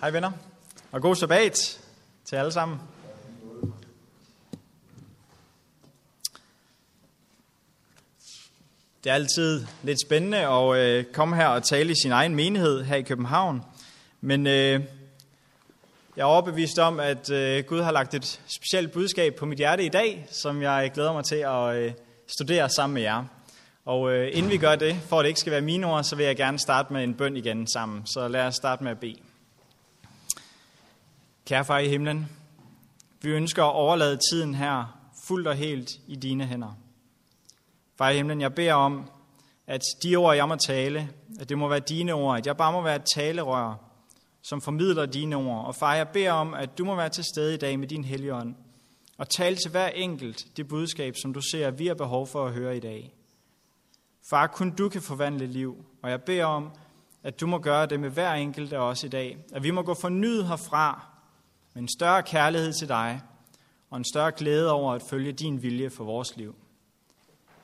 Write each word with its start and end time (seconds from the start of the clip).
Hej 0.00 0.10
venner, 0.10 0.30
og 0.92 1.02
god 1.02 1.16
sabbat 1.16 1.80
til 2.24 2.36
alle 2.36 2.52
sammen. 2.52 2.78
Det 9.04 9.10
er 9.10 9.14
altid 9.14 9.66
lidt 9.82 10.00
spændende 10.00 10.38
at 10.38 10.76
øh, 10.76 11.04
komme 11.04 11.36
her 11.36 11.46
og 11.46 11.62
tale 11.62 11.90
i 11.90 11.94
sin 12.02 12.12
egen 12.12 12.34
menighed 12.34 12.84
her 12.84 12.96
i 12.96 13.02
København. 13.02 13.62
Men 14.20 14.46
øh, 14.46 14.80
jeg 16.16 16.22
er 16.22 16.24
overbevist 16.24 16.78
om, 16.78 17.00
at 17.00 17.30
øh, 17.30 17.64
Gud 17.64 17.82
har 17.82 17.92
lagt 17.92 18.14
et 18.14 18.40
specielt 18.46 18.92
budskab 18.92 19.34
på 19.34 19.46
mit 19.46 19.58
hjerte 19.58 19.84
i 19.84 19.88
dag, 19.88 20.26
som 20.30 20.62
jeg 20.62 20.90
glæder 20.94 21.12
mig 21.12 21.24
til 21.24 21.36
at 21.36 21.76
øh, 21.76 21.92
studere 22.26 22.68
sammen 22.70 22.94
med 22.94 23.02
jer. 23.02 23.24
Og 23.84 24.12
øh, 24.12 24.30
inden 24.32 24.50
vi 24.50 24.56
gør 24.56 24.76
det, 24.76 24.96
for 25.08 25.18
at 25.18 25.24
det 25.24 25.28
ikke 25.28 25.40
skal 25.40 25.52
være 25.52 25.60
mine 25.60 25.86
ord, 25.86 26.04
så 26.04 26.16
vil 26.16 26.26
jeg 26.26 26.36
gerne 26.36 26.58
starte 26.58 26.92
med 26.92 27.04
en 27.04 27.14
bøn 27.14 27.36
igen 27.36 27.66
sammen. 27.66 28.06
Så 28.06 28.28
lad 28.28 28.46
os 28.46 28.54
starte 28.54 28.84
med 28.84 28.90
at 28.90 28.98
bede. 29.00 29.16
Kære 31.46 31.64
far 31.64 31.78
i 31.78 31.88
himlen, 31.88 32.28
vi 33.22 33.30
ønsker 33.30 33.64
at 33.64 33.72
overlade 33.72 34.18
tiden 34.30 34.54
her 34.54 34.98
fuldt 35.24 35.46
og 35.46 35.54
helt 35.54 35.98
i 36.06 36.16
dine 36.16 36.46
hænder. 36.46 36.78
Far 37.98 38.10
i 38.10 38.16
himlen, 38.16 38.40
jeg 38.40 38.54
beder 38.54 38.74
om, 38.74 39.10
at 39.66 39.80
de 40.02 40.16
ord, 40.16 40.36
jeg 40.36 40.48
må 40.48 40.56
tale, 40.56 41.08
at 41.40 41.48
det 41.48 41.58
må 41.58 41.68
være 41.68 41.80
dine 41.80 42.12
ord, 42.12 42.38
at 42.38 42.46
jeg 42.46 42.56
bare 42.56 42.72
må 42.72 42.82
være 42.82 42.96
et 42.96 43.04
talerør, 43.14 43.74
som 44.42 44.60
formidler 44.60 45.06
dine 45.06 45.36
ord. 45.36 45.66
Og 45.66 45.74
far, 45.74 45.94
jeg 45.94 46.08
beder 46.08 46.32
om, 46.32 46.54
at 46.54 46.78
du 46.78 46.84
må 46.84 46.94
være 46.94 47.08
til 47.08 47.24
stede 47.24 47.54
i 47.54 47.56
dag 47.56 47.78
med 47.78 47.88
din 47.88 48.04
hellige 48.04 48.34
ånd, 48.34 48.54
og 49.18 49.28
tale 49.28 49.56
til 49.56 49.70
hver 49.70 49.88
enkelt 49.88 50.46
det 50.56 50.68
budskab, 50.68 51.16
som 51.16 51.34
du 51.34 51.40
ser, 51.40 51.70
vi 51.70 51.86
har 51.86 51.94
behov 51.94 52.26
for 52.26 52.46
at 52.46 52.52
høre 52.52 52.76
i 52.76 52.80
dag. 52.80 53.14
Far, 54.30 54.46
kun 54.46 54.70
du 54.70 54.88
kan 54.88 55.02
forvandle 55.02 55.46
liv, 55.46 55.84
og 56.02 56.10
jeg 56.10 56.22
beder 56.22 56.44
om, 56.44 56.70
at 57.22 57.40
du 57.40 57.46
må 57.46 57.58
gøre 57.58 57.86
det 57.86 58.00
med 58.00 58.10
hver 58.10 58.32
enkelt 58.32 58.72
af 58.72 58.78
os 58.78 59.04
i 59.04 59.08
dag. 59.08 59.38
At 59.52 59.62
vi 59.62 59.70
må 59.70 59.82
gå 59.82 59.94
fornyet 59.94 60.48
herfra 60.48 61.15
med 61.76 61.82
en 61.82 61.88
større 61.88 62.22
kærlighed 62.22 62.72
til 62.72 62.88
dig, 62.88 63.20
og 63.90 63.98
en 63.98 64.04
større 64.04 64.32
glæde 64.32 64.72
over 64.72 64.92
at 64.92 65.02
følge 65.10 65.32
din 65.32 65.62
vilje 65.62 65.90
for 65.90 66.04
vores 66.04 66.36
liv. 66.36 66.54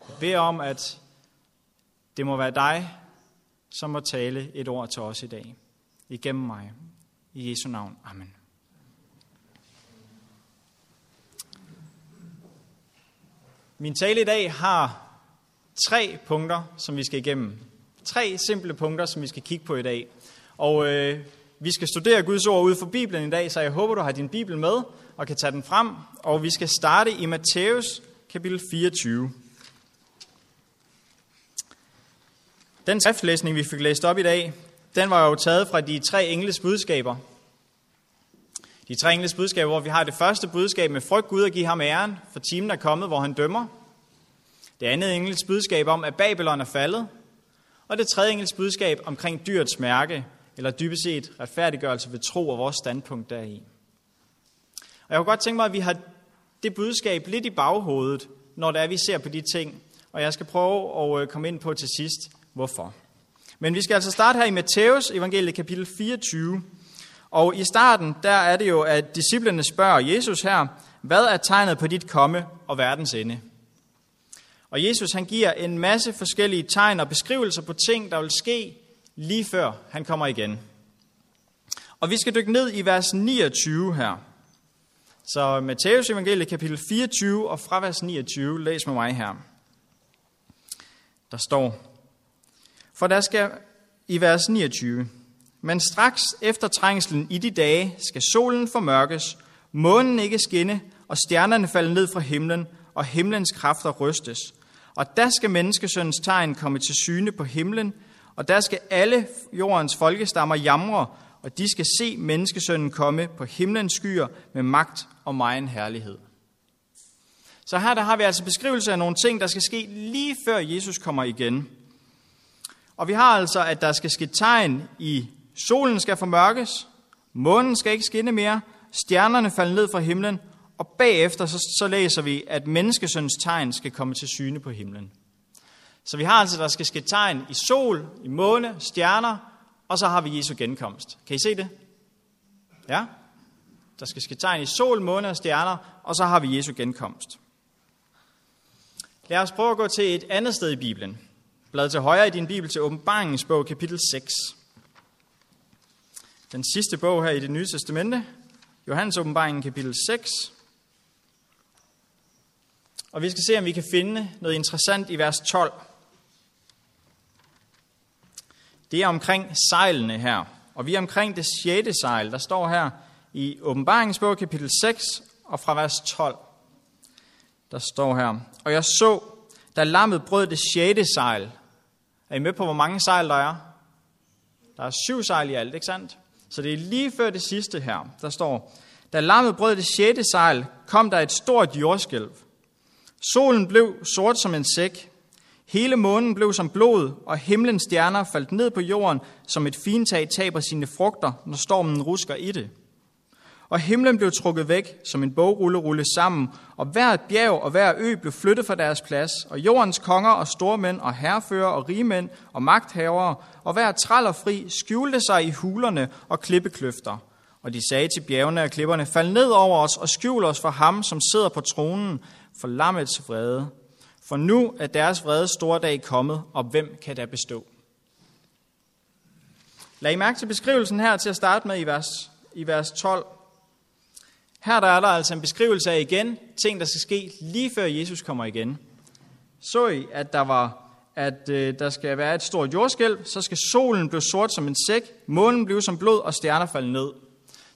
Jeg 0.08 0.16
beder 0.20 0.38
om, 0.38 0.60
at 0.60 1.00
det 2.16 2.26
må 2.26 2.36
være 2.36 2.50
dig, 2.50 2.90
som 3.70 3.90
må 3.90 4.00
tale 4.00 4.50
et 4.54 4.68
ord 4.68 4.88
til 4.88 5.02
os 5.02 5.22
i 5.22 5.26
dag. 5.26 5.56
Igennem 6.08 6.44
mig. 6.44 6.72
I 7.34 7.50
Jesu 7.50 7.68
navn. 7.68 7.96
Amen. 8.04 8.34
Min 13.78 13.94
tale 13.94 14.20
i 14.20 14.24
dag 14.24 14.52
har 14.52 15.18
tre 15.88 16.18
punkter, 16.26 16.62
som 16.76 16.96
vi 16.96 17.04
skal 17.04 17.18
igennem. 17.18 17.58
Tre 18.04 18.38
simple 18.38 18.74
punkter, 18.74 19.06
som 19.06 19.22
vi 19.22 19.26
skal 19.26 19.42
kigge 19.42 19.64
på 19.64 19.76
i 19.76 19.82
dag. 19.82 20.06
Og 20.58 20.86
øh, 20.86 21.26
vi 21.62 21.72
skal 21.72 21.88
studere 21.88 22.22
Guds 22.22 22.46
ord 22.46 22.64
ud 22.64 22.74
for 22.76 22.86
Bibelen 22.86 23.26
i 23.26 23.30
dag, 23.30 23.52
så 23.52 23.60
jeg 23.60 23.70
håber, 23.70 23.94
du 23.94 24.00
har 24.00 24.12
din 24.12 24.28
Bibel 24.28 24.58
med 24.58 24.82
og 25.16 25.26
kan 25.26 25.36
tage 25.36 25.50
den 25.50 25.62
frem. 25.62 25.90
Og 26.18 26.42
vi 26.42 26.50
skal 26.50 26.68
starte 26.68 27.12
i 27.12 27.26
Matthæus 27.26 28.02
kapitel 28.30 28.60
24. 28.70 29.32
Den 32.86 33.00
skriftlæsning, 33.00 33.56
vi 33.56 33.64
fik 33.64 33.80
læst 33.80 34.04
op 34.04 34.18
i 34.18 34.22
dag, 34.22 34.52
den 34.94 35.10
var 35.10 35.28
jo 35.28 35.34
taget 35.34 35.68
fra 35.68 35.80
de 35.80 35.98
tre 35.98 36.26
engles 36.26 36.60
budskaber. 36.60 37.16
De 38.88 38.94
tre 39.02 39.14
engles 39.14 39.34
budskaber, 39.34 39.70
hvor 39.70 39.80
vi 39.80 39.90
har 39.90 40.04
det 40.04 40.14
første 40.14 40.48
budskab 40.48 40.90
med 40.90 41.00
frygt 41.00 41.28
Gud 41.28 41.42
og 41.42 41.50
give 41.50 41.66
ham 41.66 41.80
æren, 41.80 42.16
for 42.32 42.40
timen 42.40 42.70
er 42.70 42.76
kommet, 42.76 43.08
hvor 43.08 43.20
han 43.20 43.32
dømmer. 43.32 43.66
Det 44.80 44.86
andet 44.86 45.14
engels 45.16 45.44
budskab 45.46 45.86
om, 45.86 46.04
at 46.04 46.14
Babylon 46.14 46.60
er 46.60 46.64
faldet. 46.64 47.08
Og 47.88 47.98
det 47.98 48.08
tredje 48.08 48.32
engels 48.32 48.52
budskab 48.52 49.00
omkring 49.04 49.46
dyrets 49.46 49.78
mærke, 49.78 50.24
eller 50.62 50.70
dybest 50.70 51.02
set 51.02 51.32
retfærdiggørelse 51.40 52.12
ved 52.12 52.18
tro 52.18 52.48
og 52.48 52.58
vores 52.58 52.76
standpunkt 52.76 53.30
deri. 53.30 53.62
Og 54.80 55.08
jeg 55.08 55.18
kunne 55.18 55.24
godt 55.24 55.40
tænke 55.40 55.56
mig, 55.56 55.64
at 55.64 55.72
vi 55.72 55.78
har 55.78 55.96
det 56.62 56.74
budskab 56.74 57.26
lidt 57.26 57.46
i 57.46 57.50
baghovedet, 57.50 58.28
når 58.56 58.70
det 58.70 58.80
er, 58.80 58.86
vi 58.86 58.96
ser 58.96 59.18
på 59.18 59.28
de 59.28 59.42
ting. 59.52 59.82
Og 60.12 60.22
jeg 60.22 60.32
skal 60.32 60.46
prøve 60.46 61.04
at 61.04 61.22
øh, 61.22 61.28
komme 61.28 61.48
ind 61.48 61.60
på 61.60 61.74
til 61.74 61.88
sidst, 61.96 62.30
hvorfor. 62.52 62.94
Men 63.58 63.74
vi 63.74 63.82
skal 63.82 63.94
altså 63.94 64.10
starte 64.10 64.36
her 64.36 64.44
i 64.44 64.50
Matthæus 64.50 65.10
evangeliet 65.10 65.54
kapitel 65.54 65.86
24. 65.98 66.62
Og 67.30 67.56
i 67.56 67.64
starten, 67.64 68.14
der 68.22 68.30
er 68.30 68.56
det 68.56 68.68
jo, 68.68 68.80
at 68.80 69.14
disciplene 69.14 69.62
spørger 69.62 69.98
Jesus 69.98 70.42
her, 70.42 70.66
hvad 71.00 71.24
er 71.24 71.36
tegnet 71.36 71.78
på 71.78 71.86
dit 71.86 72.10
komme 72.10 72.46
og 72.68 72.78
verdens 72.78 73.14
ende? 73.14 73.40
Og 74.70 74.84
Jesus 74.84 75.12
han 75.12 75.24
giver 75.24 75.52
en 75.52 75.78
masse 75.78 76.12
forskellige 76.12 76.62
tegn 76.62 77.00
og 77.00 77.08
beskrivelser 77.08 77.62
på 77.62 77.72
ting, 77.72 78.10
der 78.10 78.20
vil 78.20 78.30
ske 78.30 78.81
lige 79.16 79.44
før 79.44 79.72
han 79.90 80.04
kommer 80.04 80.26
igen. 80.26 80.60
Og 82.00 82.10
vi 82.10 82.16
skal 82.20 82.34
dykke 82.34 82.52
ned 82.52 82.70
i 82.74 82.82
vers 82.82 83.14
29 83.14 83.94
her. 83.94 84.16
Så 85.24 85.60
Matthæus 85.60 86.10
evangeliet 86.10 86.48
kapitel 86.48 86.78
24 86.88 87.50
og 87.50 87.60
fra 87.60 87.80
vers 87.80 88.02
29, 88.02 88.64
læs 88.64 88.86
med 88.86 88.94
mig 88.94 89.16
her. 89.16 89.34
Der 91.30 91.36
står, 91.36 91.82
for 92.94 93.06
der 93.06 93.20
skal 93.20 93.50
i 94.08 94.20
vers 94.20 94.48
29, 94.48 95.08
men 95.60 95.80
straks 95.80 96.22
efter 96.40 96.68
trængslen 96.68 97.26
i 97.30 97.38
de 97.38 97.50
dage 97.50 97.96
skal 98.08 98.22
solen 98.32 98.68
formørkes, 98.68 99.38
månen 99.72 100.18
ikke 100.18 100.38
skinne, 100.38 100.80
og 101.08 101.16
stjernerne 101.18 101.68
falde 101.68 101.94
ned 101.94 102.08
fra 102.12 102.20
himlen, 102.20 102.66
og 102.94 103.04
himlens 103.04 103.50
kræfter 103.50 103.90
rystes. 103.90 104.38
Og 104.94 105.16
der 105.16 105.30
skal 105.30 105.50
menneskesøndens 105.50 106.20
tegn 106.24 106.54
komme 106.54 106.78
til 106.78 106.94
syne 107.04 107.32
på 107.32 107.44
himlen, 107.44 107.94
og 108.36 108.48
der 108.48 108.60
skal 108.60 108.78
alle 108.90 109.26
jordens 109.52 109.96
folkestammer 109.96 110.54
jamre, 110.54 111.06
og 111.42 111.58
de 111.58 111.70
skal 111.70 111.86
se 111.98 112.16
menneskesønnen 112.16 112.90
komme 112.90 113.28
på 113.36 113.44
himlens 113.44 113.92
skyer 113.92 114.26
med 114.52 114.62
magt 114.62 115.06
og 115.24 115.34
megen 115.34 115.68
herlighed. 115.68 116.18
Så 117.66 117.78
her 117.78 117.94
der 117.94 118.02
har 118.02 118.16
vi 118.16 118.22
altså 118.22 118.44
beskrivelse 118.44 118.92
af 118.92 118.98
nogle 118.98 119.16
ting, 119.24 119.40
der 119.40 119.46
skal 119.46 119.62
ske 119.62 119.88
lige 119.90 120.36
før 120.46 120.58
Jesus 120.58 120.98
kommer 120.98 121.24
igen. 121.24 121.68
Og 122.96 123.08
vi 123.08 123.12
har 123.12 123.38
altså, 123.38 123.64
at 123.64 123.80
der 123.80 123.92
skal 123.92 124.10
ske 124.10 124.26
tegn 124.26 124.82
i 124.98 125.28
solen 125.66 126.00
skal 126.00 126.16
formørkes, 126.16 126.88
månen 127.32 127.76
skal 127.76 127.92
ikke 127.92 128.04
skinne 128.04 128.32
mere, 128.32 128.60
stjernerne 128.92 129.50
falder 129.50 129.74
ned 129.74 129.88
fra 129.92 129.98
himlen, 129.98 130.40
og 130.78 130.88
bagefter 130.98 131.46
så, 131.46 131.58
så 131.78 131.88
læser 131.88 132.22
vi, 132.22 132.44
at 132.48 132.66
menneskesøns 132.66 133.32
tegn 133.42 133.72
skal 133.72 133.90
komme 133.90 134.14
til 134.14 134.28
syne 134.28 134.60
på 134.60 134.70
himlen. 134.70 135.10
Så 136.04 136.16
vi 136.16 136.24
har 136.24 136.32
altså, 136.32 136.58
der 136.58 136.68
skal 136.68 136.86
ske 136.86 137.00
tegn 137.00 137.46
i 137.50 137.54
sol, 137.54 138.06
i 138.24 138.28
måne, 138.28 138.76
stjerner, 138.78 139.36
og 139.88 139.98
så 139.98 140.08
har 140.08 140.20
vi 140.20 140.36
Jesu 140.36 140.54
genkomst. 140.58 141.18
Kan 141.26 141.36
I 141.36 141.38
se 141.38 141.54
det? 141.54 141.68
Ja? 142.88 143.06
Der 144.00 144.06
skal 144.06 144.22
ske 144.22 144.34
tegn 144.34 144.62
i 144.62 144.66
sol, 144.66 145.02
måne 145.02 145.28
og 145.28 145.36
stjerner, 145.36 145.76
og 146.02 146.16
så 146.16 146.24
har 146.24 146.40
vi 146.40 146.56
Jesu 146.56 146.72
genkomst. 146.76 147.38
Lad 149.28 149.38
os 149.38 149.52
prøve 149.52 149.70
at 149.70 149.76
gå 149.76 149.88
til 149.88 150.14
et 150.14 150.24
andet 150.30 150.54
sted 150.54 150.70
i 150.70 150.76
Bibelen. 150.76 151.18
Blad 151.72 151.90
til 151.90 152.00
højre 152.00 152.26
i 152.26 152.30
din 152.30 152.46
Bibel 152.46 152.70
til 152.70 152.80
åbenbaringens 152.80 153.44
bog, 153.44 153.66
kapitel 153.66 153.98
6. 154.12 154.32
Den 156.52 156.64
sidste 156.74 156.98
bog 156.98 157.24
her 157.24 157.30
i 157.30 157.40
det 157.40 157.50
nye 157.50 157.66
testamente, 157.66 158.26
Johannes 158.88 159.16
åbenbaringen, 159.16 159.62
kapitel 159.62 159.94
6. 160.06 160.30
Og 163.12 163.22
vi 163.22 163.30
skal 163.30 163.42
se, 163.46 163.58
om 163.58 163.64
vi 163.64 163.72
kan 163.72 163.84
finde 163.90 164.30
noget 164.40 164.54
interessant 164.54 165.10
i 165.10 165.18
vers 165.18 165.40
12. 165.40 165.72
Det 168.92 169.02
er 169.02 169.06
omkring 169.06 169.56
sejlene 169.70 170.18
her. 170.18 170.44
Og 170.74 170.86
vi 170.86 170.94
er 170.94 170.98
omkring 170.98 171.36
det 171.36 171.46
sjette 171.62 171.92
sejl, 172.02 172.30
der 172.32 172.38
står 172.38 172.68
her 172.68 172.90
i 173.32 173.58
åbenbaringsbog 173.62 174.38
kapitel 174.38 174.70
6 174.80 175.04
og 175.44 175.60
fra 175.60 175.74
vers 175.74 176.00
12. 176.00 176.36
Der 177.70 177.78
står 177.78 178.16
her, 178.16 178.40
og 178.64 178.72
jeg 178.72 178.84
så, 178.84 179.20
da 179.76 179.84
lammet 179.84 180.24
brød 180.24 180.46
det 180.46 180.58
sjette 180.74 181.04
sejl. 181.14 181.50
Er 182.30 182.36
I 182.36 182.38
med 182.38 182.52
på, 182.52 182.64
hvor 182.64 182.72
mange 182.72 183.00
sejl 183.00 183.28
der 183.28 183.34
er? 183.34 183.54
Der 184.76 184.82
er 184.82 184.90
syv 185.06 185.22
sejl 185.22 185.50
i 185.50 185.54
alt, 185.54 185.74
ikke 185.74 185.86
sandt? 185.86 186.18
Så 186.50 186.62
det 186.62 186.72
er 186.72 186.76
lige 186.76 187.12
før 187.16 187.30
det 187.30 187.42
sidste 187.42 187.80
her. 187.80 188.08
Der 188.20 188.30
står, 188.30 188.78
da 189.12 189.20
lammet 189.20 189.56
brød 189.56 189.76
det 189.76 189.86
sjette 189.96 190.22
sejl, 190.32 190.66
kom 190.86 191.10
der 191.10 191.20
et 191.20 191.32
stort 191.32 191.76
jordskælv. 191.76 192.30
Solen 193.32 193.68
blev 193.68 194.04
sort 194.14 194.38
som 194.38 194.54
en 194.54 194.64
sæk. 194.74 195.11
Hele 195.72 195.96
månen 195.96 196.34
blev 196.34 196.52
som 196.52 196.68
blod, 196.68 197.12
og 197.26 197.36
himlens 197.36 197.82
stjerner 197.82 198.24
faldt 198.24 198.52
ned 198.52 198.70
på 198.70 198.80
jorden, 198.80 199.20
som 199.46 199.66
et 199.66 199.76
fintag 199.76 200.28
taber 200.36 200.60
sine 200.60 200.86
frugter, 200.86 201.32
når 201.46 201.56
stormen 201.56 202.02
rusker 202.02 202.34
i 202.34 202.52
det. 202.52 202.70
Og 203.68 203.78
himlen 203.78 204.18
blev 204.18 204.30
trukket 204.30 204.68
væk, 204.68 204.96
som 205.10 205.22
en 205.22 205.34
bogrulle 205.34 205.78
rulle 205.78 206.04
sammen, 206.14 206.48
og 206.76 206.86
hvert 206.86 207.20
bjerg 207.20 207.62
og 207.62 207.70
hver 207.70 207.94
ø 207.98 208.14
blev 208.14 208.32
flyttet 208.32 208.66
fra 208.66 208.74
deres 208.74 209.00
plads, 209.00 209.30
og 209.50 209.58
jordens 209.58 209.98
konger 209.98 210.30
og 210.30 210.48
stormænd 210.48 211.00
og 211.00 211.14
herrefører 211.14 211.66
og 211.66 211.88
rigmænd 211.88 212.28
og 212.52 212.62
magthavere, 212.62 213.34
og 213.64 213.72
hver 213.72 213.92
træl 213.92 214.26
og 214.26 214.36
fri 214.36 214.64
skjulte 214.68 215.20
sig 215.20 215.44
i 215.44 215.50
hulerne 215.50 216.08
og 216.28 216.40
klippekløfter. 216.40 217.16
Og 217.62 217.72
de 217.72 217.88
sagde 217.88 218.08
til 218.16 218.20
bjergene 218.20 218.62
og 218.62 218.70
klipperne, 218.70 219.06
fald 219.06 219.28
ned 219.28 219.48
over 219.48 219.78
os 219.78 219.96
og 219.96 220.08
skjul 220.08 220.44
os 220.44 220.60
for 220.60 220.70
ham, 220.70 221.02
som 221.02 221.20
sidder 221.32 221.48
på 221.48 221.60
tronen, 221.60 222.20
for 222.60 222.68
lammets 222.68 223.28
vrede. 223.28 223.81
For 224.24 224.36
nu 224.36 224.74
er 224.78 224.86
deres 224.86 225.24
vrede 225.24 225.48
store 225.48 225.78
dag 225.78 226.02
kommet, 226.02 226.42
og 226.52 226.64
hvem 226.64 226.98
kan 227.02 227.16
der 227.16 227.26
bestå? 227.26 227.64
Lad 230.00 230.12
I 230.12 230.16
mærke 230.16 230.38
til 230.38 230.46
beskrivelsen 230.46 231.00
her 231.00 231.16
til 231.16 231.28
at 231.28 231.36
starte 231.36 231.68
med 231.68 231.80
i 231.80 231.84
vers, 231.84 232.30
i 232.54 232.66
vers 232.66 232.92
12. 232.92 233.26
Her 234.60 234.80
der 234.80 234.88
er 234.88 235.00
der 235.00 235.08
altså 235.08 235.34
en 235.34 235.40
beskrivelse 235.40 235.90
af 235.90 236.00
igen 236.00 236.38
ting, 236.62 236.80
der 236.80 236.86
skal 236.86 237.00
ske 237.00 237.32
lige 237.40 237.70
før 237.74 237.84
Jesus 237.84 238.22
kommer 238.22 238.44
igen. 238.44 238.78
Så 239.60 239.88
I, 239.88 240.06
at 240.12 240.32
der 240.32 240.40
var 240.40 240.82
at 241.16 241.48
øh, 241.48 241.78
der 241.78 241.90
skal 241.90 242.18
være 242.18 242.34
et 242.34 242.42
stort 242.42 242.74
jordskælv, 242.74 243.24
så 243.24 243.42
skal 243.42 243.58
solen 243.72 244.08
blive 244.08 244.22
sort 244.22 244.54
som 244.54 244.66
en 244.66 244.76
sæk, 244.86 245.02
månen 245.26 245.64
blive 245.64 245.82
som 245.82 245.98
blod 245.98 246.20
og 246.20 246.34
stjerner 246.34 246.66
falde 246.66 246.92
ned. 246.92 247.12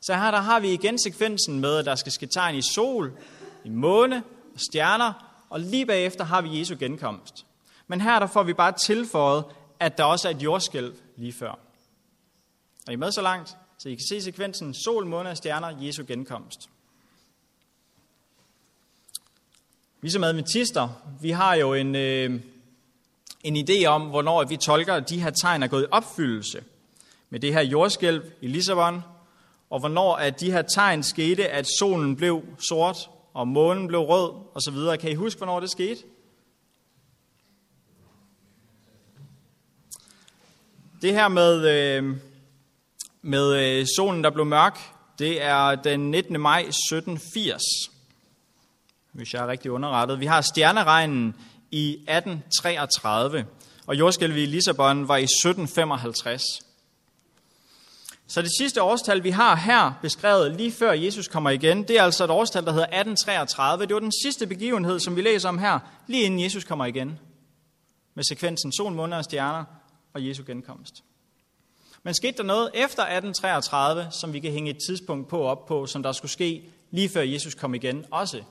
Så 0.00 0.14
her 0.14 0.30
der 0.30 0.40
har 0.40 0.60
vi 0.60 0.72
igen 0.72 0.98
sekvensen 0.98 1.60
med, 1.60 1.76
at 1.76 1.84
der 1.84 1.94
skal 1.94 2.12
ske 2.12 2.26
tegn 2.26 2.54
i 2.54 2.62
sol, 2.74 3.12
i 3.64 3.68
måne 3.68 4.22
og 4.54 4.60
stjerner, 4.70 5.25
og 5.50 5.60
lige 5.60 5.86
bagefter 5.86 6.24
har 6.24 6.42
vi 6.42 6.58
Jesu 6.58 6.76
genkomst. 6.78 7.46
Men 7.86 8.00
her 8.00 8.18
der 8.18 8.26
får 8.26 8.42
vi 8.42 8.52
bare 8.52 8.72
tilføjet, 8.72 9.44
at 9.80 9.98
der 9.98 10.04
også 10.04 10.28
er 10.28 10.32
et 10.32 10.42
jordskælv 10.42 10.94
lige 11.16 11.32
før. 11.32 11.58
Er 12.86 12.92
I 12.92 12.96
med 12.96 13.12
så 13.12 13.22
langt? 13.22 13.56
Så 13.78 13.88
I 13.88 13.94
kan 13.94 14.06
se 14.08 14.20
sekvensen 14.20 14.74
sol, 14.74 15.06
måne 15.06 15.30
og 15.30 15.36
stjerner, 15.36 15.80
Jesu 15.80 16.04
genkomst. 16.08 16.68
Vi 20.00 20.10
som 20.10 20.24
adventister, 20.24 20.88
vi 21.20 21.30
har 21.30 21.54
jo 21.54 21.74
en, 21.74 21.94
øh, 21.94 22.40
en 23.44 23.56
idé 23.56 23.84
om, 23.86 24.02
hvornår 24.02 24.44
vi 24.44 24.56
tolker, 24.56 24.94
at 24.94 25.08
de 25.08 25.22
her 25.22 25.30
tegn 25.30 25.62
er 25.62 25.66
gået 25.66 25.82
i 25.82 25.86
opfyldelse 25.90 26.64
med 27.30 27.40
det 27.40 27.52
her 27.52 27.60
jordskælv 27.60 28.32
i 28.40 28.46
Lissabon, 28.46 29.02
og 29.70 29.80
hvornår 29.80 30.16
at 30.16 30.40
de 30.40 30.50
her 30.50 30.62
tegn 30.62 31.02
skete, 31.02 31.48
at 31.48 31.66
solen 31.78 32.16
blev 32.16 32.42
sort, 32.68 33.10
og 33.36 33.48
månen 33.48 33.86
blev 33.86 34.00
rød, 34.00 34.30
og 34.54 34.62
så 34.62 34.70
videre. 34.70 34.98
Kan 34.98 35.10
I 35.10 35.14
huske, 35.14 35.38
hvornår 35.38 35.60
det 35.60 35.70
skete? 35.70 36.00
Det 41.02 41.12
her 41.12 41.28
med, 41.28 41.68
øh, 41.68 42.16
med 43.22 43.52
øh, 43.52 43.86
solen, 43.96 44.24
der 44.24 44.30
blev 44.30 44.46
mørk, 44.46 44.78
det 45.18 45.42
er 45.42 45.74
den 45.74 46.10
19. 46.10 46.40
maj 46.40 46.60
1780, 46.60 47.62
hvis 49.12 49.34
jeg 49.34 49.42
er 49.42 49.46
rigtig 49.46 49.70
underrettet. 49.70 50.20
Vi 50.20 50.26
har 50.26 50.40
stjerneregnen 50.40 51.34
i 51.70 51.92
1833, 51.92 53.46
og 53.86 53.98
jordskælvet 53.98 54.42
i 54.42 54.46
Lissabon 54.46 55.08
var 55.08 55.16
i 55.16 55.24
1755. 55.24 56.42
Så 58.26 58.42
det 58.42 58.50
sidste 58.58 58.82
årstal, 58.82 59.24
vi 59.24 59.30
har 59.30 59.56
her 59.56 59.92
beskrevet 60.02 60.56
lige 60.56 60.72
før 60.72 60.92
Jesus 60.92 61.28
kommer 61.28 61.50
igen, 61.50 61.82
det 61.82 61.98
er 61.98 62.02
altså 62.02 62.24
et 62.24 62.30
årstal, 62.30 62.64
der 62.64 62.72
hedder 62.72 62.86
1833. 62.86 63.86
Det 63.86 63.94
var 63.94 64.00
den 64.00 64.12
sidste 64.22 64.46
begivenhed, 64.46 65.00
som 65.00 65.16
vi 65.16 65.22
læser 65.22 65.48
om 65.48 65.58
her, 65.58 65.78
lige 66.06 66.22
inden 66.22 66.40
Jesus 66.40 66.64
kommer 66.64 66.84
igen. 66.84 67.18
Med 68.14 68.24
sekvensen 68.24 68.72
sol, 68.72 68.92
måneder 68.92 69.18
og 69.18 69.24
stjerner 69.24 69.64
og 70.12 70.26
Jesu 70.26 70.42
genkomst. 70.46 71.04
Men 72.02 72.14
skete 72.14 72.36
der 72.36 72.42
noget 72.42 72.70
efter 72.74 73.02
1833, 73.02 74.08
som 74.10 74.32
vi 74.32 74.40
kan 74.40 74.52
hænge 74.52 74.70
et 74.70 74.78
tidspunkt 74.88 75.28
på 75.28 75.42
op 75.42 75.66
på, 75.66 75.86
som 75.86 76.02
der 76.02 76.12
skulle 76.12 76.32
ske 76.32 76.70
lige 76.90 77.08
før 77.08 77.22
Jesus 77.22 77.54
kom 77.54 77.74
igen 77.74 78.04
også? 78.10 78.42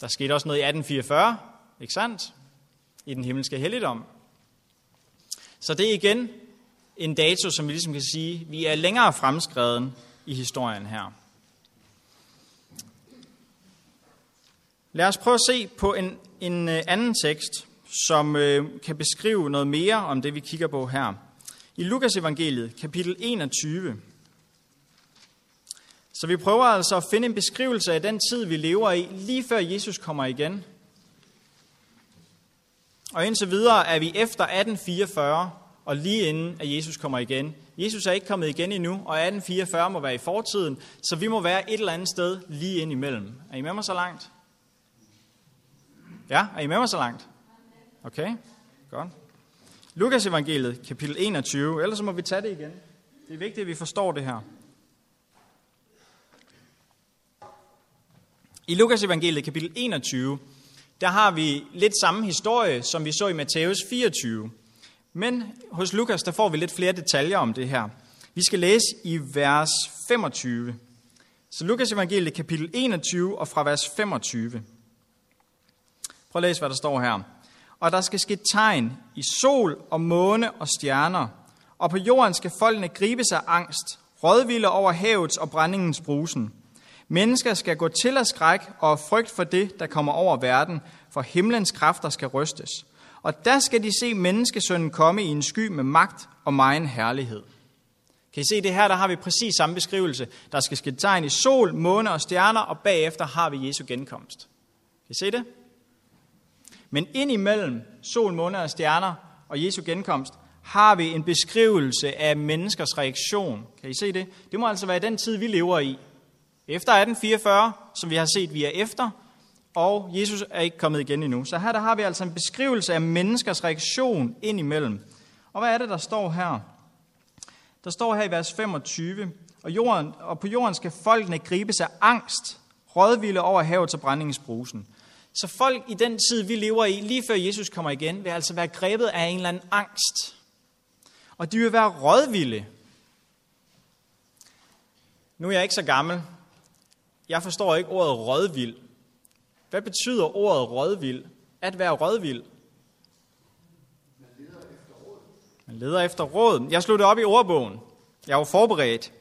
Der 0.00 0.08
skete 0.08 0.34
også 0.34 0.48
noget 0.48 0.58
i 0.58 0.62
1844, 0.62 1.38
ikke 1.80 1.92
sandt? 1.92 2.34
I 3.06 3.14
den 3.14 3.24
himmelske 3.24 3.58
helligdom. 3.58 4.04
Så 5.60 5.74
det 5.74 5.90
er 5.90 5.94
igen 5.94 6.30
en 6.96 7.14
dato, 7.14 7.50
som 7.50 7.68
vi 7.68 7.72
ligesom 7.72 7.92
kan 7.92 8.02
sige, 8.02 8.46
vi 8.50 8.64
er 8.64 8.74
længere 8.74 9.12
fremskreden 9.12 9.92
i 10.26 10.34
historien 10.34 10.86
her. 10.86 11.12
Lad 14.92 15.06
os 15.06 15.18
prøve 15.18 15.34
at 15.34 15.40
se 15.48 15.66
på 15.66 15.94
en, 15.94 16.18
en 16.40 16.68
øh, 16.68 16.82
anden 16.86 17.14
tekst, 17.22 17.66
som 18.08 18.36
øh, 18.36 18.80
kan 18.82 18.96
beskrive 18.96 19.50
noget 19.50 19.66
mere 19.66 19.96
om 19.96 20.22
det, 20.22 20.34
vi 20.34 20.40
kigger 20.40 20.66
på 20.66 20.86
her. 20.86 21.14
I 21.76 21.84
Lukas 21.84 22.16
evangeliet, 22.16 22.76
kapitel 22.80 23.16
21. 23.18 23.96
Så 26.12 26.26
vi 26.26 26.36
prøver 26.36 26.64
altså 26.64 26.96
at 26.96 27.04
finde 27.10 27.26
en 27.26 27.34
beskrivelse 27.34 27.92
af 27.92 28.02
den 28.02 28.20
tid, 28.30 28.44
vi 28.44 28.56
lever 28.56 28.92
i, 28.92 29.08
lige 29.12 29.44
før 29.44 29.58
Jesus 29.58 29.98
kommer 29.98 30.24
igen. 30.24 30.64
Og 33.16 33.26
indtil 33.26 33.50
videre 33.50 33.86
er 33.86 33.98
vi 33.98 34.12
efter 34.14 34.44
1844, 34.44 35.50
og 35.84 35.96
lige 35.96 36.28
inden 36.28 36.56
at 36.60 36.76
Jesus 36.76 36.96
kommer 36.96 37.18
igen. 37.18 37.54
Jesus 37.78 38.06
er 38.06 38.12
ikke 38.12 38.26
kommet 38.26 38.48
igen 38.48 38.72
endnu, 38.72 38.92
og 38.92 39.16
1844 39.18 39.90
må 39.90 40.00
være 40.00 40.14
i 40.14 40.18
fortiden, 40.18 40.78
så 41.02 41.16
vi 41.16 41.28
må 41.28 41.40
være 41.40 41.70
et 41.70 41.80
eller 41.80 41.92
andet 41.92 42.08
sted 42.08 42.40
lige 42.48 42.80
ind 42.80 42.92
imellem. 42.92 43.32
Er 43.52 43.56
I 43.56 43.60
med 43.60 43.72
mig 43.72 43.84
så 43.84 43.94
langt? 43.94 44.30
Ja, 46.30 46.46
er 46.56 46.60
I 46.60 46.66
med 46.66 46.78
mig 46.78 46.88
så 46.88 46.96
langt? 46.96 47.28
Okay, 48.04 48.36
godt. 48.90 49.08
Lukas 49.94 50.26
evangeliet, 50.26 50.86
kapitel 50.88 51.16
21, 51.18 51.82
ellers 51.82 51.98
så 51.98 52.04
må 52.04 52.12
vi 52.12 52.22
tage 52.22 52.42
det 52.42 52.50
igen. 52.50 52.72
Det 53.28 53.34
er 53.34 53.38
vigtigt, 53.38 53.58
at 53.58 53.66
vi 53.66 53.74
forstår 53.74 54.12
det 54.12 54.24
her. 54.24 54.40
I 58.66 58.74
Lukas 58.74 59.02
evangeliet, 59.02 59.44
kapitel 59.44 59.72
21, 59.74 60.38
der 61.00 61.08
har 61.08 61.30
vi 61.30 61.64
lidt 61.72 61.92
samme 62.00 62.24
historie, 62.24 62.82
som 62.82 63.04
vi 63.04 63.12
så 63.12 63.28
i 63.28 63.32
Matthæus 63.32 63.78
24. 63.90 64.50
Men 65.12 65.44
hos 65.72 65.92
Lukas, 65.92 66.22
der 66.22 66.32
får 66.32 66.48
vi 66.48 66.56
lidt 66.56 66.72
flere 66.72 66.92
detaljer 66.92 67.38
om 67.38 67.54
det 67.54 67.68
her. 67.68 67.88
Vi 68.34 68.44
skal 68.44 68.58
læse 68.58 68.86
i 69.04 69.18
vers 69.34 69.70
25. 70.08 70.74
Så 71.50 71.64
Lukas 71.64 71.92
evangeliet, 71.92 72.34
kapitel 72.34 72.70
21 72.74 73.38
og 73.38 73.48
fra 73.48 73.62
vers 73.62 73.80
25. 73.96 74.50
Prøv 76.30 76.40
at 76.40 76.42
læse, 76.42 76.60
hvad 76.60 76.68
der 76.68 76.76
står 76.76 77.00
her. 77.00 77.20
Og 77.80 77.92
der 77.92 78.00
skal 78.00 78.20
ske 78.20 78.38
tegn 78.52 78.92
i 79.14 79.22
sol 79.40 79.78
og 79.90 80.00
måne 80.00 80.52
og 80.52 80.68
stjerner, 80.68 81.28
og 81.78 81.90
på 81.90 81.96
jorden 81.96 82.34
skal 82.34 82.50
folkene 82.58 82.88
gribe 82.88 83.24
sig 83.24 83.42
angst, 83.46 83.98
rådvilde 84.22 84.68
over 84.68 84.92
havets 84.92 85.36
og 85.36 85.50
brændingens 85.50 86.00
brusen. 86.00 86.52
Mennesker 87.08 87.54
skal 87.54 87.76
gå 87.76 87.88
til 87.88 88.16
af 88.16 88.26
skræk 88.26 88.60
og 88.78 88.98
frygt 88.98 89.30
for 89.30 89.44
det, 89.44 89.80
der 89.80 89.86
kommer 89.86 90.12
over 90.12 90.36
verden, 90.36 90.80
for 91.10 91.20
himlens 91.20 91.70
kræfter 91.70 92.08
skal 92.08 92.28
rystes. 92.28 92.70
Og 93.22 93.44
der 93.44 93.58
skal 93.58 93.82
de 93.82 93.98
se 94.00 94.14
menneskesønnen 94.14 94.90
komme 94.90 95.22
i 95.22 95.26
en 95.26 95.42
sky 95.42 95.68
med 95.68 95.84
magt 95.84 96.28
og 96.44 96.54
megen 96.54 96.86
herlighed. 96.86 97.42
Kan 98.34 98.40
I 98.40 98.44
se 98.54 98.60
det 98.60 98.74
her, 98.74 98.88
der 98.88 98.94
har 98.94 99.08
vi 99.08 99.16
præcis 99.16 99.54
samme 99.56 99.74
beskrivelse. 99.74 100.28
Der 100.52 100.60
skal 100.60 100.76
ske 100.76 100.92
tegn 100.92 101.24
i 101.24 101.28
sol, 101.28 101.74
måne 101.74 102.10
og 102.10 102.20
stjerner, 102.20 102.60
og 102.60 102.78
bagefter 102.78 103.26
har 103.26 103.50
vi 103.50 103.66
Jesu 103.66 103.84
genkomst. 103.88 104.48
Kan 105.06 105.10
I 105.10 105.14
se 105.18 105.30
det? 105.30 105.44
Men 106.90 107.06
ind 107.14 107.32
imellem 107.32 107.82
sol, 108.02 108.32
måne 108.32 108.58
og 108.58 108.70
stjerner 108.70 109.14
og 109.48 109.64
Jesu 109.64 109.82
genkomst, 109.86 110.34
har 110.62 110.94
vi 110.94 111.06
en 111.06 111.22
beskrivelse 111.22 112.20
af 112.20 112.36
menneskers 112.36 112.98
reaktion. 112.98 113.66
Kan 113.80 113.90
I 113.90 113.94
se 113.94 114.12
det? 114.12 114.26
Det 114.52 114.60
må 114.60 114.68
altså 114.68 114.86
være 114.86 114.98
den 114.98 115.16
tid, 115.16 115.36
vi 115.36 115.46
lever 115.46 115.78
i. 115.78 115.98
Efter 116.68 116.92
1844, 116.92 117.72
som 117.94 118.10
vi 118.10 118.16
har 118.16 118.26
set, 118.34 118.54
vi 118.54 118.64
er 118.64 118.68
efter, 118.68 119.10
og 119.74 120.10
Jesus 120.12 120.44
er 120.50 120.60
ikke 120.60 120.78
kommet 120.78 121.00
igen 121.00 121.22
endnu. 121.22 121.44
Så 121.44 121.58
her 121.58 121.72
der 121.72 121.80
har 121.80 121.94
vi 121.94 122.02
altså 122.02 122.24
en 122.24 122.34
beskrivelse 122.34 122.94
af 122.94 123.00
menneskers 123.00 123.64
reaktion 123.64 124.36
indimellem. 124.42 125.00
Og 125.52 125.60
hvad 125.60 125.74
er 125.74 125.78
det, 125.78 125.88
der 125.88 125.96
står 125.96 126.30
her? 126.30 126.60
Der 127.84 127.90
står 127.90 128.14
her 128.14 128.22
i 128.22 128.30
vers 128.30 128.52
25, 128.52 129.32
og, 129.62 129.70
jorden, 129.70 130.12
og 130.20 130.40
på 130.40 130.46
jorden 130.46 130.74
skal 130.74 130.90
folkene 131.04 131.38
gribe 131.38 131.72
sig 131.72 131.88
angst, 132.00 132.60
rådvilde 132.96 133.40
over 133.40 133.62
havet 133.62 133.90
til 133.90 133.98
brændingsbrusen. 133.98 134.86
Så 135.34 135.46
folk 135.46 135.84
i 135.88 135.94
den 135.94 136.18
tid, 136.30 136.42
vi 136.42 136.56
lever 136.56 136.84
i, 136.84 137.00
lige 137.00 137.22
før 137.26 137.34
Jesus 137.34 137.68
kommer 137.68 137.90
igen, 137.90 138.24
vil 138.24 138.30
altså 138.30 138.54
være 138.54 138.68
grebet 138.68 139.06
af 139.06 139.24
en 139.24 139.36
eller 139.36 139.48
anden 139.48 139.62
angst. 139.70 140.36
Og 141.38 141.52
de 141.52 141.58
vil 141.58 141.72
være 141.72 141.88
rådvilde. 141.88 142.66
Nu 145.38 145.48
er 145.48 145.52
jeg 145.52 145.62
ikke 145.62 145.74
så 145.74 145.82
gammel, 145.82 146.22
jeg 147.28 147.42
forstår 147.42 147.74
ikke 147.74 147.90
ordet 147.90 148.18
rådvild. 148.18 148.76
Hvad 149.70 149.82
betyder 149.82 150.36
ordet 150.36 150.70
rådvild? 150.70 151.24
At 151.60 151.78
være 151.78 151.90
rådvild? 151.90 152.42
Man 154.18 154.28
leder 154.38 154.60
efter 154.60 154.94
råd. 155.04 155.18
Man 155.66 155.76
leder 155.76 156.00
efter 156.00 156.24
råd. 156.24 156.66
Jeg 156.70 156.82
slog 156.82 156.98
det 156.98 157.06
op 157.06 157.18
i 157.18 157.24
ordbogen. 157.24 157.80
Jeg 158.26 158.38
var 158.38 158.44
forberedt. 158.44 159.12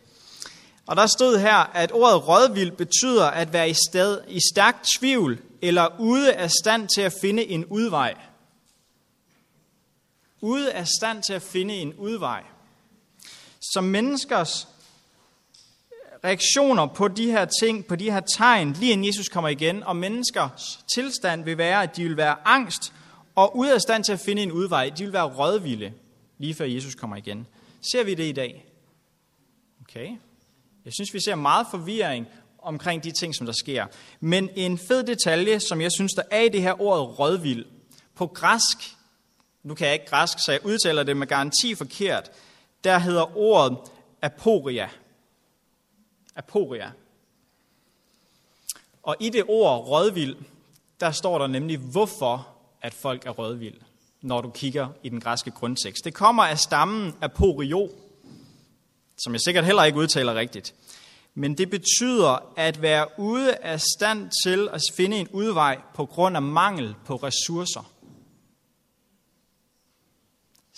Og 0.88 0.96
der 0.96 1.08
stod 1.08 1.38
her, 1.38 1.56
at 1.56 1.92
ordet 1.92 2.28
rådvild 2.28 2.72
betyder 2.72 3.26
at 3.26 3.54
være 3.54 3.70
i, 3.70 3.76
sted, 3.90 4.22
i 4.28 4.40
stærk 4.54 4.84
tvivl 5.00 5.42
eller 5.62 6.00
ude 6.00 6.34
af 6.34 6.52
stand 6.52 6.90
til 6.96 7.02
at 7.02 7.14
finde 7.22 7.46
en 7.46 7.66
udvej. 7.66 8.16
Ude 10.42 10.74
af 10.74 10.88
stand 10.88 11.24
til 11.24 11.34
at 11.34 11.42
finde 11.42 11.74
en 11.74 11.94
udvej. 11.94 12.44
Som 13.74 13.84
menneskers 13.84 14.68
reaktioner 16.26 16.86
på 16.86 17.08
de 17.08 17.32
her 17.32 17.46
ting, 17.62 17.86
på 17.86 17.96
de 17.96 18.12
her 18.12 18.20
tegn, 18.38 18.74
lige 18.74 18.92
inden 18.92 19.08
Jesus 19.08 19.30
kommer 19.30 19.50
igen, 19.50 19.84
og 19.84 19.96
menneskers 19.96 20.80
tilstand 20.96 21.44
vil 21.44 21.58
være, 21.58 21.84
at 21.84 21.96
de 21.96 22.04
vil 22.04 22.18
være 22.18 22.36
angst 22.46 22.94
og 23.36 23.58
ude 23.58 23.74
af 23.74 23.82
stand 23.82 24.04
til 24.04 24.14
at 24.14 24.20
finde 24.20 24.44
en 24.44 24.52
udvej. 24.52 24.90
De 24.90 25.04
vil 25.04 25.14
være 25.14 25.24
rådvilde, 25.24 25.94
lige 26.38 26.54
før 26.54 26.66
Jesus 26.66 26.96
kommer 26.96 27.16
igen. 27.16 27.48
Ser 27.92 28.04
vi 28.04 28.14
det 28.14 28.24
i 28.24 28.32
dag? 28.32 28.66
Okay. 29.82 30.10
Jeg 30.86 30.94
synes, 30.94 31.14
vi 31.14 31.20
ser 31.26 31.36
meget 31.36 31.68
forvirring 31.72 32.28
omkring 32.60 33.04
de 33.04 33.12
ting, 33.12 33.36
som 33.36 33.46
der 33.46 33.54
sker. 33.54 33.86
Men 34.20 34.50
en 34.56 34.78
fed 34.78 35.04
detalje, 35.04 35.60
som 35.60 35.82
jeg 35.82 35.92
synes, 35.92 36.14
der 36.14 36.24
er 36.32 36.42
i 36.42 36.50
det 36.50 36.62
her 36.62 36.82
ord 36.82 37.20
rådvild. 37.20 37.66
På 38.16 38.28
græsk, 38.28 38.96
nu 39.64 39.76
kan 39.76 39.88
jeg 39.88 39.94
ikke 39.94 40.06
græsk, 40.06 40.38
så 40.46 40.52
jeg 40.52 40.66
udtaler 40.66 41.04
det 41.04 41.18
med 41.18 41.28
garanti 41.28 41.76
forkert, 41.76 42.32
der 42.84 43.00
hedder 43.00 43.38
ordet 43.38 43.78
aporia. 44.22 44.90
Aporia. 46.36 46.92
Og 49.04 49.16
i 49.20 49.30
det 49.30 49.44
ord 49.48 49.88
rødvild, 49.88 50.36
der 51.00 51.12
står 51.12 51.40
der 51.40 51.48
nemlig, 51.48 51.78
hvorfor 51.78 52.48
at 52.82 52.94
folk 52.94 53.26
er 53.26 53.32
rødvild, 53.32 53.82
når 54.22 54.42
du 54.42 54.50
kigger 54.50 54.88
i 55.04 55.10
den 55.10 55.20
græske 55.20 55.52
grundtekst. 55.52 56.06
Det 56.06 56.14
kommer 56.14 56.44
af 56.44 56.60
stammen 56.60 57.14
aporio, 57.22 57.90
som 59.18 59.34
jeg 59.34 59.42
sikkert 59.42 59.66
heller 59.66 59.84
ikke 59.84 59.98
udtaler 59.98 60.36
rigtigt. 60.36 60.76
Men 61.34 61.58
det 61.58 61.70
betyder 61.70 62.54
at 62.58 62.82
være 62.82 63.08
ude 63.18 63.56
af 63.56 63.82
stand 63.82 64.32
til 64.46 64.70
at 64.72 64.82
finde 64.96 65.18
en 65.18 65.28
udvej 65.28 65.82
på 65.96 66.06
grund 66.06 66.36
af 66.36 66.42
mangel 66.42 66.96
på 67.06 67.16
ressourcer. 67.16 67.92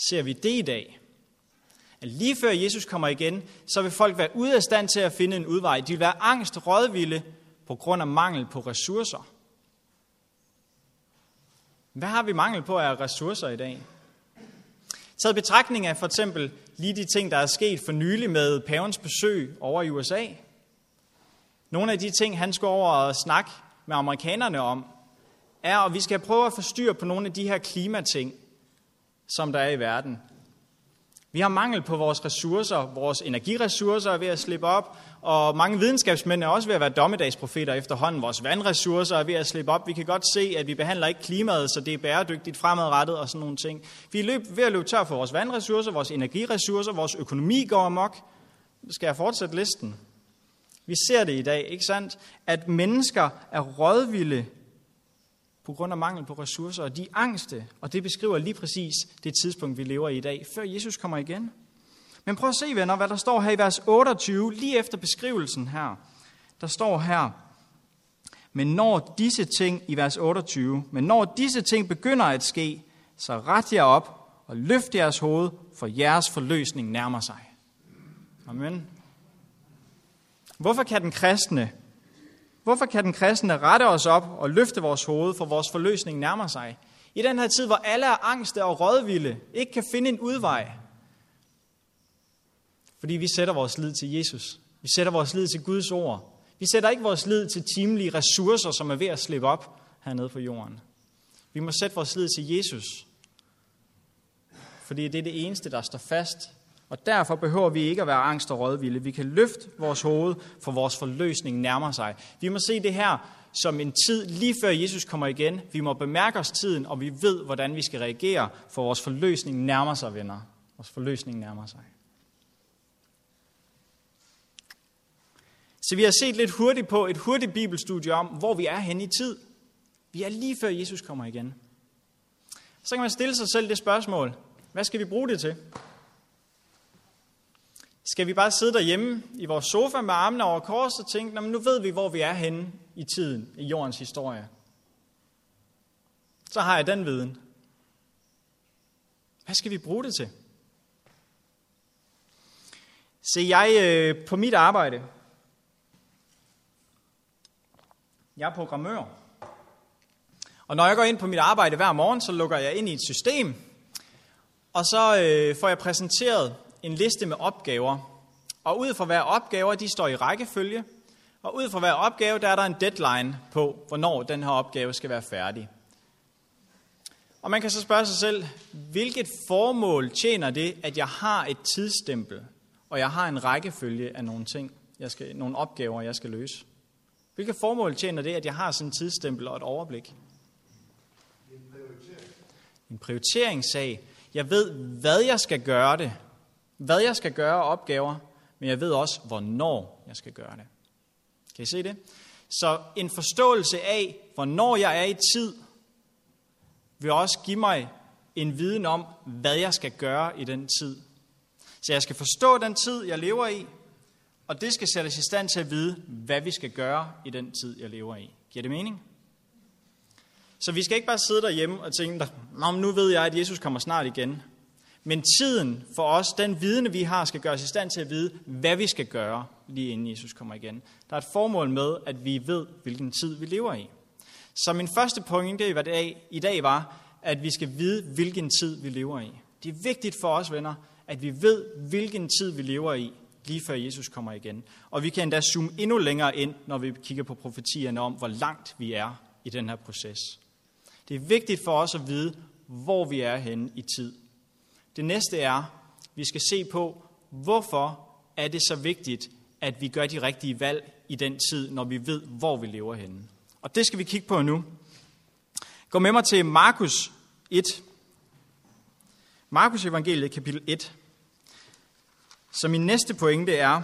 Ser 0.10 0.22
vi 0.22 0.34
det 0.34 0.60
i 0.60 0.62
dag? 0.62 0.97
At 2.02 2.08
lige 2.08 2.36
før 2.36 2.52
Jesus 2.52 2.86
kommer 2.86 3.08
igen, 3.08 3.44
så 3.66 3.82
vil 3.82 3.92
folk 3.92 4.18
være 4.18 4.36
ude 4.36 4.56
af 4.56 4.64
stand 4.64 4.88
til 4.88 5.00
at 5.00 5.14
finde 5.14 5.38
en 5.38 5.46
udvej. 5.46 5.80
De 5.80 5.94
vil 5.94 6.00
være 6.00 6.22
angst, 6.22 6.68
rådvilde 6.68 7.22
på 7.68 7.76
grund 7.76 8.02
af 8.02 8.08
mangel 8.08 8.46
på 8.52 8.60
ressourcer. 8.60 9.28
Hvad 11.94 12.10
har 12.10 12.24
vi 12.24 12.34
mangel 12.34 12.64
på 12.64 12.78
af 12.80 13.00
ressourcer 13.00 13.48
i 13.48 13.56
dag? 13.56 13.80
Taget 15.24 15.36
betragtning 15.36 15.88
af 15.88 15.98
for 15.98 16.06
eksempel 16.06 16.52
lige 16.78 16.96
de 16.96 17.06
ting, 17.06 17.32
der 17.32 17.38
er 17.38 17.46
sket 17.46 17.80
for 17.86 17.92
nylig 17.92 18.30
med 18.30 18.60
pavens 18.60 18.98
besøg 18.98 19.58
over 19.62 19.82
i 19.82 19.90
USA. 19.90 20.26
Nogle 21.70 21.92
af 21.92 22.00
de 22.00 22.10
ting, 22.10 22.38
han 22.38 22.54
skal 22.54 22.66
over 22.66 22.90
og 22.90 23.16
snakke 23.16 23.52
med 23.86 23.96
amerikanerne 23.96 24.62
om, 24.62 24.86
er, 25.64 25.78
at 25.78 25.94
vi 25.94 26.02
skal 26.02 26.20
prøve 26.20 26.46
at 26.46 26.54
forstyrre 26.54 26.94
på 26.94 27.06
nogle 27.06 27.28
af 27.28 27.34
de 27.34 27.48
her 27.48 27.58
klimating, 27.58 28.34
som 29.28 29.52
der 29.52 29.60
er 29.60 29.70
i 29.70 29.80
verden. 29.80 30.20
Vi 31.38 31.42
har 31.42 31.48
mangel 31.48 31.82
på 31.82 31.98
vores 31.98 32.26
ressourcer, 32.26 32.94
vores 32.94 33.22
energiressourcer 33.22 34.12
er 34.12 34.18
ved 34.18 34.28
at 34.28 34.40
slippe 34.40 34.68
op, 34.68 34.98
og 35.22 35.58
mange 35.58 35.80
videnskabsmænd 35.80 36.44
er 36.44 36.48
også 36.48 36.68
ved 36.68 36.76
at 36.76 36.82
være 36.82 36.90
dommedagsprofeter 36.90 37.74
efterhånden. 37.74 38.22
Vores 38.22 38.44
vandressourcer 38.44 39.18
er 39.18 39.24
ved 39.24 39.34
at 39.34 39.48
slippe 39.48 39.72
op. 39.72 39.88
Vi 39.88 39.94
kan 39.94 40.06
godt 40.06 40.34
se, 40.34 40.56
at 40.58 40.68
vi 40.68 40.76
behandler 40.76 41.08
ikke 41.08 41.22
klimaet, 41.22 41.70
så 41.70 41.82
det 41.82 41.94
er 41.94 41.98
bæredygtigt 41.98 42.58
fremadrettet 42.58 43.18
og 43.18 43.30
sådan 43.30 43.40
nogle 43.40 43.56
ting. 43.56 43.82
Vi 44.12 44.20
er 44.20 44.40
ved 44.50 44.64
at 44.64 44.72
løbe 44.72 44.84
tør 44.84 45.04
for 45.04 45.16
vores 45.16 45.34
vandressourcer, 45.34 45.92
vores 45.92 46.12
energiressourcer, 46.12 46.94
vores 46.94 47.16
økonomi 47.16 47.66
går 47.66 47.82
amok. 47.82 48.18
Skal 48.90 49.08
jeg 49.08 49.16
fortsætte 49.16 49.56
listen? 49.56 49.96
Vi 50.86 50.96
ser 51.08 51.24
det 51.24 51.34
i 51.34 51.42
dag, 51.42 51.68
ikke 51.70 51.86
sandt? 51.86 52.18
At 52.48 52.68
mennesker 52.68 53.30
er 53.52 53.62
rådvilde 53.62 54.46
på 55.68 55.74
grund 55.74 55.94
af 55.94 55.98
mangel 55.98 56.26
på 56.26 56.34
ressourcer, 56.34 56.84
og 56.84 56.98
de 56.98 57.02
er 57.02 57.08
angste, 57.14 57.66
og 57.82 57.94
det 57.94 58.04
beskriver 58.04 58.38
lige 58.38 58.54
præcis 58.54 58.94
det 59.24 59.34
tidspunkt, 59.44 59.78
vi 59.78 59.84
lever 59.84 60.10
i 60.10 60.18
i 60.18 60.22
dag, 60.22 60.46
før 60.56 60.64
Jesus 60.64 60.98
kommer 60.98 61.18
igen. 61.18 61.52
Men 62.26 62.36
prøv 62.36 62.50
at 62.50 62.56
se, 62.56 62.76
venner, 62.76 62.96
hvad 62.96 63.08
der 63.08 63.16
står 63.16 63.42
her 63.42 63.52
i 63.52 63.58
vers 63.58 63.82
28, 63.88 64.54
lige 64.54 64.78
efter 64.80 64.98
beskrivelsen 64.98 65.68
her. 65.68 65.96
Der 66.62 66.68
står 66.68 66.98
her, 67.00 67.30
men 68.54 68.76
når 68.76 69.16
disse 69.18 69.46
ting, 69.58 69.82
i 69.88 69.98
vers 69.98 70.18
28, 70.18 70.84
men 70.92 71.04
når 71.04 71.34
disse 71.38 71.62
ting 71.62 71.88
begynder 71.88 72.26
at 72.26 72.44
ske, 72.44 72.84
så 73.18 73.40
ret 73.40 73.74
jer 73.74 73.84
op 73.84 74.32
og 74.46 74.58
løft 74.58 74.96
jeres 74.96 75.20
hoved, 75.20 75.50
for 75.76 75.88
jeres 75.88 76.30
forløsning 76.30 76.92
nærmer 76.92 77.20
sig. 77.20 77.54
Amen. 78.48 78.88
Hvorfor 80.58 80.84
kan 80.84 81.02
den 81.02 81.12
kristne 81.12 81.72
Hvorfor 82.68 82.86
kan 82.86 83.04
den 83.04 83.14
kristne 83.14 83.58
rette 83.58 83.88
os 83.88 84.06
op 84.06 84.24
og 84.40 84.50
løfte 84.50 84.82
vores 84.82 85.04
hoved, 85.04 85.34
for 85.34 85.46
vores 85.46 85.68
forløsning 85.72 86.20
nærmer 86.20 86.48
sig? 86.48 86.78
I 87.16 87.22
den 87.22 87.40
her 87.40 87.48
tid, 87.48 87.66
hvor 87.66 87.76
alle 87.76 88.06
er 88.06 88.26
angste 88.26 88.66
og 88.66 88.80
rådvilde, 88.80 89.38
ikke 89.54 89.72
kan 89.72 89.84
finde 89.92 90.10
en 90.10 90.20
udvej. 90.20 90.72
Fordi 93.00 93.14
vi 93.14 93.28
sætter 93.36 93.54
vores 93.54 93.78
lid 93.78 93.94
til 93.94 94.12
Jesus. 94.12 94.60
Vi 94.82 94.90
sætter 94.96 95.12
vores 95.12 95.34
lid 95.34 95.48
til 95.48 95.64
Guds 95.64 95.92
ord. 95.92 96.42
Vi 96.60 96.66
sætter 96.72 96.90
ikke 96.90 97.04
vores 97.04 97.26
lid 97.26 97.50
til 97.50 97.64
timelige 97.76 98.10
ressourcer, 98.14 98.72
som 98.72 98.92
er 98.92 98.96
ved 98.96 99.08
at 99.08 99.20
slippe 99.20 99.48
op 99.48 99.82
hernede 100.02 100.30
på 100.30 100.40
jorden. 100.40 100.80
Vi 101.54 101.60
må 101.60 101.72
sætte 101.72 101.96
vores 101.96 102.16
lid 102.16 102.28
til 102.38 102.56
Jesus. 102.56 102.84
Fordi 104.84 105.08
det 105.08 105.20
er 105.20 105.24
det 105.24 105.46
eneste, 105.46 105.70
der 105.70 105.82
står 105.82 106.00
fast 106.10 106.38
og 106.90 107.06
derfor 107.06 107.36
behøver 107.36 107.70
vi 107.70 107.82
ikke 107.82 108.02
at 108.02 108.08
være 108.08 108.22
angst 108.22 108.52
og 108.52 108.60
rådvilde. 108.60 109.04
Vi 109.04 109.12
kan 109.12 109.26
løfte 109.26 109.70
vores 109.78 110.02
hoved, 110.02 110.36
for 110.64 110.72
vores 110.72 110.98
forløsning 110.98 111.62
nærmer 111.62 111.92
sig. 111.92 112.16
Vi 112.42 112.50
må 112.50 112.60
se 112.68 112.80
det 112.80 112.94
her 112.94 113.18
som 113.62 113.80
en 113.80 113.94
tid 114.08 114.26
lige 114.26 114.56
før 114.64 114.70
Jesus 114.70 115.06
kommer 115.06 115.28
igen. 115.28 115.62
Vi 115.72 115.80
må 115.80 115.94
bemærke 115.94 116.40
os 116.40 116.52
tiden, 116.52 116.86
og 116.86 117.00
vi 117.00 117.14
ved, 117.22 117.44
hvordan 117.46 117.76
vi 117.76 117.82
skal 117.82 118.00
reagere, 118.00 118.50
for 118.70 118.84
vores 118.84 119.02
forløsning 119.02 119.66
nærmer 119.66 119.94
sig, 119.94 120.14
venner. 120.14 120.42
Vores 120.78 120.90
forløsning 120.90 121.40
nærmer 121.40 121.66
sig. 121.66 121.80
Så 125.82 125.96
vi 125.96 126.04
har 126.04 126.14
set 126.20 126.36
lidt 126.36 126.52
hurtigt 126.52 126.88
på 126.88 127.08
et 127.08 127.18
hurtigt 127.18 127.54
bibelstudie 127.54 128.14
om, 128.14 128.26
hvor 128.28 128.54
vi 128.54 128.66
er 128.66 128.80
henne 128.80 129.04
i 129.04 129.08
tid. 129.08 129.38
Vi 130.12 130.24
er 130.24 130.30
lige 130.30 130.58
før 130.62 130.70
Jesus 130.70 131.02
kommer 131.02 131.26
igen. 131.26 131.54
Så 132.84 132.96
kan 132.96 133.02
man 133.02 133.10
stille 133.10 133.36
sig 133.36 133.48
selv 133.52 133.70
det 133.70 133.78
spørgsmål, 133.78 134.34
hvad 134.74 134.84
skal 134.84 135.00
vi 135.00 135.06
bruge 135.06 135.30
det 135.30 135.40
til? 135.40 135.56
Skal 138.12 138.28
vi 138.28 138.34
bare 138.34 138.52
sidde 138.52 138.74
derhjemme 138.74 139.24
i 139.34 139.46
vores 139.46 139.66
sofa 139.66 140.02
med 140.02 140.14
armene 140.14 140.44
over 140.44 140.60
kors 140.60 141.00
og 141.00 141.12
tænke, 141.12 141.42
nu 141.42 141.60
ved 141.60 141.82
vi, 141.82 141.90
hvor 141.90 142.10
vi 142.10 142.22
er 142.22 142.34
henne 142.34 142.72
i 142.96 143.04
tiden, 143.04 143.54
i 143.58 143.66
jordens 143.66 144.00
historie. 144.00 144.50
Så 146.52 146.62
har 146.62 146.76
jeg 146.76 146.88
den 146.88 147.06
viden. 147.06 147.38
Hvad 149.46 149.56
skal 149.56 149.72
vi 149.72 149.78
bruge 149.78 150.04
det 150.04 150.16
til? 150.16 150.30
Se, 153.34 153.46
jeg 153.50 153.78
øh, 153.82 154.26
på 154.26 154.36
mit 154.36 154.54
arbejde, 154.54 155.04
jeg 158.38 158.50
er 158.50 158.56
programmør. 158.56 159.04
Og 160.68 160.76
når 160.76 160.88
jeg 160.88 160.96
går 160.96 161.04
ind 161.04 161.18
på 161.18 161.28
mit 161.28 161.40
arbejde 161.40 161.76
hver 161.76 161.92
morgen, 161.94 162.22
så 162.22 162.32
lukker 162.32 162.58
jeg 162.58 162.76
ind 162.76 162.90
i 162.90 162.94
et 162.94 163.02
system, 163.06 163.56
og 164.74 164.86
så 164.86 165.22
øh, 165.22 165.56
får 165.56 165.68
jeg 165.68 165.78
præsenteret 165.78 166.56
en 166.84 166.94
liste 166.94 167.26
med 167.26 167.36
opgaver. 167.40 168.24
Og 168.64 168.80
ud 168.80 168.94
fra 168.94 169.06
hver 169.06 169.20
opgave, 169.20 169.76
de 169.76 169.90
står 169.90 170.08
i 170.08 170.16
rækkefølge. 170.16 170.84
Og 171.44 171.56
ud 171.56 171.70
fra 171.70 171.80
hver 171.80 171.92
opgave, 171.92 172.40
der 172.40 172.48
er 172.48 172.56
der 172.56 172.64
en 172.64 172.76
deadline 172.82 173.40
på, 173.52 173.86
hvornår 173.88 174.24
den 174.24 174.44
her 174.44 174.50
opgave 174.50 174.94
skal 174.94 175.10
være 175.10 175.22
færdig. 175.22 175.70
Og 177.42 177.52
man 177.52 177.62
kan 177.62 177.70
så 177.70 177.82
spørge 177.82 178.06
sig 178.06 178.16
selv, 178.16 178.46
hvilket 178.72 179.28
formål 179.48 180.10
tjener 180.10 180.50
det, 180.50 180.78
at 180.84 180.98
jeg 180.98 181.08
har 181.08 181.46
et 181.46 181.58
tidsstempel, 181.76 182.42
og 182.90 183.00
jeg 183.00 183.12
har 183.12 183.28
en 183.28 183.44
rækkefølge 183.44 184.18
af 184.18 184.26
nogle 184.26 184.46
ting, 184.46 184.72
jeg 185.00 185.12
skal, 185.12 185.36
nogle 185.36 185.58
opgaver, 185.58 186.02
jeg 186.02 186.16
skal 186.16 186.30
løse? 186.30 186.66
Hvilket 187.36 187.56
formål 187.62 187.96
tjener 187.96 188.22
det, 188.22 188.34
at 188.34 188.46
jeg 188.46 188.56
har 188.56 188.72
sådan 188.72 188.88
en 188.88 188.92
tidsstempel 188.92 189.48
og 189.48 189.56
et 189.56 189.64
overblik? 189.64 190.16
En 191.52 191.62
prioritering. 191.72 192.32
En 192.92 192.98
prioriteringssag. 192.98 194.00
Jeg 194.34 194.50
ved, 194.50 194.72
hvad 194.74 195.20
jeg 195.20 195.40
skal 195.40 195.62
gøre 195.62 195.98
det, 195.98 196.12
hvad 196.78 197.00
jeg 197.00 197.16
skal 197.16 197.34
gøre 197.34 197.64
opgaver, 197.64 198.16
men 198.60 198.70
jeg 198.70 198.80
ved 198.80 198.92
også, 198.92 199.20
hvornår 199.20 200.04
jeg 200.08 200.16
skal 200.16 200.32
gøre 200.32 200.56
det. 200.56 200.66
Kan 201.56 201.64
I 201.64 201.66
se 201.66 201.84
det? 201.84 201.98
Så 202.50 202.80
en 202.96 203.10
forståelse 203.10 203.82
af, 203.82 204.18
hvornår 204.36 204.76
jeg 204.76 205.00
er 205.00 205.04
i 205.04 205.16
tid, 205.34 205.56
vil 207.00 207.12
også 207.12 207.40
give 207.46 207.60
mig 207.60 207.90
en 208.36 208.58
viden 208.58 208.86
om, 208.86 209.06
hvad 209.26 209.56
jeg 209.56 209.74
skal 209.74 209.92
gøre 209.92 210.40
i 210.40 210.44
den 210.44 210.68
tid. 210.80 210.98
Så 211.82 211.94
jeg 211.94 212.02
skal 212.02 212.16
forstå 212.16 212.58
den 212.58 212.76
tid, 212.76 213.04
jeg 213.04 213.20
lever 213.20 213.48
i, 213.48 213.66
og 214.48 214.62
det 214.62 214.74
skal 214.74 214.88
sættes 214.94 215.18
i 215.18 215.22
stand 215.30 215.50
til 215.50 215.60
at 215.60 215.72
vide, 215.72 216.04
hvad 216.08 216.42
vi 216.42 216.52
skal 216.52 216.70
gøre 216.70 217.12
i 217.26 217.30
den 217.30 217.52
tid, 217.52 217.80
jeg 217.80 217.90
lever 217.90 218.16
i. 218.16 218.32
Giver 218.50 218.62
det 218.62 218.72
mening? 218.72 219.02
Så 220.60 220.72
vi 220.72 220.84
skal 220.84 220.96
ikke 220.96 221.08
bare 221.08 221.20
sidde 221.20 221.42
derhjemme 221.42 221.82
og 221.82 221.96
tænke, 221.96 222.28
nu 222.74 222.92
ved 222.92 223.12
jeg, 223.12 223.26
at 223.26 223.38
Jesus 223.38 223.60
kommer 223.60 223.80
snart 223.80 224.06
igen. 224.06 224.42
Men 225.08 225.24
tiden 225.40 225.84
for 225.96 226.04
os, 226.04 226.28
den 226.38 226.62
viden 226.62 226.94
vi 226.94 227.04
har, 227.04 227.26
skal 227.26 227.42
gøre 227.42 227.54
os 227.54 227.64
i 227.64 227.68
stand 227.68 227.90
til 227.90 228.02
at 228.02 228.10
vide, 228.10 228.32
hvad 228.46 228.76
vi 228.76 228.88
skal 228.88 229.06
gøre, 229.06 229.46
lige 229.68 229.90
inden 229.90 230.10
Jesus 230.10 230.34
kommer 230.34 230.56
igen. 230.56 230.82
Der 231.10 231.16
er 231.16 231.18
et 231.18 231.28
formål 231.34 231.70
med, 231.70 231.96
at 232.06 232.26
vi 232.26 232.42
ved, 232.46 232.66
hvilken 232.84 233.12
tid 233.12 233.36
vi 233.36 233.46
lever 233.46 233.74
i. 233.74 233.90
Så 234.56 234.74
min 234.74 234.88
første 234.88 235.22
pointe 235.22 235.70
i 236.32 236.40
dag 236.40 236.64
var, 236.64 236.98
at 237.22 237.44
vi 237.44 237.52
skal 237.52 237.78
vide, 237.78 238.04
hvilken 238.04 238.50
tid 238.60 238.82
vi 238.82 238.90
lever 238.90 239.20
i. 239.20 239.32
Det 239.64 239.70
er 239.70 239.84
vigtigt 239.84 240.16
for 240.22 240.30
os, 240.30 240.52
venner, 240.52 240.74
at 241.08 241.22
vi 241.22 241.42
ved, 241.42 241.66
hvilken 241.90 242.30
tid 242.40 242.52
vi 242.52 242.62
lever 242.62 242.94
i, 242.94 243.14
lige 243.46 243.62
før 243.68 243.74
Jesus 243.74 244.08
kommer 244.08 244.32
igen. 244.32 244.64
Og 244.92 245.04
vi 245.04 245.10
kan 245.10 245.24
endda 245.24 245.42
zoome 245.42 245.70
endnu 245.78 245.98
længere 245.98 246.38
ind, 246.38 246.54
når 246.66 246.78
vi 246.78 246.94
kigger 247.04 247.24
på 247.24 247.34
profetierne 247.34 248.02
om, 248.02 248.14
hvor 248.14 248.28
langt 248.28 248.76
vi 248.78 248.94
er 248.94 249.22
i 249.46 249.50
den 249.50 249.70
her 249.70 249.76
proces. 249.76 250.20
Det 251.10 251.16
er 251.16 251.20
vigtigt 251.20 251.64
for 251.64 251.72
os 251.72 251.96
at 251.96 252.08
vide, 252.08 252.34
hvor 252.68 253.06
vi 253.06 253.22
er 253.22 253.38
henne 253.38 253.70
i 253.76 253.82
tid. 253.82 254.14
Det 254.98 255.06
næste 255.06 255.40
er, 255.40 255.64
vi 256.16 256.26
skal 256.26 256.42
se 256.50 256.66
på, 256.66 257.04
hvorfor 257.30 258.00
er 258.38 258.48
det 258.48 258.62
så 258.68 258.76
vigtigt, 258.76 259.30
at 259.62 259.82
vi 259.82 259.88
gør 259.88 260.08
de 260.08 260.22
rigtige 260.22 260.60
valg 260.60 260.92
i 261.10 261.16
den 261.16 261.40
tid, 261.50 261.72
når 261.72 261.84
vi 261.84 262.08
ved, 262.08 262.22
hvor 262.22 262.58
vi 262.58 262.68
lever 262.68 262.96
henne. 262.96 263.20
Og 263.62 263.76
det 263.76 263.86
skal 263.86 264.00
vi 264.00 264.04
kigge 264.04 264.28
på 264.28 264.42
nu. 264.42 264.64
Gå 265.90 266.00
med 266.00 266.12
mig 266.12 266.24
til 266.24 266.46
Markus 266.46 267.12
1. 267.52 267.84
Markus 269.50 269.86
evangeliet 269.86 270.32
kapitel 270.32 270.62
1. 270.68 270.94
Så 272.52 272.68
min 272.68 272.86
næste 272.86 273.14
pointe 273.14 273.56
er, 273.56 273.82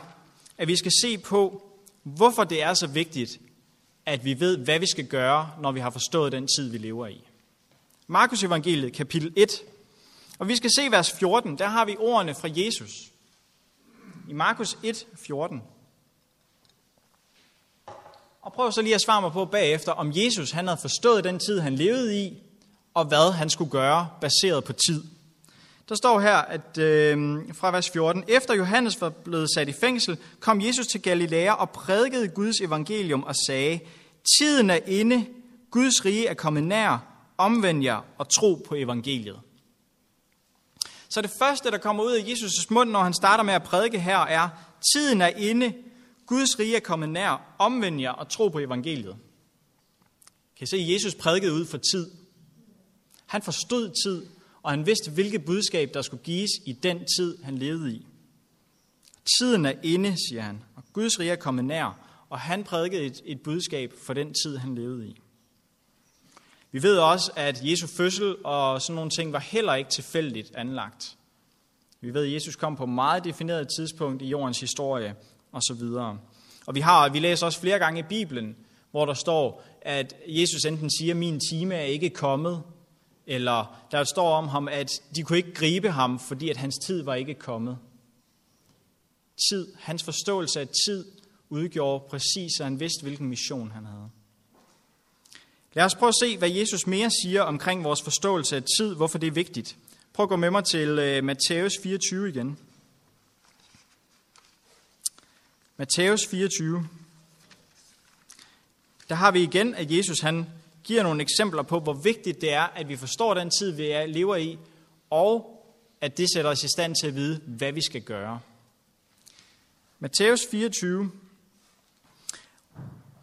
at 0.58 0.67
vi 0.67 0.75
skal 0.75 0.91
se 1.01 1.17
på, 1.17 1.70
hvorfor 2.03 2.43
det 2.43 2.62
er 2.62 2.74
så 2.74 2.88
vigtigt, 2.88 3.39
at 4.05 4.25
vi 4.25 4.39
ved, 4.39 4.58
hvad 4.58 4.79
vi 4.79 4.86
skal 4.86 5.05
gøre, 5.05 5.51
når 5.62 5.72
vi 5.72 5.79
har 5.79 5.89
forstået 5.89 6.32
den 6.32 6.48
tid, 6.48 6.70
vi 6.70 6.77
lever 6.77 7.08
i. 7.08 7.24
Markus 8.08 8.43
evangeliet 8.43 8.93
kapitel 8.93 9.34
1. 9.36 9.63
Og 10.43 10.50
vi 10.50 10.55
skal 10.55 10.71
se 10.75 10.91
vers 10.91 11.12
14, 11.12 11.57
der 11.57 11.67
har 11.67 11.85
vi 11.85 11.95
ordene 12.00 12.35
fra 12.35 12.50
Jesus. 12.51 12.89
I 14.29 14.33
Markus 14.33 14.77
1, 14.83 15.05
14. 15.15 15.62
Og 18.41 18.53
prøv 18.53 18.71
så 18.71 18.81
lige 18.81 18.95
at 18.95 19.01
svare 19.01 19.21
mig 19.21 19.31
på 19.31 19.45
bagefter, 19.45 19.91
om 19.91 20.12
Jesus 20.15 20.51
han 20.51 20.67
havde 20.67 20.81
forstået 20.81 21.23
den 21.23 21.39
tid, 21.39 21.59
han 21.59 21.75
levede 21.75 22.23
i, 22.23 22.38
og 22.93 23.05
hvad 23.05 23.31
han 23.31 23.50
skulle 23.50 23.71
gøre, 23.71 24.09
baseret 24.21 24.63
på 24.63 24.73
tid. 24.73 25.03
Der 25.89 25.95
står 25.95 26.19
her, 26.19 26.38
at 26.38 26.77
øh, 26.77 27.39
fra 27.53 27.71
vers 27.71 27.89
14, 27.89 28.23
efter 28.27 28.53
Johannes 28.53 29.01
var 29.01 29.09
blevet 29.09 29.50
sat 29.55 29.67
i 29.67 29.73
fængsel, 29.73 30.17
kom 30.39 30.62
Jesus 30.62 30.88
til 30.88 31.01
Galilea 31.01 31.51
og 31.51 31.69
prædikede 31.69 32.27
Guds 32.27 32.62
evangelium 32.62 33.23
og 33.23 33.35
sagde, 33.47 33.79
tiden 34.38 34.69
er 34.69 34.79
inde, 34.88 35.25
Guds 35.71 36.05
rige 36.05 36.27
er 36.27 36.33
kommet 36.33 36.63
nær, 36.63 36.97
omvend 37.38 37.83
jer 37.83 38.01
og 38.17 38.29
tro 38.29 38.65
på 38.67 38.75
evangeliet. 38.75 39.39
Så 41.13 41.22
det 41.22 41.32
første, 41.39 41.72
der 41.72 41.77
kommer 41.77 42.03
ud 42.03 42.12
af 42.12 42.22
Jesus' 42.22 42.67
mund, 42.70 42.89
når 42.89 43.03
han 43.03 43.13
starter 43.13 43.43
med 43.43 43.53
at 43.53 43.63
prædike 43.63 44.00
her, 44.00 44.17
er, 44.17 44.50
tiden 44.93 45.22
er 45.22 45.27
inde, 45.27 45.74
Guds 46.25 46.60
rige 46.60 46.75
er 46.75 46.79
kommet 46.79 47.10
nær, 47.10 47.55
omvend 47.60 48.01
jer 48.01 48.12
og 48.12 48.29
tro 48.29 48.50
på 48.50 48.60
evangeliet. 48.60 49.15
Kan 50.58 50.63
I 50.63 50.65
se, 50.65 50.88
Jesus 50.93 51.15
prædikede 51.15 51.53
ud 51.53 51.65
for 51.65 51.77
tid. 51.77 52.12
Han 53.25 53.41
forstod 53.41 53.89
tid, 54.03 54.25
og 54.63 54.72
han 54.72 54.86
vidste, 54.86 55.12
hvilket 55.12 55.46
budskab, 55.46 55.93
der 55.93 56.01
skulle 56.01 56.24
gives 56.24 56.51
i 56.65 56.72
den 56.72 57.00
tid, 57.17 57.43
han 57.43 57.58
levede 57.58 57.93
i. 57.93 58.05
Tiden 59.39 59.65
er 59.65 59.74
inde, 59.84 60.15
siger 60.29 60.41
han, 60.41 60.63
og 60.75 60.84
Guds 60.93 61.20
rige 61.20 61.32
er 61.32 61.36
kommet 61.36 61.65
nær, 61.65 62.00
og 62.29 62.39
han 62.39 62.63
prædikede 62.63 63.03
et, 63.03 63.22
et 63.25 63.41
budskab 63.41 63.93
for 64.05 64.13
den 64.13 64.34
tid, 64.43 64.58
han 64.58 64.75
levede 64.75 65.08
i. 65.08 65.22
Vi 66.74 66.84
ved 66.84 66.98
også, 66.98 67.32
at 67.36 67.62
Jesu 67.63 67.88
fødsel 67.88 68.36
og 68.44 68.82
sådan 68.82 68.96
nogle 68.96 69.12
ting 69.12 69.34
var 69.34 69.39
heller 69.39 69.75
ikke 69.75 69.89
tilfældigt 69.89 70.56
anlagt. 70.56 71.18
Vi 72.01 72.13
ved, 72.13 72.25
at 72.25 72.34
Jesus 72.34 72.56
kom 72.56 72.75
på 72.75 72.84
et 72.84 72.89
meget 72.89 73.24
defineret 73.24 73.68
tidspunkt 73.77 74.22
i 74.22 74.25
jordens 74.25 74.60
historie 74.60 75.15
osv. 75.51 75.84
Og 76.65 76.75
vi 76.75 76.80
har, 76.80 77.10
vi 77.10 77.20
læser 77.20 77.46
også 77.46 77.60
flere 77.60 77.80
gange 77.80 78.00
i 78.00 78.03
Bibelen, 78.03 78.56
hvor 78.92 79.06
der 79.06 79.13
står, 79.13 79.63
at 79.82 80.15
Jesus 80.27 80.65
enten 80.65 80.89
siger, 80.89 81.13
min 81.13 81.39
time 81.39 81.75
er 81.75 81.84
ikke 81.84 82.10
kommet, 82.10 82.63
eller 83.27 83.86
der 83.92 84.03
står 84.03 84.34
om 84.34 84.48
ham, 84.48 84.68
at 84.68 85.01
de 85.15 85.24
kunne 85.24 85.38
ikke 85.38 85.53
gribe 85.53 85.89
ham, 85.89 86.20
fordi 86.20 86.50
at 86.50 86.58
hans 86.58 86.75
tid 86.86 87.03
var 87.03 87.15
ikke 87.15 87.34
kommet. 87.34 87.77
Tid, 89.50 89.74
hans 89.80 90.03
forståelse 90.03 90.60
af 90.60 90.68
tid, 90.86 91.06
udgjorde 91.50 92.03
præcis, 92.10 92.51
så 92.58 92.63
han 92.63 92.80
vidste, 92.80 93.03
hvilken 93.03 93.30
mission 93.30 93.72
han 93.72 93.86
havde. 93.86 94.10
Lad 95.74 95.86
os 95.86 95.96
prøve 95.96 96.08
at 96.08 96.15
se, 96.22 96.38
hvad 96.38 96.50
Jesus 96.50 96.88
mere 96.88 97.12
siger 97.24 97.42
omkring 97.42 97.84
vores 97.84 98.01
forståelse 98.01 98.56
af 98.56 98.63
tid, 98.77 98.96
hvorfor 98.96 99.18
det 99.18 99.27
er 99.27 99.32
vigtigt. 99.32 99.75
Prøv 100.13 100.24
at 100.24 100.30
gå 100.30 100.36
med 100.36 100.51
mig 100.51 100.65
til 100.65 101.18
uh, 101.18 101.24
Matthæus 101.24 101.74
24 101.84 102.30
igen. 102.30 102.58
Matthæus 105.77 106.27
24. 106.27 106.88
Der 109.10 109.15
har 109.15 109.32
vi 109.32 109.44
igen, 109.44 109.75
at 109.75 109.92
Jesus 109.92 110.20
han 110.20 110.48
giver 110.84 111.03
nogle 111.03 111.22
eksempler 111.22 111.62
på, 111.62 111.80
hvor 111.80 111.94
vigtigt 111.94 112.42
det 112.42 112.53
er, 112.53 112.63
at 112.63 112.89
vi 112.89 112.96
forstår 112.96 113.34
den 113.34 113.50
tid, 113.60 113.72
vi 113.72 113.84
lever 114.08 114.36
i, 114.36 114.58
og 115.10 115.65
at 116.01 116.18
det 116.18 116.27
sætter 116.34 116.51
os 116.51 116.63
i 116.63 116.68
stand 116.68 116.96
til 117.01 117.08
at 117.08 117.15
vide, 117.15 117.42
hvad 117.46 117.72
vi 117.72 117.82
skal 117.82 118.01
gøre. 118.01 118.39
Matthæus 120.00 120.46
24. 120.51 121.12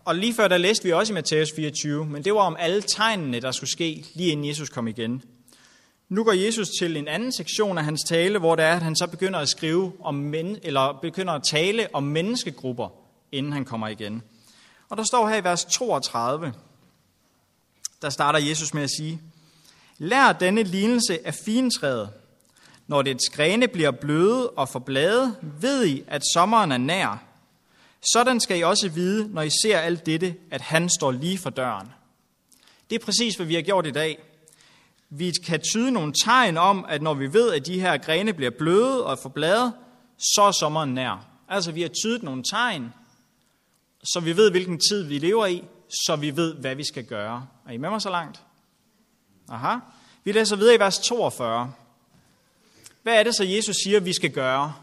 Og 0.04 0.14
lige 0.14 0.34
før 0.34 0.48
der 0.48 0.58
læste 0.58 0.84
vi 0.84 0.92
også 0.92 1.12
i 1.12 1.14
Matthæus 1.14 1.48
24, 1.56 2.06
men 2.06 2.24
det 2.24 2.34
var 2.34 2.40
om 2.40 2.56
alle 2.58 2.82
tegnene, 2.82 3.40
der 3.40 3.52
skulle 3.52 3.70
ske, 3.70 4.04
lige 4.14 4.32
inden 4.32 4.48
Jesus 4.48 4.68
kom 4.68 4.88
igen. 4.88 5.22
Nu 6.08 6.24
går 6.24 6.32
Jesus 6.32 6.68
til 6.80 6.96
en 6.96 7.08
anden 7.08 7.32
sektion 7.32 7.78
af 7.78 7.84
hans 7.84 8.00
tale, 8.08 8.38
hvor 8.38 8.56
det 8.56 8.64
er, 8.64 8.76
at 8.76 8.82
han 8.82 8.96
så 8.96 9.06
begynder 9.06 9.38
at 9.38 9.48
skrive 9.48 9.92
om 10.00 10.14
men, 10.14 10.58
eller 10.62 10.98
begynder 11.02 11.32
at 11.32 11.42
tale 11.50 11.88
om 11.92 12.02
menneskegrupper, 12.02 12.88
inden 13.32 13.52
han 13.52 13.64
kommer 13.64 13.88
igen. 13.88 14.22
Og 14.88 14.96
der 14.96 15.04
står 15.04 15.28
her 15.28 15.36
i 15.36 15.44
vers 15.44 15.64
32, 15.64 16.52
der 18.02 18.10
starter 18.10 18.38
Jesus 18.38 18.74
med 18.74 18.82
at 18.82 18.90
sige, 18.90 19.20
Lær 19.98 20.32
denne 20.32 20.62
lignelse 20.62 21.26
af 21.26 21.34
fintræet. 21.44 22.10
Når 22.86 23.02
dets 23.02 23.28
grene 23.28 23.68
bliver 23.68 23.90
bløde 23.90 24.50
og 24.50 24.68
forblade, 24.68 25.36
ved 25.42 25.86
I, 25.86 26.02
at 26.06 26.22
sommeren 26.34 26.72
er 26.72 26.78
nær. 26.78 27.24
Sådan 28.02 28.40
skal 28.40 28.58
I 28.58 28.62
også 28.62 28.88
vide, 28.88 29.28
når 29.32 29.42
I 29.42 29.50
ser 29.62 29.78
alt 29.78 30.06
dette, 30.06 30.34
at 30.50 30.60
han 30.60 30.88
står 30.88 31.10
lige 31.10 31.38
for 31.38 31.50
døren. 31.50 31.92
Det 32.90 33.00
er 33.00 33.04
præcis, 33.04 33.34
hvad 33.34 33.46
vi 33.46 33.54
har 33.54 33.62
gjort 33.62 33.86
i 33.86 33.90
dag. 33.90 34.18
Vi 35.10 35.32
kan 35.46 35.60
tyde 35.60 35.90
nogle 35.90 36.12
tegn 36.24 36.56
om, 36.56 36.84
at 36.88 37.02
når 37.02 37.14
vi 37.14 37.32
ved, 37.32 37.52
at 37.52 37.66
de 37.66 37.80
her 37.80 37.98
grene 37.98 38.32
bliver 38.32 38.50
bløde 38.58 39.06
og 39.06 39.18
får 39.18 39.28
blade, 39.28 39.72
så 40.18 40.42
er 40.42 40.52
sommeren 40.52 40.94
nær. 40.94 41.26
Altså, 41.48 41.72
vi 41.72 41.82
har 41.82 41.88
tydet 41.88 42.22
nogle 42.22 42.42
tegn, 42.42 42.92
så 44.04 44.20
vi 44.20 44.36
ved, 44.36 44.50
hvilken 44.50 44.80
tid 44.90 45.02
vi 45.02 45.18
lever 45.18 45.46
i, 45.46 45.64
så 46.06 46.16
vi 46.16 46.36
ved, 46.36 46.54
hvad 46.54 46.74
vi 46.74 46.84
skal 46.84 47.04
gøre. 47.04 47.46
Er 47.68 47.72
I 47.72 47.76
med 47.76 47.90
mig 47.90 48.02
så 48.02 48.10
langt? 48.10 48.42
Aha. 49.48 49.76
Vi 50.24 50.32
læser 50.32 50.56
videre 50.56 50.74
i 50.74 50.78
vers 50.78 50.98
42. 50.98 51.72
Hvad 53.02 53.18
er 53.18 53.22
det 53.22 53.34
så, 53.34 53.44
Jesus 53.44 53.76
siger, 53.84 54.00
vi 54.00 54.12
skal 54.12 54.30
gøre? 54.30 54.74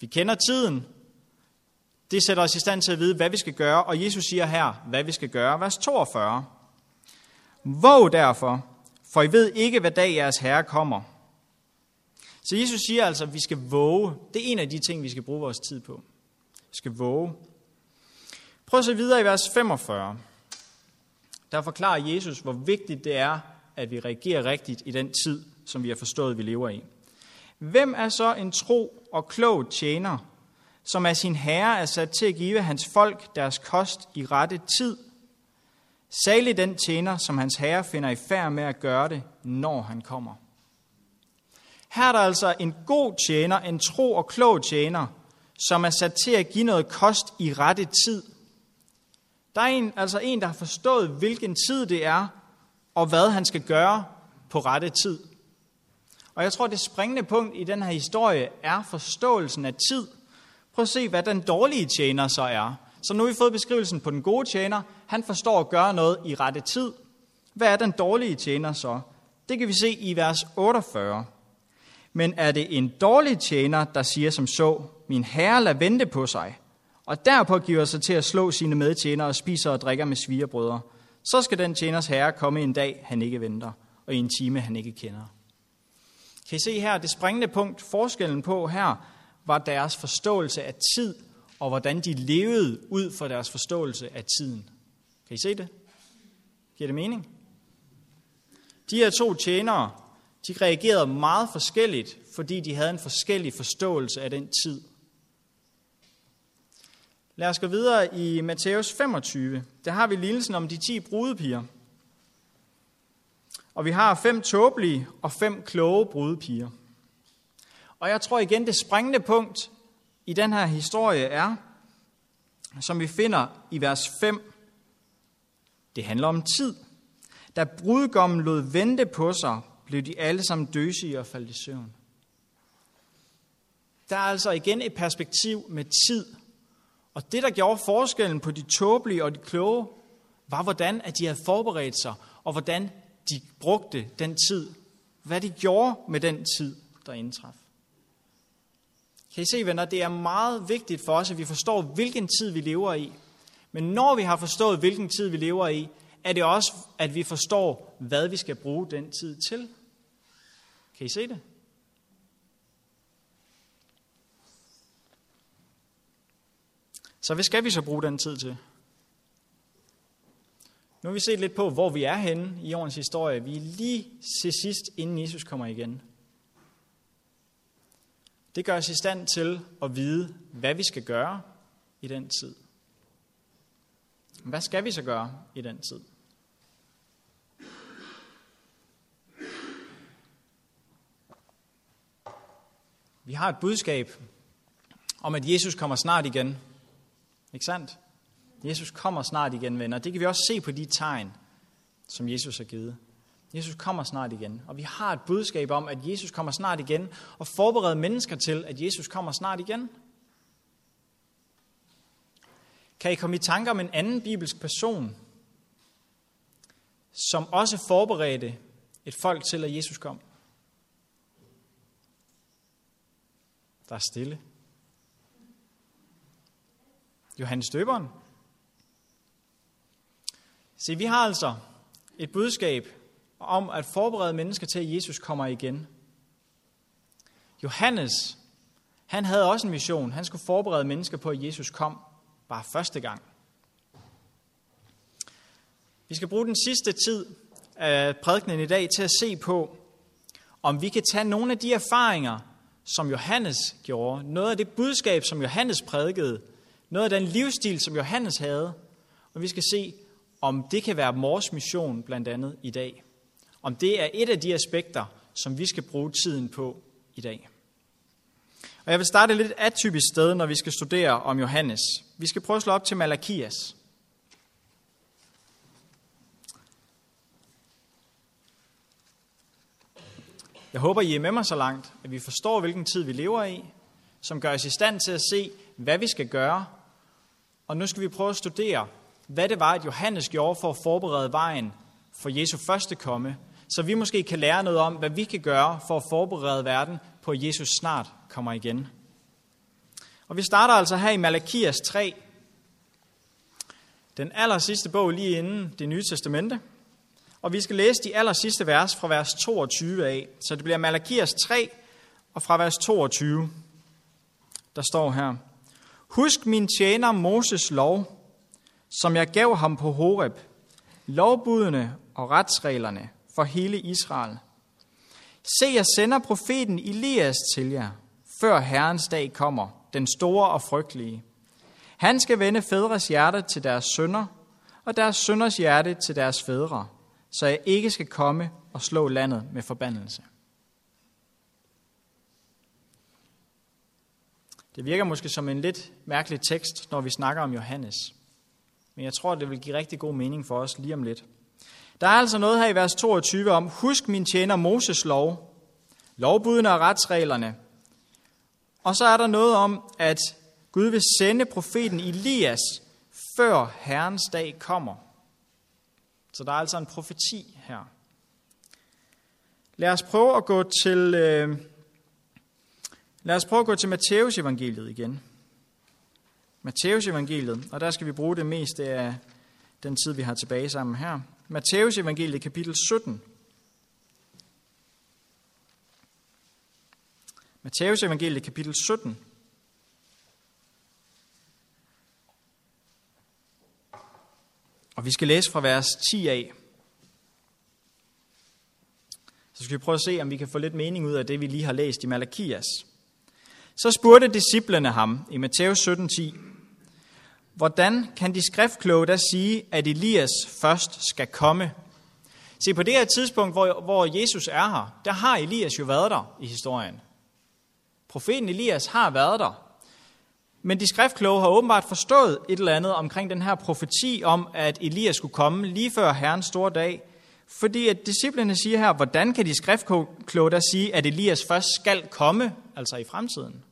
Vi 0.00 0.06
kender 0.06 0.34
tiden. 0.34 0.86
Det 2.12 2.26
sætter 2.26 2.42
os 2.42 2.54
i 2.54 2.60
stand 2.60 2.82
til 2.82 2.92
at 2.92 2.98
vide, 2.98 3.16
hvad 3.16 3.30
vi 3.30 3.36
skal 3.36 3.52
gøre, 3.52 3.84
og 3.84 4.02
Jesus 4.02 4.24
siger 4.24 4.46
her, 4.46 4.72
hvad 4.86 5.04
vi 5.04 5.12
skal 5.12 5.28
gøre. 5.28 5.60
Vers 5.60 5.76
42. 5.76 6.44
Våg 7.64 8.12
derfor, 8.12 8.66
for 9.12 9.22
I 9.22 9.32
ved 9.32 9.52
ikke, 9.54 9.80
hvad 9.80 9.90
dag 9.90 10.14
jeres 10.14 10.36
herre 10.36 10.64
kommer. 10.64 11.00
Så 12.42 12.56
Jesus 12.56 12.80
siger 12.80 13.06
altså, 13.06 13.24
at 13.24 13.34
vi 13.34 13.40
skal 13.40 13.58
våge. 13.58 14.12
Det 14.34 14.42
er 14.42 14.52
en 14.52 14.58
af 14.58 14.70
de 14.70 14.78
ting, 14.86 15.02
vi 15.02 15.08
skal 15.08 15.22
bruge 15.22 15.40
vores 15.40 15.58
tid 15.58 15.80
på. 15.80 16.02
Vi 16.70 16.76
skal 16.76 16.92
våge. 16.92 17.32
Prøv 18.66 18.78
at 18.78 18.84
se 18.84 18.96
videre 18.96 19.20
i 19.20 19.24
vers 19.24 19.48
45. 19.54 20.18
Der 21.52 21.62
forklarer 21.62 22.06
Jesus, 22.06 22.38
hvor 22.38 22.52
vigtigt 22.52 23.04
det 23.04 23.16
er, 23.16 23.38
at 23.76 23.90
vi 23.90 24.00
reagerer 24.00 24.44
rigtigt 24.44 24.82
i 24.84 24.90
den 24.90 25.12
tid, 25.24 25.44
som 25.66 25.82
vi 25.82 25.88
har 25.88 25.96
forstået, 25.96 26.38
vi 26.38 26.42
lever 26.42 26.68
i. 26.68 26.84
Hvem 27.58 27.94
er 27.96 28.08
så 28.08 28.34
en 28.34 28.52
tro 28.52 29.08
og 29.12 29.28
klog 29.28 29.70
tjener, 29.70 30.31
som 30.84 31.06
af 31.06 31.16
sin 31.16 31.36
herre 31.36 31.78
er 31.78 31.86
sat 31.86 32.10
til 32.10 32.26
at 32.26 32.34
give 32.34 32.62
hans 32.62 32.88
folk 32.92 33.36
deres 33.36 33.58
kost 33.58 34.08
i 34.14 34.26
rette 34.26 34.60
tid? 34.78 34.96
Særligt 36.24 36.56
den 36.56 36.74
tjener, 36.74 37.16
som 37.16 37.38
hans 37.38 37.56
herre 37.56 37.84
finder 37.84 38.10
i 38.10 38.16
færd 38.16 38.52
med 38.52 38.64
at 38.64 38.80
gøre 38.80 39.08
det, 39.08 39.22
når 39.42 39.82
han 39.82 40.00
kommer. 40.00 40.34
Her 41.88 42.04
er 42.04 42.12
der 42.12 42.18
altså 42.18 42.54
en 42.58 42.74
god 42.86 43.14
tjener, 43.26 43.60
en 43.60 43.78
tro 43.78 44.14
og 44.14 44.26
klog 44.26 44.62
tjener, 44.62 45.06
som 45.68 45.84
er 45.84 45.90
sat 45.90 46.14
til 46.24 46.30
at 46.30 46.48
give 46.48 46.64
noget 46.64 46.88
kost 46.88 47.26
i 47.38 47.52
rette 47.52 47.88
tid. 48.04 48.22
Der 49.54 49.60
er 49.60 49.66
en, 49.66 49.92
altså 49.96 50.18
en, 50.18 50.40
der 50.40 50.46
har 50.46 50.54
forstået, 50.54 51.08
hvilken 51.08 51.56
tid 51.68 51.86
det 51.86 52.06
er, 52.06 52.26
og 52.94 53.06
hvad 53.06 53.30
han 53.30 53.44
skal 53.44 53.60
gøre 53.60 54.04
på 54.50 54.60
rette 54.60 54.90
tid. 54.90 55.18
Og 56.34 56.42
jeg 56.42 56.52
tror, 56.52 56.66
det 56.66 56.80
springende 56.80 57.22
punkt 57.22 57.56
i 57.56 57.64
den 57.64 57.82
her 57.82 57.90
historie 57.90 58.48
er 58.62 58.82
forståelsen 58.82 59.64
af 59.64 59.74
tid. 59.88 60.08
Prøv 60.74 60.82
at 60.82 60.88
se, 60.88 61.08
hvad 61.08 61.22
den 61.22 61.40
dårlige 61.40 61.86
tjener 61.96 62.28
så 62.28 62.42
er. 62.42 62.74
Så 63.02 63.14
nu 63.14 63.24
har 63.24 63.30
vi 63.30 63.36
fået 63.36 63.52
beskrivelsen 63.52 64.00
på 64.00 64.10
den 64.10 64.22
gode 64.22 64.48
tjener. 64.50 64.82
Han 65.06 65.24
forstår 65.24 65.60
at 65.60 65.68
gøre 65.68 65.94
noget 65.94 66.18
i 66.24 66.34
rette 66.34 66.60
tid. 66.60 66.92
Hvad 67.54 67.68
er 67.68 67.76
den 67.76 67.90
dårlige 67.90 68.34
tjener 68.34 68.72
så? 68.72 69.00
Det 69.48 69.58
kan 69.58 69.68
vi 69.68 69.72
se 69.80 69.90
i 69.90 70.16
vers 70.16 70.38
48. 70.56 71.24
Men 72.12 72.34
er 72.36 72.52
det 72.52 72.76
en 72.76 72.88
dårlig 73.00 73.38
tjener, 73.38 73.84
der 73.84 74.02
siger 74.02 74.30
som 74.30 74.46
så, 74.46 74.82
min 75.08 75.24
herre 75.24 75.64
lader 75.64 75.78
vente 75.78 76.06
på 76.06 76.26
sig, 76.26 76.58
og 77.06 77.24
derpå 77.24 77.58
giver 77.58 77.84
sig 77.84 78.02
til 78.02 78.12
at 78.12 78.24
slå 78.24 78.50
sine 78.50 78.74
medtjenere 78.74 79.28
og 79.28 79.34
spiser 79.34 79.70
og 79.70 79.80
drikker 79.80 80.04
med 80.04 80.16
svigerbrødre, 80.16 80.80
så 81.24 81.42
skal 81.42 81.58
den 81.58 81.74
tjeners 81.74 82.06
herre 82.06 82.32
komme 82.32 82.60
en 82.60 82.72
dag, 82.72 83.04
han 83.04 83.22
ikke 83.22 83.40
venter, 83.40 83.70
og 84.06 84.14
i 84.14 84.16
en 84.16 84.30
time, 84.38 84.60
han 84.60 84.76
ikke 84.76 84.92
kender. 84.92 85.32
Kan 86.48 86.56
I 86.56 86.60
se 86.64 86.80
her, 86.80 86.98
det 86.98 87.10
springende 87.10 87.48
punkt, 87.48 87.82
forskellen 87.82 88.42
på 88.42 88.66
her, 88.66 89.06
var 89.44 89.58
deres 89.58 89.96
forståelse 89.96 90.62
af 90.62 90.74
tid, 90.96 91.14
og 91.60 91.68
hvordan 91.68 92.00
de 92.00 92.12
levede 92.12 92.92
ud 92.92 93.10
fra 93.10 93.28
deres 93.28 93.50
forståelse 93.50 94.16
af 94.16 94.24
tiden. 94.38 94.70
Kan 95.28 95.34
I 95.34 95.40
se 95.42 95.54
det? 95.54 95.68
Giver 96.76 96.88
det 96.88 96.94
mening? 96.94 97.28
De 98.90 98.96
her 98.96 99.10
to 99.10 99.34
tjenere, 99.34 99.90
de 100.48 100.54
reagerede 100.60 101.06
meget 101.06 101.48
forskelligt, 101.52 102.18
fordi 102.34 102.60
de 102.60 102.74
havde 102.74 102.90
en 102.90 102.98
forskellig 102.98 103.54
forståelse 103.54 104.22
af 104.22 104.30
den 104.30 104.48
tid. 104.64 104.82
Lad 107.36 107.48
os 107.48 107.58
gå 107.58 107.66
videre 107.66 108.18
i 108.18 108.40
Matthæus 108.40 108.92
25. 108.92 109.64
Der 109.84 109.90
har 109.90 110.06
vi 110.06 110.16
lignelsen 110.16 110.54
om 110.54 110.68
de 110.68 110.76
10 110.76 111.00
brudepiger. 111.00 111.62
Og 113.74 113.84
vi 113.84 113.90
har 113.90 114.14
fem 114.14 114.42
tåbelige 114.42 115.06
og 115.22 115.32
fem 115.32 115.62
kloge 115.62 116.06
brudepiger. 116.06 116.70
Og 118.02 118.08
jeg 118.08 118.20
tror 118.20 118.38
igen, 118.38 118.66
det 118.66 118.80
springende 118.86 119.20
punkt 119.20 119.70
i 120.26 120.32
den 120.32 120.52
her 120.52 120.66
historie 120.66 121.24
er, 121.24 121.56
som 122.80 123.00
vi 123.00 123.06
finder 123.06 123.46
i 123.70 123.80
vers 123.80 124.08
5, 124.20 124.52
det 125.96 126.04
handler 126.04 126.28
om 126.28 126.42
tid. 126.42 126.76
Da 127.56 127.64
brudgommen 127.64 128.40
lod 128.40 128.72
vente 128.72 129.06
på 129.06 129.32
sig, 129.32 129.60
blev 129.86 130.02
de 130.02 130.20
alle 130.20 130.46
sammen 130.46 130.66
døsige 130.66 131.18
og 131.18 131.26
faldt 131.26 131.50
i 131.50 131.64
søvn. 131.64 131.92
Der 134.08 134.16
er 134.16 134.20
altså 134.20 134.50
igen 134.50 134.82
et 134.82 134.94
perspektiv 134.94 135.64
med 135.68 135.84
tid. 136.08 136.26
Og 137.14 137.32
det, 137.32 137.42
der 137.42 137.50
gjorde 137.50 137.80
forskellen 137.84 138.40
på 138.40 138.50
de 138.50 138.62
tåbelige 138.78 139.24
og 139.24 139.34
de 139.34 139.40
kloge, 139.40 139.86
var 140.48 140.62
hvordan 140.62 141.00
at 141.00 141.18
de 141.18 141.26
havde 141.26 141.40
forberedt 141.46 142.02
sig, 142.02 142.14
og 142.44 142.52
hvordan 142.52 142.90
de 143.30 143.40
brugte 143.60 144.10
den 144.18 144.36
tid. 144.48 144.70
Hvad 145.22 145.40
de 145.40 145.50
gjorde 145.50 145.96
med 146.08 146.20
den 146.20 146.44
tid, 146.58 146.76
der 147.06 147.12
indtraf. 147.12 147.61
Kan 149.34 149.42
I 149.42 149.46
se, 149.46 149.66
venner, 149.66 149.84
det 149.84 150.02
er 150.02 150.08
meget 150.08 150.68
vigtigt 150.68 151.04
for 151.04 151.14
os, 151.14 151.30
at 151.30 151.38
vi 151.38 151.44
forstår, 151.44 151.82
hvilken 151.82 152.28
tid 152.28 152.50
vi 152.50 152.60
lever 152.60 152.94
i. 152.94 153.12
Men 153.72 153.84
når 153.84 154.14
vi 154.14 154.22
har 154.22 154.36
forstået, 154.36 154.78
hvilken 154.78 155.08
tid 155.08 155.28
vi 155.28 155.36
lever 155.36 155.68
i, 155.68 155.88
er 156.24 156.32
det 156.32 156.44
også, 156.44 156.72
at 156.98 157.14
vi 157.14 157.22
forstår, 157.22 157.96
hvad 157.98 158.28
vi 158.28 158.36
skal 158.36 158.54
bruge 158.54 158.90
den 158.90 159.12
tid 159.20 159.36
til. 159.48 159.68
Kan 160.98 161.06
I 161.06 161.08
se 161.08 161.28
det? 161.28 161.40
Så 167.20 167.34
hvad 167.34 167.44
skal 167.44 167.64
vi 167.64 167.70
så 167.70 167.82
bruge 167.82 168.02
den 168.02 168.18
tid 168.18 168.36
til? 168.36 168.56
Nu 171.02 171.08
har 171.08 171.12
vi 171.12 171.20
set 171.20 171.40
lidt 171.40 171.54
på, 171.54 171.70
hvor 171.70 171.90
vi 171.90 172.04
er 172.04 172.16
henne 172.16 172.58
i 172.62 172.74
årens 172.74 172.94
historie. 172.94 173.44
Vi 173.44 173.56
er 173.56 173.60
lige 173.60 174.02
til 174.42 174.52
sidst, 174.62 174.82
inden 174.96 175.18
Jesus 175.18 175.44
kommer 175.44 175.66
igen. 175.66 176.02
Det 178.54 178.64
gør 178.64 178.76
os 178.76 178.88
i 178.88 178.94
stand 178.94 179.26
til 179.34 179.60
at 179.82 179.96
vide, 179.96 180.34
hvad 180.52 180.74
vi 180.74 180.82
skal 180.84 181.02
gøre 181.02 181.42
i 182.00 182.08
den 182.08 182.28
tid. 182.28 182.54
Hvad 184.44 184.60
skal 184.60 184.84
vi 184.84 184.90
så 184.90 185.02
gøre 185.02 185.38
i 185.54 185.60
den 185.62 185.78
tid? 185.78 186.00
Vi 193.24 193.32
har 193.32 193.48
et 193.48 193.56
budskab 193.60 194.10
om, 195.20 195.34
at 195.34 195.48
Jesus 195.48 195.74
kommer 195.74 195.96
snart 195.96 196.26
igen. 196.26 196.58
Ikke 197.52 197.64
sandt? 197.64 197.98
Jesus 198.64 198.90
kommer 198.90 199.22
snart 199.22 199.54
igen, 199.54 199.78
venner. 199.78 199.98
Det 199.98 200.12
kan 200.12 200.20
vi 200.20 200.26
også 200.26 200.42
se 200.48 200.60
på 200.60 200.70
de 200.70 200.84
tegn, 200.84 201.32
som 202.08 202.28
Jesus 202.28 202.58
har 202.58 202.64
givet. 202.64 202.96
Jesus 203.54 203.74
kommer 203.74 204.04
snart 204.04 204.32
igen. 204.32 204.62
Og 204.68 204.76
vi 204.76 204.82
har 204.82 205.12
et 205.12 205.20
budskab 205.26 205.70
om, 205.70 205.88
at 205.88 205.98
Jesus 206.08 206.30
kommer 206.30 206.52
snart 206.52 206.80
igen, 206.80 207.08
og 207.38 207.46
forbereder 207.46 207.94
mennesker 207.94 208.36
til, 208.36 208.64
at 208.64 208.80
Jesus 208.80 209.08
kommer 209.08 209.32
snart 209.32 209.60
igen. 209.60 209.90
Kan 213.00 213.12
I 213.12 213.14
komme 213.14 213.36
i 213.36 213.38
tanke 213.38 213.70
om 213.70 213.80
en 213.80 213.90
anden 213.92 214.22
bibelsk 214.22 214.60
person, 214.60 215.16
som 217.12 217.52
også 217.52 217.84
forberedte 217.88 218.58
et 219.04 219.14
folk 219.14 219.44
til, 219.44 219.64
at 219.64 219.74
Jesus 219.74 219.98
kom? 219.98 220.20
Der 223.88 223.94
er 223.94 224.00
stille. 224.10 224.40
Johannes 227.38 227.68
Døberen. 227.68 228.08
Se, 230.76 230.98
vi 230.98 231.04
har 231.04 231.24
altså 231.26 231.54
et 232.18 232.32
budskab 232.32 233.01
om 233.42 233.70
at 233.70 233.84
forberede 233.84 234.32
mennesker 234.32 234.66
til, 234.66 234.78
at 234.78 234.94
Jesus 234.94 235.18
kommer 235.18 235.46
igen. 235.46 235.86
Johannes, 237.62 238.38
han 239.06 239.24
havde 239.24 239.50
også 239.50 239.66
en 239.66 239.70
mission. 239.70 240.12
Han 240.12 240.24
skulle 240.24 240.42
forberede 240.46 240.84
mennesker 240.84 241.16
på, 241.16 241.30
at 241.30 241.44
Jesus 241.44 241.70
kom 241.70 241.98
bare 242.48 242.64
første 242.72 243.00
gang. 243.00 243.22
Vi 246.08 246.14
skal 246.14 246.28
bruge 246.28 246.46
den 246.46 246.56
sidste 246.66 246.92
tid 247.06 247.26
af 247.76 248.16
prædikenen 248.16 248.60
i 248.60 248.66
dag 248.66 248.88
til 248.96 249.02
at 249.02 249.10
se 249.20 249.36
på, 249.36 249.76
om 250.62 250.82
vi 250.82 250.88
kan 250.88 251.02
tage 251.12 251.24
nogle 251.24 251.52
af 251.52 251.58
de 251.58 251.74
erfaringer, 251.74 252.38
som 252.84 253.10
Johannes 253.10 253.56
gjorde, 253.82 254.32
noget 254.32 254.50
af 254.50 254.56
det 254.56 254.68
budskab, 254.68 255.24
som 255.24 255.42
Johannes 255.42 255.82
prædikede, 255.82 256.40
noget 256.90 257.04
af 257.04 257.20
den 257.20 257.28
livsstil, 257.28 257.80
som 257.80 257.96
Johannes 257.96 258.36
havde, 258.36 258.72
og 259.34 259.42
vi 259.42 259.48
skal 259.48 259.62
se, 259.72 259.94
om 260.40 260.66
det 260.70 260.82
kan 260.82 260.96
være 260.96 261.14
vores 261.14 261.52
mission 261.52 262.02
blandt 262.02 262.28
andet 262.28 262.56
i 262.62 262.70
dag. 262.70 263.02
Om 263.62 263.76
det 263.76 264.00
er 264.02 264.08
et 264.14 264.28
af 264.28 264.40
de 264.40 264.54
aspekter, 264.54 265.04
som 265.34 265.58
vi 265.58 265.66
skal 265.66 265.82
bruge 265.82 266.12
tiden 266.24 266.48
på 266.48 266.82
i 267.14 267.20
dag. 267.20 267.48
Og 268.84 268.90
jeg 268.90 268.98
vil 268.98 269.06
starte 269.06 269.32
et 269.32 269.38
lidt 269.38 269.52
atypisk 269.56 270.06
sted, 270.12 270.34
når 270.34 270.46
vi 270.46 270.54
skal 270.54 270.72
studere 270.72 271.22
om 271.22 271.38
Johannes. 271.38 271.80
Vi 272.18 272.26
skal 272.26 272.42
prøve 272.42 272.56
at 272.56 272.62
slå 272.62 272.72
op 272.72 272.84
til 272.84 272.96
Malakias. 272.96 273.76
Jeg 280.72 280.80
håber, 280.80 281.00
I 281.00 281.14
er 281.14 281.20
med 281.20 281.32
mig 281.32 281.46
så 281.46 281.54
langt, 281.54 281.92
at 282.04 282.10
vi 282.10 282.18
forstår, 282.18 282.60
hvilken 282.60 282.84
tid 282.84 283.02
vi 283.02 283.12
lever 283.12 283.44
i, 283.44 283.64
som 284.20 284.40
gør 284.40 284.54
os 284.54 284.64
i 284.64 284.70
stand 284.70 285.00
til 285.00 285.12
at 285.12 285.20
se, 285.30 285.50
hvad 285.76 285.98
vi 285.98 286.06
skal 286.08 286.28
gøre. 286.28 286.66
Og 287.68 287.76
nu 287.76 287.86
skal 287.86 288.02
vi 288.02 288.08
prøve 288.08 288.30
at 288.30 288.36
studere, 288.36 288.88
hvad 289.26 289.48
det 289.48 289.60
var, 289.60 289.72
at 289.72 289.84
Johannes 289.84 290.28
gjorde 290.28 290.60
for 290.60 290.70
at 290.70 290.76
forberede 290.82 291.32
vejen 291.32 291.72
for 292.12 292.28
Jesu 292.28 292.58
første 292.66 292.94
komme, 292.94 293.36
så 293.74 293.82
vi 293.82 293.94
måske 293.94 294.22
kan 294.22 294.38
lære 294.38 294.62
noget 294.62 294.78
om, 294.78 294.94
hvad 294.94 295.10
vi 295.10 295.24
kan 295.24 295.40
gøre 295.40 295.80
for 295.86 295.96
at 295.96 296.02
forberede 296.10 296.64
verden 296.64 296.98
på, 297.22 297.30
at 297.30 297.42
Jesus 297.42 297.68
snart 297.80 298.06
kommer 298.28 298.52
igen. 298.52 298.86
Og 300.28 300.36
vi 300.36 300.42
starter 300.42 300.74
altså 300.74 300.96
her 300.96 301.10
i 301.10 301.16
Malakias 301.16 301.76
3, 301.86 302.14
den 304.16 304.32
aller 304.34 304.58
sidste 304.58 304.88
bog 304.88 305.10
lige 305.10 305.38
inden 305.38 305.74
det 305.78 305.88
nye 305.88 306.02
testamente. 306.10 306.60
Og 307.42 307.52
vi 307.52 307.60
skal 307.60 307.76
læse 307.76 308.02
de 308.04 308.16
aller 308.16 308.32
sidste 308.32 308.66
vers 308.66 308.96
fra 308.96 309.08
vers 309.08 309.34
22 309.34 310.08
af. 310.08 310.28
Så 310.40 310.56
det 310.56 310.64
bliver 310.64 310.78
Malakias 310.78 311.32
3 311.32 311.70
og 312.34 312.42
fra 312.42 312.56
vers 312.56 312.74
22. 312.74 313.50
Der 314.76 314.82
står 314.82 315.10
her. 315.10 315.34
Husk 316.08 316.46
min 316.46 316.68
tjener 316.78 317.12
Moses 317.12 317.70
lov, 317.70 318.18
som 318.90 319.16
jeg 319.16 319.26
gav 319.26 319.56
ham 319.56 319.76
på 319.76 319.92
Horeb, 319.92 320.32
lovbudene 321.06 321.96
og 322.14 322.30
retsreglerne 322.30 323.10
for 323.34 323.44
hele 323.44 323.80
Israel. 323.80 324.38
Se, 325.58 325.66
jeg 325.74 325.84
sender 325.96 326.18
profeten 326.18 326.78
Elias 326.78 327.36
til 327.54 327.70
jer, 327.70 327.90
før 328.40 328.60
Herrens 328.60 329.08
dag 329.08 329.32
kommer, 329.32 329.68
den 329.92 330.06
store 330.06 330.48
og 330.48 330.62
frygtelige. 330.62 331.24
Han 331.96 332.20
skal 332.20 332.38
vende 332.38 332.62
fædres 332.62 333.08
hjerte 333.08 333.42
til 333.42 333.64
deres 333.64 333.84
sønner, 333.96 334.26
og 334.84 334.96
deres 334.96 335.16
sønners 335.16 335.56
hjerte 335.56 335.96
til 336.06 336.16
deres 336.16 336.42
fædre, 336.42 336.88
så 337.30 337.46
jeg 337.46 337.60
ikke 337.66 337.90
skal 337.90 338.06
komme 338.06 338.50
og 338.72 338.82
slå 338.82 339.08
landet 339.08 339.44
med 339.52 339.62
forbandelse. 339.62 340.22
Det 344.76 344.84
virker 344.84 345.04
måske 345.04 345.28
som 345.28 345.48
en 345.48 345.60
lidt 345.60 345.92
mærkelig 346.04 346.40
tekst, 346.40 346.90
når 346.90 347.00
vi 347.00 347.10
snakker 347.10 347.42
om 347.42 347.52
Johannes. 347.52 347.94
Men 348.94 349.04
jeg 349.04 349.12
tror, 349.12 349.34
det 349.34 349.50
vil 349.50 349.60
give 349.60 349.76
rigtig 349.76 349.98
god 349.98 350.14
mening 350.14 350.46
for 350.46 350.58
os 350.58 350.78
lige 350.78 350.94
om 350.94 351.02
lidt. 351.02 351.24
Der 352.02 352.08
er 352.08 352.12
altså 352.12 352.38
noget 352.38 352.58
her 352.58 352.68
i 352.68 352.74
vers 352.74 352.94
22 352.94 353.50
om, 353.50 353.68
husk 353.68 354.08
min 354.08 354.24
tjener 354.24 354.56
Moses 354.56 355.04
lov, 355.04 355.56
lovbudene 356.16 356.72
og 356.72 356.80
retsreglerne. 356.80 357.56
Og 358.82 358.96
så 358.96 359.04
er 359.04 359.16
der 359.16 359.26
noget 359.26 359.56
om, 359.56 359.94
at 359.98 360.18
Gud 360.72 360.86
vil 360.86 361.00
sende 361.18 361.44
profeten 361.44 362.00
Elias, 362.00 362.60
før 363.36 363.76
Herrens 363.80 364.22
dag 364.32 364.56
kommer. 364.58 364.94
Så 366.32 366.44
der 366.44 366.52
er 366.52 366.56
altså 366.56 366.78
en 366.78 366.86
profeti 366.86 367.58
her. 367.64 367.88
Lad 369.76 369.90
os 369.90 370.02
prøve 370.02 370.36
at 370.36 370.44
gå 370.44 370.62
til, 370.82 371.14
øh, 371.14 371.58
lad 373.22 373.36
os 373.36 373.44
prøve 373.44 373.60
at 373.60 373.66
gå 373.66 373.74
til 373.74 373.88
Matteus 373.88 374.38
evangeliet 374.38 374.90
igen. 374.90 375.20
Matteus 376.62 377.06
evangeliet, 377.06 377.68
og 377.72 377.80
der 377.80 377.90
skal 377.90 378.06
vi 378.06 378.12
bruge 378.12 378.36
det 378.36 378.46
meste 378.46 378.88
af 378.88 379.14
den 379.82 379.96
tid, 379.96 380.12
vi 380.12 380.22
har 380.22 380.34
tilbage 380.34 380.68
sammen 380.68 380.96
her. 380.96 381.20
Matteus 381.52 381.98
evangeliet 381.98 382.42
kapitel 382.42 382.74
17. 382.88 383.22
Matteus 387.62 388.02
evangeliet 388.02 388.42
kapitel 388.42 388.74
17. 388.84 389.18
Og 394.96 395.04
vi 395.04 395.12
skal 395.12 395.28
læse 395.28 395.50
fra 395.50 395.60
vers 395.60 395.86
10 396.10 396.28
af. 396.28 396.52
Så 399.52 399.64
skal 399.64 399.78
vi 399.78 399.82
prøve 399.84 399.94
at 399.94 400.04
se, 400.04 400.20
om 400.20 400.30
vi 400.30 400.36
kan 400.36 400.48
få 400.48 400.58
lidt 400.58 400.74
mening 400.74 401.06
ud 401.06 401.12
af 401.12 401.26
det, 401.26 401.40
vi 401.40 401.46
lige 401.46 401.64
har 401.64 401.72
læst 401.72 402.02
i 402.02 402.06
Malakias. 402.06 402.64
Så 403.76 403.90
spurgte 403.90 404.28
disciplene 404.28 404.90
ham 404.90 405.26
i 405.30 405.36
Matteus 405.36 405.88
17:10, 405.88 406.51
Hvordan 407.54 408.06
kan 408.16 408.34
de 408.34 408.46
skriftkloge 408.52 409.06
da 409.06 409.16
sige, 409.16 409.62
at 409.72 409.86
Elias 409.86 410.30
først 410.60 411.08
skal 411.10 411.26
komme? 411.26 411.72
Se, 412.64 412.74
på 412.74 412.82
det 412.82 412.94
her 412.94 413.04
tidspunkt, 413.04 413.54
hvor, 413.54 413.80
hvor 413.80 414.20
Jesus 414.20 414.48
er 414.52 414.68
her, 414.68 415.00
der 415.04 415.12
har 415.12 415.36
Elias 415.36 415.78
jo 415.78 415.84
været 415.84 416.10
der 416.10 416.36
i 416.40 416.46
historien. 416.46 417.00
Profeten 418.08 418.48
Elias 418.48 418.86
har 418.86 419.10
været 419.10 419.40
der. 419.40 419.62
Men 420.62 420.80
de 420.80 420.88
skriftkloge 420.88 421.40
har 421.40 421.48
åbenbart 421.48 421.84
forstået 421.84 422.38
et 422.48 422.58
eller 422.58 422.76
andet 422.76 422.94
omkring 422.94 423.30
den 423.30 423.42
her 423.42 423.54
profeti 423.54 424.22
om, 424.24 424.48
at 424.54 424.78
Elias 424.80 425.16
skulle 425.16 425.34
komme 425.34 425.66
lige 425.66 425.90
før 425.90 426.12
Herrens 426.12 426.46
store 426.46 426.70
dag. 426.70 427.02
Fordi 427.46 427.88
at 427.88 428.06
disciplene 428.06 428.56
siger 428.56 428.78
her, 428.78 428.92
hvordan 428.92 429.34
kan 429.34 429.46
de 429.46 429.56
skriftkloge 429.56 430.50
da 430.50 430.60
sige, 430.72 430.94
at 430.94 431.06
Elias 431.06 431.44
først 431.48 431.68
skal 431.80 432.08
komme, 432.08 432.52
altså 432.76 432.96
i 432.96 433.04
fremtiden? 433.04 433.64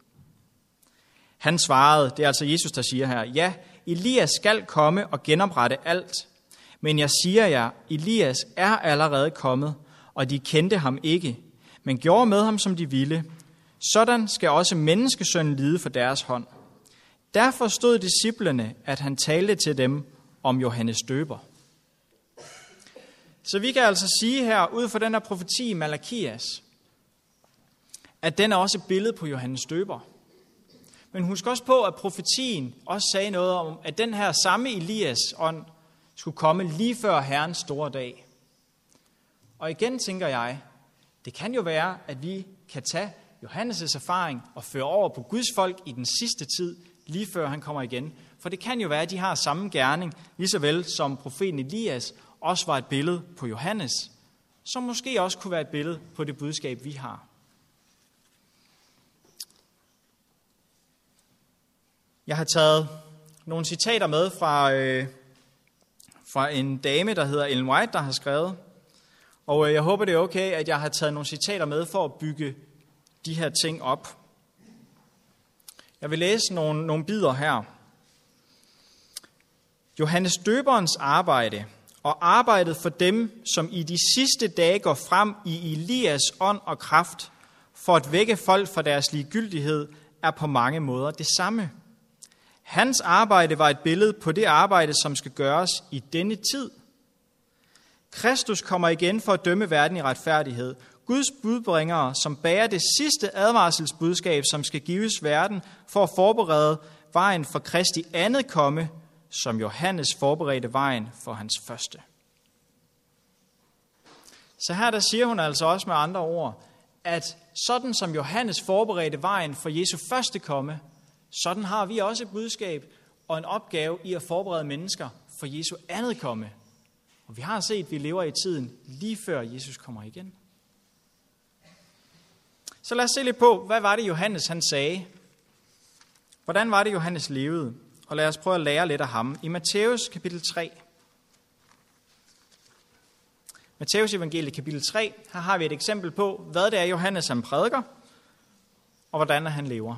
Han 1.38 1.58
svarede, 1.58 2.12
det 2.16 2.22
er 2.22 2.26
altså 2.26 2.44
Jesus, 2.44 2.72
der 2.72 2.82
siger 2.82 3.06
her, 3.06 3.24
ja, 3.24 3.52
Elias 3.86 4.30
skal 4.30 4.66
komme 4.66 5.06
og 5.06 5.22
genoprette 5.22 5.76
alt. 5.84 6.12
Men 6.80 6.98
jeg 6.98 7.10
siger 7.22 7.46
jer, 7.46 7.70
Elias 7.90 8.36
er 8.56 8.76
allerede 8.76 9.30
kommet, 9.30 9.74
og 10.14 10.30
de 10.30 10.38
kendte 10.38 10.78
ham 10.78 10.98
ikke, 11.02 11.38
men 11.84 11.98
gjorde 11.98 12.26
med 12.26 12.44
ham, 12.44 12.58
som 12.58 12.76
de 12.76 12.90
ville. 12.90 13.24
Sådan 13.92 14.28
skal 14.28 14.50
også 14.50 14.74
menneskesønnen 14.74 15.56
lide 15.56 15.78
for 15.78 15.88
deres 15.88 16.22
hånd. 16.22 16.46
Derfor 17.34 17.68
stod 17.68 17.98
disciplene, 17.98 18.74
at 18.84 18.98
han 18.98 19.16
talte 19.16 19.54
til 19.54 19.78
dem 19.78 20.04
om 20.42 20.60
Johannes 20.60 20.98
døber. 21.08 21.38
Så 23.42 23.58
vi 23.58 23.72
kan 23.72 23.82
altså 23.82 24.16
sige 24.20 24.44
her, 24.44 24.66
ud 24.66 24.88
fra 24.88 24.98
den 24.98 25.12
her 25.12 25.18
profeti 25.18 25.70
i 25.70 25.74
Malakias, 25.74 26.62
at 28.22 28.38
den 28.38 28.52
er 28.52 28.56
også 28.56 28.78
et 28.78 28.84
billede 28.88 29.12
på 29.12 29.26
Johannes 29.26 29.60
døber. 29.70 30.09
Men 31.12 31.24
husk 31.24 31.46
også 31.46 31.64
på, 31.64 31.82
at 31.82 31.94
profetien 31.94 32.74
også 32.86 33.08
sagde 33.12 33.30
noget 33.30 33.52
om, 33.52 33.78
at 33.84 33.98
den 33.98 34.14
her 34.14 34.32
samme 34.32 34.70
Elias 34.70 35.18
ånd 35.38 35.64
skulle 36.14 36.36
komme 36.36 36.64
lige 36.64 36.96
før 36.96 37.20
Herrens 37.20 37.58
store 37.58 37.90
dag. 37.90 38.26
Og 39.58 39.70
igen 39.70 39.98
tænker 39.98 40.28
jeg, 40.28 40.60
det 41.24 41.34
kan 41.34 41.54
jo 41.54 41.60
være, 41.60 41.98
at 42.06 42.22
vi 42.22 42.46
kan 42.68 42.82
tage 42.82 43.12
Johannes' 43.44 43.94
erfaring 43.94 44.42
og 44.54 44.64
føre 44.64 44.82
over 44.82 45.08
på 45.08 45.22
Guds 45.22 45.46
folk 45.54 45.80
i 45.86 45.92
den 45.92 46.06
sidste 46.06 46.44
tid, 46.58 46.76
lige 47.06 47.26
før 47.34 47.48
han 47.48 47.60
kommer 47.60 47.82
igen. 47.82 48.12
For 48.38 48.48
det 48.48 48.60
kan 48.60 48.80
jo 48.80 48.88
være, 48.88 49.02
at 49.02 49.10
de 49.10 49.18
har 49.18 49.34
samme 49.34 49.68
gerning, 49.68 50.14
lige 50.36 50.48
så 50.48 50.58
vel 50.58 50.84
som 50.84 51.16
profeten 51.16 51.58
Elias 51.58 52.14
også 52.40 52.66
var 52.66 52.78
et 52.78 52.86
billede 52.86 53.22
på 53.36 53.46
Johannes, 53.46 53.92
som 54.64 54.82
måske 54.82 55.22
også 55.22 55.38
kunne 55.38 55.50
være 55.50 55.60
et 55.60 55.68
billede 55.68 56.00
på 56.14 56.24
det 56.24 56.38
budskab, 56.38 56.84
vi 56.84 56.92
har. 56.92 57.29
Jeg 62.30 62.36
har 62.36 62.44
taget 62.44 62.88
nogle 63.44 63.64
citater 63.64 64.06
med 64.06 64.30
fra, 64.30 64.72
øh, 64.72 65.06
fra 66.32 66.48
en 66.48 66.76
dame, 66.76 67.14
der 67.14 67.24
hedder 67.24 67.44
Ellen 67.44 67.68
White, 67.68 67.92
der 67.92 67.98
har 67.98 68.12
skrevet. 68.12 68.56
Og 69.46 69.68
øh, 69.68 69.74
jeg 69.74 69.82
håber, 69.82 70.04
det 70.04 70.14
er 70.14 70.18
okay, 70.18 70.52
at 70.52 70.68
jeg 70.68 70.80
har 70.80 70.88
taget 70.88 71.14
nogle 71.14 71.26
citater 71.26 71.64
med 71.64 71.86
for 71.86 72.04
at 72.04 72.14
bygge 72.14 72.54
de 73.26 73.34
her 73.34 73.50
ting 73.62 73.82
op. 73.82 74.18
Jeg 76.00 76.10
vil 76.10 76.18
læse 76.18 76.54
nogle, 76.54 76.86
nogle 76.86 77.04
bidder 77.04 77.32
her. 77.32 77.62
Johannes 79.98 80.36
Døberens 80.46 80.96
arbejde 80.96 81.64
og 82.02 82.28
arbejdet 82.36 82.76
for 82.76 82.88
dem, 82.88 83.44
som 83.54 83.68
i 83.72 83.82
de 83.82 83.96
sidste 84.14 84.48
dage 84.48 84.78
går 84.78 84.94
frem 84.94 85.34
i 85.44 85.72
Elias 85.72 86.22
ånd 86.40 86.60
og 86.64 86.78
kraft, 86.78 87.32
for 87.74 87.96
at 87.96 88.12
vække 88.12 88.36
folk 88.36 88.68
fra 88.68 88.82
deres 88.82 89.12
ligegyldighed, 89.12 89.88
er 90.22 90.30
på 90.30 90.46
mange 90.46 90.80
måder 90.80 91.10
det 91.10 91.26
samme. 91.36 91.70
Hans 92.70 93.00
arbejde 93.00 93.58
var 93.58 93.68
et 93.68 93.78
billede 93.78 94.12
på 94.12 94.32
det 94.32 94.44
arbejde, 94.44 94.92
som 95.02 95.16
skal 95.16 95.30
gøres 95.30 95.70
i 95.90 95.98
denne 95.98 96.36
tid. 96.36 96.70
Kristus 98.10 98.60
kommer 98.60 98.88
igen 98.88 99.20
for 99.20 99.32
at 99.32 99.44
dømme 99.44 99.70
verden 99.70 99.96
i 99.96 100.02
retfærdighed. 100.02 100.74
Guds 101.06 101.26
budbringere, 101.42 102.14
som 102.14 102.36
bærer 102.36 102.66
det 102.66 102.80
sidste 102.98 103.36
advarselsbudskab, 103.36 104.44
som 104.50 104.64
skal 104.64 104.80
gives 104.80 105.22
verden 105.22 105.62
for 105.86 106.02
at 106.02 106.10
forberede 106.16 106.80
vejen 107.12 107.44
for 107.44 107.58
Kristi 107.58 108.04
andet 108.12 108.46
komme, 108.46 108.88
som 109.30 109.60
Johannes 109.60 110.08
forberedte 110.18 110.72
vejen 110.72 111.08
for 111.24 111.32
hans 111.32 111.54
første. 111.66 111.98
Så 114.58 114.74
her 114.74 114.90
der 114.90 115.00
siger 115.10 115.26
hun 115.26 115.40
altså 115.40 115.66
også 115.66 115.86
med 115.86 115.96
andre 115.96 116.20
ord, 116.20 116.62
at 117.04 117.36
sådan 117.66 117.94
som 117.94 118.14
Johannes 118.14 118.60
forberedte 118.60 119.22
vejen 119.22 119.54
for 119.54 119.68
Jesu 119.68 119.98
første 120.10 120.38
komme, 120.38 120.80
sådan 121.30 121.64
har 121.64 121.86
vi 121.86 121.98
også 121.98 122.22
et 122.22 122.30
budskab 122.30 122.84
og 123.28 123.38
en 123.38 123.44
opgave 123.44 123.98
i 124.04 124.14
at 124.14 124.22
forberede 124.22 124.64
mennesker 124.64 125.08
for 125.40 125.46
Jesu 125.46 125.76
andet 125.88 126.20
komme. 126.20 126.52
Og 127.26 127.36
vi 127.36 127.42
har 127.42 127.60
set, 127.60 127.84
at 127.84 127.90
vi 127.90 127.98
lever 127.98 128.22
i 128.22 128.32
tiden 128.44 128.72
lige 128.84 129.18
før 129.26 129.40
Jesus 129.40 129.76
kommer 129.76 130.02
igen. 130.02 130.32
Så 132.82 132.94
lad 132.94 133.04
os 133.04 133.10
se 133.14 133.22
lidt 133.22 133.38
på, 133.38 133.66
hvad 133.66 133.80
var 133.80 133.96
det 133.96 134.08
Johannes 134.08 134.46
han 134.46 134.62
sagde? 134.62 135.06
Hvordan 136.44 136.70
var 136.70 136.82
det 136.82 136.92
Johannes 136.92 137.30
levede? 137.30 137.74
Og 138.06 138.16
lad 138.16 138.28
os 138.28 138.38
prøve 138.38 138.54
at 138.54 138.60
lære 138.60 138.88
lidt 138.88 139.00
af 139.00 139.08
ham. 139.08 139.38
I 139.42 139.48
Matthæus 139.48 140.08
kapitel 140.08 140.42
3. 140.42 140.70
Matthæus 143.78 144.14
evangeliet 144.14 144.54
kapitel 144.54 144.82
3, 144.92 145.14
her 145.32 145.40
har 145.40 145.58
vi 145.58 145.64
et 145.64 145.72
eksempel 145.72 146.10
på, 146.10 146.48
hvad 146.52 146.70
det 146.70 146.78
er 146.78 146.84
Johannes 146.84 147.28
han 147.28 147.42
prædiker, 147.42 147.82
og 149.12 149.18
hvordan 149.18 149.46
han 149.46 149.66
lever. 149.66 149.96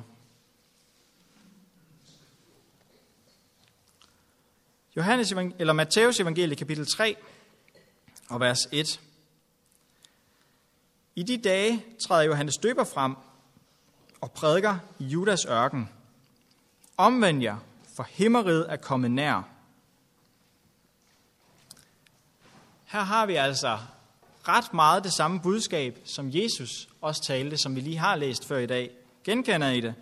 Johannes, 4.97 5.31
eller 5.59 5.73
Matteus 5.73 6.19
evangelie 6.19 6.55
kapitel 6.55 6.87
3 6.87 7.15
og 8.29 8.39
vers 8.39 8.59
1. 8.71 8.99
I 11.15 11.23
de 11.23 11.37
dage 11.37 11.85
træder 12.07 12.23
Johannes 12.23 12.57
døber 12.57 12.83
frem 12.83 13.15
og 14.21 14.31
prædiker 14.31 14.77
i 14.99 15.03
Judas 15.03 15.45
ørken. 15.45 15.89
Omvend 16.97 17.41
jer, 17.41 17.57
for 17.95 18.07
himmeriget 18.09 18.65
er 18.69 18.75
kommet 18.75 19.11
nær. 19.11 19.49
Her 22.85 23.01
har 23.01 23.25
vi 23.25 23.35
altså 23.35 23.79
ret 24.47 24.73
meget 24.73 25.03
det 25.03 25.13
samme 25.13 25.41
budskab, 25.41 25.99
som 26.05 26.29
Jesus 26.33 26.89
også 27.01 27.23
talte, 27.23 27.57
som 27.57 27.75
vi 27.75 27.81
lige 27.81 27.97
har 27.97 28.15
læst 28.15 28.47
før 28.47 28.57
i 28.57 28.65
dag. 28.65 28.91
Genkender 29.23 29.69
I 29.69 29.81
det? 29.81 29.95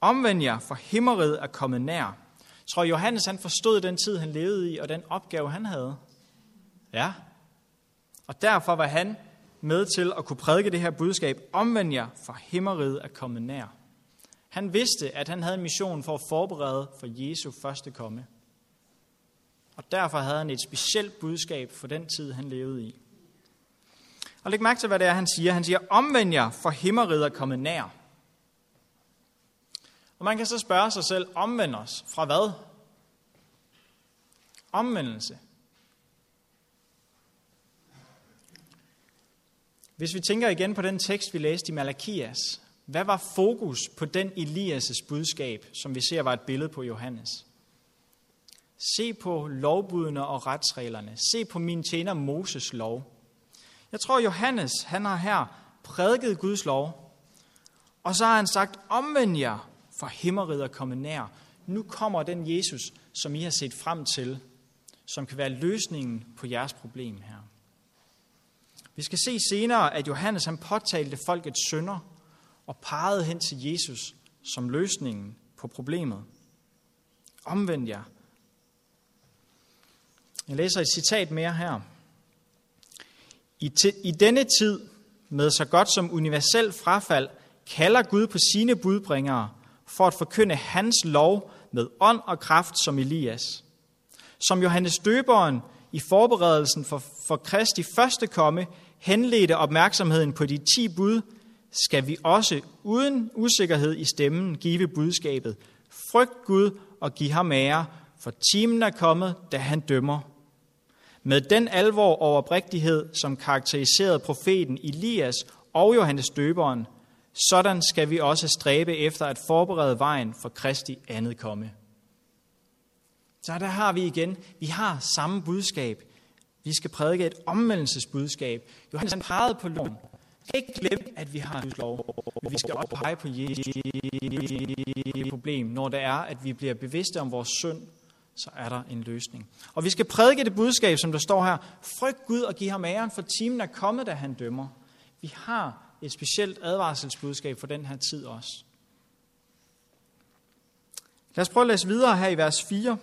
Omvend 0.00 0.42
jer, 0.42 0.58
for 0.58 0.74
himmeriget 0.74 1.42
er 1.42 1.46
kommet 1.46 1.80
nær. 1.80 2.25
Tror 2.66 2.84
Johannes 2.84 3.26
han 3.26 3.38
forstod 3.38 3.80
den 3.80 3.96
tid, 3.96 4.16
han 4.16 4.32
levede 4.32 4.72
i, 4.72 4.78
og 4.78 4.88
den 4.88 5.02
opgave, 5.08 5.50
han 5.50 5.66
havde? 5.66 5.96
Ja. 6.92 7.12
Og 8.26 8.42
derfor 8.42 8.74
var 8.74 8.86
han 8.86 9.16
med 9.60 9.86
til 9.96 10.12
at 10.18 10.24
kunne 10.24 10.36
prædike 10.36 10.70
det 10.70 10.80
her 10.80 10.90
budskab, 10.90 11.40
omvend 11.52 11.92
jer, 11.92 12.06
for 12.26 12.38
himmeriget 12.42 13.00
er 13.04 13.08
kommet 13.08 13.42
nær. 13.42 13.74
Han 14.48 14.72
vidste, 14.72 15.10
at 15.16 15.28
han 15.28 15.42
havde 15.42 15.54
en 15.54 15.62
mission 15.62 16.02
for 16.02 16.14
at 16.14 16.20
forberede 16.28 16.90
for 17.00 17.06
Jesu 17.10 17.52
første 17.62 17.90
komme. 17.90 18.26
Og 19.76 19.84
derfor 19.92 20.18
havde 20.18 20.38
han 20.38 20.50
et 20.50 20.60
specielt 20.60 21.20
budskab 21.20 21.72
for 21.72 21.86
den 21.86 22.06
tid, 22.06 22.32
han 22.32 22.44
levede 22.44 22.82
i. 22.82 23.00
Og 24.44 24.50
læg 24.50 24.62
mærke 24.62 24.80
til, 24.80 24.86
hvad 24.86 24.98
det 24.98 25.06
er, 25.06 25.12
han 25.12 25.26
siger. 25.36 25.52
Han 25.52 25.64
siger, 25.64 25.78
omvend 25.90 26.32
jer, 26.32 26.50
for 26.50 26.70
himmeriget 26.70 27.24
er 27.24 27.28
kommet 27.28 27.58
nær. 27.58 27.94
Og 30.18 30.24
man 30.24 30.36
kan 30.36 30.46
så 30.46 30.58
spørge 30.58 30.90
sig 30.90 31.04
selv, 31.04 31.26
omvend 31.34 31.74
os 31.74 32.04
fra 32.14 32.24
hvad? 32.24 32.52
Omvendelse. 34.72 35.38
Hvis 39.96 40.14
vi 40.14 40.20
tænker 40.20 40.48
igen 40.48 40.74
på 40.74 40.82
den 40.82 40.98
tekst, 40.98 41.34
vi 41.34 41.38
læste 41.38 41.72
i 41.72 41.74
Malakias, 41.74 42.38
hvad 42.84 43.04
var 43.04 43.22
fokus 43.34 43.78
på 43.96 44.04
den 44.04 44.28
Elias' 44.28 45.06
budskab, 45.08 45.66
som 45.82 45.94
vi 45.94 46.00
ser 46.00 46.22
var 46.22 46.32
et 46.32 46.40
billede 46.40 46.68
på 46.68 46.82
Johannes? 46.82 47.28
Se 48.96 49.14
på 49.14 49.46
lovbudene 49.46 50.26
og 50.26 50.46
retsreglerne. 50.46 51.16
Se 51.32 51.44
på 51.44 51.58
min 51.58 51.82
tjener 51.82 52.14
Moses 52.14 52.72
lov. 52.72 53.12
Jeg 53.92 54.00
tror, 54.00 54.20
Johannes 54.20 54.72
han 54.86 55.04
har 55.04 55.16
her 55.16 55.46
prædiket 55.82 56.38
Guds 56.38 56.64
lov, 56.64 57.16
og 58.04 58.14
så 58.14 58.24
har 58.24 58.36
han 58.36 58.46
sagt, 58.46 58.80
omvend 58.88 59.38
jer, 59.38 59.70
for 59.98 60.06
himmeriget 60.06 60.62
er 60.62 60.68
kommet 60.68 60.98
nær. 60.98 61.32
Nu 61.66 61.82
kommer 61.82 62.22
den 62.22 62.56
Jesus, 62.56 62.92
som 63.12 63.34
I 63.34 63.42
har 63.42 63.50
set 63.50 63.74
frem 63.74 64.04
til, 64.04 64.38
som 65.06 65.26
kan 65.26 65.38
være 65.38 65.48
løsningen 65.48 66.24
på 66.36 66.46
jeres 66.46 66.72
problem 66.72 67.20
her. 67.20 67.48
Vi 68.96 69.02
skal 69.02 69.18
se 69.24 69.38
senere, 69.50 69.94
at 69.94 70.08
Johannes 70.08 70.44
han 70.44 70.58
påtalte 70.58 71.18
folkets 71.26 71.66
synder 71.66 71.98
og 72.66 72.76
pegede 72.76 73.24
hen 73.24 73.40
til 73.40 73.64
Jesus 73.64 74.14
som 74.42 74.68
løsningen 74.68 75.36
på 75.56 75.66
problemet. 75.66 76.24
Omvend 77.44 77.88
jer. 77.88 78.02
Jeg 80.48 80.56
læser 80.56 80.80
et 80.80 80.92
citat 80.94 81.30
mere 81.30 81.52
her. 81.52 81.80
I, 83.60 83.72
I 84.04 84.10
denne 84.10 84.44
tid 84.60 84.80
med 85.28 85.50
så 85.50 85.64
godt 85.64 85.94
som 85.94 86.12
universel 86.12 86.72
frafald 86.72 87.28
kalder 87.66 88.02
Gud 88.02 88.26
på 88.26 88.38
sine 88.52 88.76
budbringere 88.76 89.50
for 89.86 90.06
at 90.06 90.14
forkynde 90.14 90.54
hans 90.54 90.96
lov 91.04 91.50
med 91.72 91.86
ånd 92.00 92.20
og 92.26 92.40
kraft 92.40 92.74
som 92.84 92.98
Elias. 92.98 93.64
Som 94.38 94.62
Johannes 94.62 94.98
Døberen 94.98 95.60
i 95.92 96.00
forberedelsen 96.08 96.84
for, 96.84 97.02
for 97.28 97.36
Kristi 97.36 97.82
første 97.96 98.26
komme 98.26 98.66
henledte 98.98 99.56
opmærksomheden 99.56 100.32
på 100.32 100.46
de 100.46 100.58
ti 100.76 100.88
bud, 100.88 101.20
skal 101.84 102.06
vi 102.06 102.16
også 102.24 102.60
uden 102.82 103.30
usikkerhed 103.34 103.96
i 103.96 104.04
stemmen 104.04 104.56
give 104.56 104.88
budskabet. 104.88 105.56
Frygt 106.12 106.44
Gud 106.44 106.78
og 107.00 107.14
giv 107.14 107.30
ham 107.30 107.52
ære, 107.52 107.86
for 108.20 108.32
timen 108.52 108.82
er 108.82 108.90
kommet, 108.90 109.34
da 109.52 109.56
han 109.56 109.80
dømmer. 109.80 110.20
Med 111.22 111.40
den 111.40 111.68
alvor 111.68 112.16
og 112.16 112.36
oprigtighed, 112.36 113.14
som 113.14 113.36
karakteriserede 113.36 114.18
profeten 114.18 114.78
Elias 114.84 115.34
og 115.72 115.94
Johannes 115.94 116.26
døberen, 116.30 116.86
sådan 117.50 117.82
skal 117.82 118.10
vi 118.10 118.20
også 118.20 118.48
stræbe 118.48 118.96
efter 118.96 119.26
at 119.26 119.38
forberede 119.46 119.98
vejen 119.98 120.34
for 120.42 120.48
Kristi 120.48 120.98
andet 121.08 121.36
komme. 121.36 121.70
Så 123.42 123.58
der 123.58 123.66
har 123.66 123.92
vi 123.92 124.02
igen, 124.02 124.36
vi 124.60 124.66
har 124.66 124.98
samme 125.16 125.42
budskab. 125.42 126.02
Vi 126.64 126.74
skal 126.74 126.90
prædike 126.90 127.26
et 127.26 127.34
omvendelsesbudskab. 127.46 128.70
Johannes 128.92 129.12
han 129.12 129.22
pegede 129.22 129.54
på 129.54 129.68
loven. 129.68 129.92
Vi 129.92 130.48
skal 130.48 130.60
ikke 130.60 130.80
glemme, 130.80 131.18
at 131.18 131.32
vi 131.32 131.38
har 131.38 131.60
en 131.60 131.72
lov. 131.78 132.14
Men 132.42 132.52
vi 132.52 132.58
skal 132.58 132.74
også 132.74 132.88
pege 133.02 133.16
på 133.16 133.28
Jesus 133.28 133.74
problem. 135.30 135.66
Når 135.66 135.88
det 135.88 136.00
er, 136.00 136.12
at 136.12 136.44
vi 136.44 136.52
bliver 136.52 136.74
bevidste 136.74 137.20
om 137.20 137.30
vores 137.30 137.48
synd, 137.48 137.82
så 138.36 138.50
er 138.56 138.68
der 138.68 138.82
en 138.90 139.02
løsning. 139.02 139.48
Og 139.74 139.84
vi 139.84 139.90
skal 139.90 140.04
prædike 140.04 140.44
det 140.44 140.54
budskab, 140.54 140.98
som 140.98 141.12
der 141.12 141.18
står 141.18 141.44
her. 141.44 141.56
Frygt 141.82 142.26
Gud 142.26 142.40
og 142.40 142.54
giv 142.54 142.70
ham 142.70 142.84
æren, 142.84 143.10
for 143.10 143.22
timen 143.22 143.60
er 143.60 143.66
kommet, 143.66 144.06
da 144.06 144.12
han 144.12 144.34
dømmer. 144.34 144.68
Vi 145.20 145.32
har 145.34 145.85
et 146.06 146.12
specielt 146.12 146.58
advarselsbudskab 146.62 147.58
for 147.60 147.66
den 147.66 147.86
her 147.86 147.96
tid 147.96 148.24
også. 148.24 148.64
Lad 151.34 151.42
os 151.42 151.48
prøve 151.48 151.64
at 151.64 151.68
læse 151.68 151.86
videre 151.86 152.16
her 152.16 152.28
i 152.28 152.36
vers 152.36 152.62
4. 152.62 152.98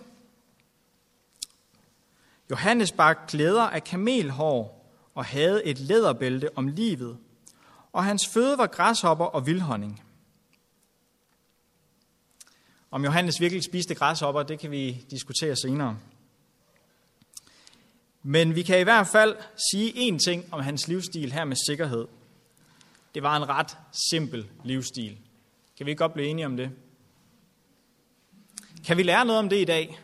Johannes 2.50 2.92
bar 2.92 3.24
klæder 3.28 3.62
af 3.62 3.84
kamelhår 3.84 4.90
og 5.14 5.24
havde 5.24 5.64
et 5.64 5.78
læderbælte 5.78 6.58
om 6.58 6.68
livet, 6.68 7.18
og 7.92 8.04
hans 8.04 8.28
føde 8.28 8.58
var 8.58 8.66
græshopper 8.66 9.24
og 9.24 9.46
vildhonning. 9.46 10.02
Om 12.90 13.04
Johannes 13.04 13.40
virkelig 13.40 13.64
spiste 13.64 13.94
græshopper, 13.94 14.42
det 14.42 14.58
kan 14.58 14.70
vi 14.70 15.06
diskutere 15.10 15.56
senere. 15.56 15.98
Men 18.22 18.54
vi 18.54 18.62
kan 18.62 18.80
i 18.80 18.82
hvert 18.82 19.06
fald 19.06 19.36
sige 19.70 19.92
én 20.12 20.18
ting 20.18 20.44
om 20.52 20.60
hans 20.60 20.88
livsstil 20.88 21.32
her 21.32 21.44
med 21.44 21.56
sikkerhed. 21.66 22.06
Det 23.14 23.22
var 23.22 23.36
en 23.36 23.48
ret 23.48 23.78
simpel 24.10 24.50
livsstil. 24.64 25.18
Kan 25.76 25.86
vi 25.86 25.90
ikke 25.90 25.98
godt 25.98 26.12
blive 26.12 26.28
enige 26.28 26.46
om 26.46 26.56
det? 26.56 26.70
Kan 28.86 28.96
vi 28.96 29.02
lære 29.02 29.24
noget 29.24 29.38
om 29.38 29.48
det 29.48 29.56
i 29.56 29.64
dag? 29.64 29.98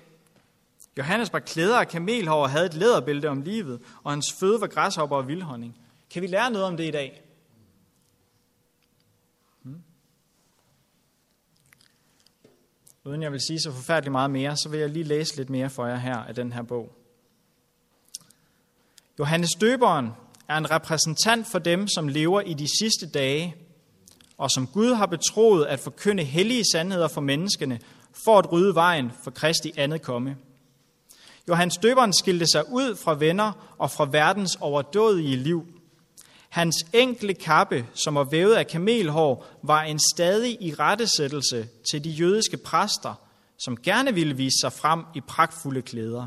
Johannes 0.99 1.33
var 1.33 1.38
klæder 1.38 1.79
af 1.79 1.88
kamelhår 1.88 2.42
og 2.42 2.51
havde 2.51 2.66
et 2.66 2.75
læderbælte 2.75 3.29
om 3.29 3.42
livet, 3.42 3.83
og 4.03 4.12
hans 4.12 4.33
føde 4.40 4.61
var 4.61 4.66
græshopper 4.66 5.16
og 5.16 5.29
vildhonning. 5.29 5.79
Kan 6.11 6.23
vi 6.23 6.27
lære 6.27 6.51
noget 6.51 6.66
om 6.66 6.77
det 6.77 6.85
i 6.85 6.90
dag? 6.90 7.23
Hmm? 9.62 9.83
Uden 13.05 13.23
jeg 13.23 13.33
vil 13.33 13.40
sige 13.40 13.61
så 13.61 13.73
forfærdeligt 13.73 14.12
meget 14.12 14.31
mere, 14.31 14.57
så 14.57 14.68
vil 14.68 14.81
jeg 14.81 14.88
lige 14.88 15.05
læse 15.05 15.37
lidt 15.37 15.51
mere 15.51 15.70
for 15.70 15.87
jer 15.87 15.96
her 15.96 16.16
af 16.16 16.35
den 16.35 16.53
her 16.53 16.62
bog. 16.62 16.96
Johannes 19.18 19.51
Døberen 19.61 20.11
er 20.51 20.57
en 20.57 20.71
repræsentant 20.71 21.47
for 21.47 21.59
dem, 21.59 21.89
som 21.89 22.09
lever 22.09 22.41
i 22.41 22.55
de 22.55 22.79
sidste 22.79 23.07
dage, 23.07 23.55
og 24.39 24.51
som 24.51 24.67
Gud 24.67 24.95
har 24.95 25.07
betroet 25.07 25.65
at 25.65 25.81
forkynde 25.81 26.25
hellige 26.25 26.65
sandheder 26.73 27.09
for 27.09 27.21
menneskene, 27.21 27.81
for 28.25 28.39
at 28.39 28.53
rydde 28.53 28.75
vejen 28.75 29.13
for 29.25 29.31
Kristi 29.31 29.73
andet 29.77 30.03
komme. 30.03 30.37
Johannes 31.49 31.77
Døberen 31.77 32.13
skilte 32.13 32.47
sig 32.47 32.65
ud 32.73 32.97
fra 32.97 33.15
venner 33.15 33.75
og 33.79 33.91
fra 33.91 34.09
verdens 34.11 34.59
overdådige 34.61 35.37
liv. 35.37 35.67
Hans 36.49 36.77
enkle 36.93 37.35
kappe, 37.35 37.87
som 37.95 38.15
var 38.15 38.25
vævet 38.25 38.55
af 38.55 38.67
kamelhår, 38.67 39.47
var 39.63 39.83
en 39.83 40.01
stadig 40.15 40.63
i 40.63 40.75
rettesættelse 40.75 41.69
til 41.91 42.05
de 42.05 42.11
jødiske 42.11 42.57
præster, 42.57 43.15
som 43.59 43.77
gerne 43.77 44.15
ville 44.15 44.37
vise 44.37 44.57
sig 44.61 44.73
frem 44.73 45.05
i 45.15 45.21
pragtfulde 45.21 45.83
klæder. 45.83 46.27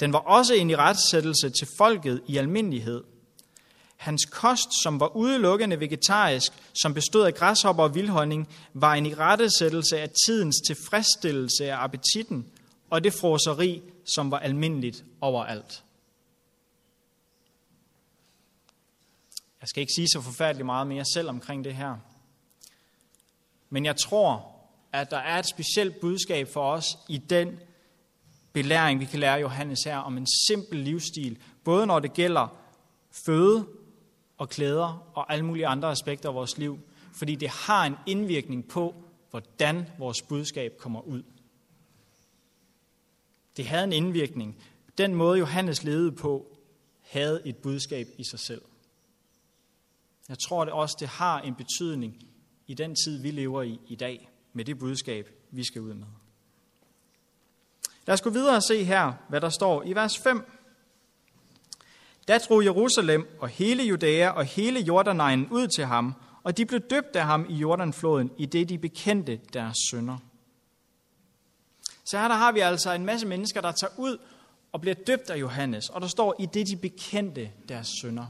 Den 0.00 0.12
var 0.12 0.18
også 0.18 0.54
en 0.54 0.70
i 0.70 0.76
rettesættelse 0.76 1.50
til 1.50 1.68
folket 1.78 2.22
i 2.26 2.36
almindelighed. 2.36 3.04
Hans 3.96 4.24
kost, 4.24 4.82
som 4.82 5.00
var 5.00 5.16
udelukkende 5.16 5.80
vegetarisk, 5.80 6.52
som 6.82 6.94
bestod 6.94 7.26
af 7.26 7.34
græshopper 7.34 7.82
og 7.82 7.94
vildhonning, 7.94 8.48
var 8.74 8.94
en 8.94 9.06
i 9.06 9.14
rettesættelse 9.14 10.00
af 10.00 10.10
tidens 10.26 10.56
tilfredsstillelse 10.66 11.70
af 11.72 11.76
appetitten 11.84 12.46
og 12.90 13.04
det 13.04 13.12
froseri, 13.12 13.82
som 14.14 14.30
var 14.30 14.38
almindeligt 14.38 15.04
overalt. 15.20 15.84
Jeg 19.60 19.68
skal 19.68 19.80
ikke 19.80 19.92
sige 19.96 20.08
så 20.08 20.20
forfærdeligt 20.20 20.66
meget 20.66 20.86
mere 20.86 21.04
selv 21.04 21.28
omkring 21.28 21.64
det 21.64 21.74
her. 21.74 21.96
Men 23.70 23.84
jeg 23.84 23.96
tror, 23.96 24.52
at 24.92 25.10
der 25.10 25.18
er 25.18 25.38
et 25.38 25.48
specielt 25.48 26.00
budskab 26.00 26.48
for 26.52 26.72
os 26.72 26.98
i 27.08 27.18
den 27.18 27.60
belæring, 28.52 29.00
vi 29.00 29.04
kan 29.04 29.20
lære 29.20 29.40
Johannes 29.40 29.84
her 29.84 29.96
om 29.96 30.16
en 30.16 30.26
simpel 30.48 30.78
livsstil, 30.78 31.38
både 31.64 31.86
når 31.86 32.00
det 32.00 32.12
gælder 32.12 32.56
føde 33.26 33.66
og 34.38 34.48
klæder 34.48 35.10
og 35.14 35.32
alle 35.32 35.44
mulige 35.44 35.66
andre 35.66 35.90
aspekter 35.90 36.28
af 36.28 36.34
vores 36.34 36.58
liv, 36.58 36.78
fordi 37.12 37.34
det 37.34 37.48
har 37.48 37.86
en 37.86 37.94
indvirkning 38.06 38.68
på, 38.68 38.94
hvordan 39.30 39.86
vores 39.98 40.22
budskab 40.22 40.76
kommer 40.78 41.00
ud. 41.00 41.22
Det 43.56 43.66
havde 43.66 43.84
en 43.84 43.92
indvirkning. 43.92 44.62
Den 44.98 45.14
måde, 45.14 45.38
Johannes 45.38 45.84
levede 45.84 46.12
på, 46.12 46.56
havde 47.00 47.42
et 47.44 47.56
budskab 47.56 48.06
i 48.18 48.24
sig 48.24 48.38
selv. 48.38 48.62
Jeg 50.28 50.38
tror 50.38 50.64
det 50.64 50.74
også, 50.74 50.96
det 51.00 51.08
har 51.08 51.40
en 51.40 51.54
betydning 51.54 52.26
i 52.66 52.74
den 52.74 52.94
tid, 53.04 53.22
vi 53.22 53.30
lever 53.30 53.62
i 53.62 53.80
i 53.86 53.94
dag, 53.94 54.30
med 54.52 54.64
det 54.64 54.78
budskab, 54.78 55.30
vi 55.50 55.64
skal 55.64 55.82
ud 55.82 55.94
med. 55.94 56.06
Lad 58.08 58.14
os 58.14 58.20
gå 58.20 58.30
videre 58.30 58.56
og 58.56 58.62
se 58.62 58.84
her, 58.84 59.12
hvad 59.28 59.40
der 59.40 59.48
står 59.48 59.82
i 59.82 59.92
vers 59.92 60.18
5. 60.18 60.44
Da 62.28 62.38
drog 62.38 62.64
Jerusalem 62.64 63.36
og 63.40 63.48
hele 63.48 63.82
Judæa 63.82 64.30
og 64.30 64.44
hele 64.44 64.80
Jordanegnen 64.80 65.48
ud 65.50 65.68
til 65.68 65.84
ham, 65.84 66.14
og 66.42 66.56
de 66.56 66.66
blev 66.66 66.80
døbt 66.80 67.16
af 67.16 67.24
ham 67.24 67.46
i 67.48 67.54
Jordanfloden, 67.54 68.30
i 68.38 68.46
det 68.46 68.68
de 68.68 68.78
bekendte 68.78 69.40
deres 69.52 69.76
sønder. 69.90 70.18
Så 72.04 72.18
her 72.18 72.28
der 72.28 72.34
har 72.34 72.52
vi 72.52 72.60
altså 72.60 72.92
en 72.92 73.04
masse 73.04 73.26
mennesker, 73.26 73.60
der 73.60 73.72
tager 73.72 73.92
ud 73.98 74.18
og 74.72 74.80
bliver 74.80 74.94
døbt 74.94 75.30
af 75.30 75.40
Johannes, 75.40 75.88
og 75.88 76.00
der 76.00 76.08
står, 76.08 76.34
i 76.38 76.46
det 76.46 76.66
de 76.66 76.76
bekendte 76.76 77.50
deres 77.68 77.88
sønder. 78.00 78.26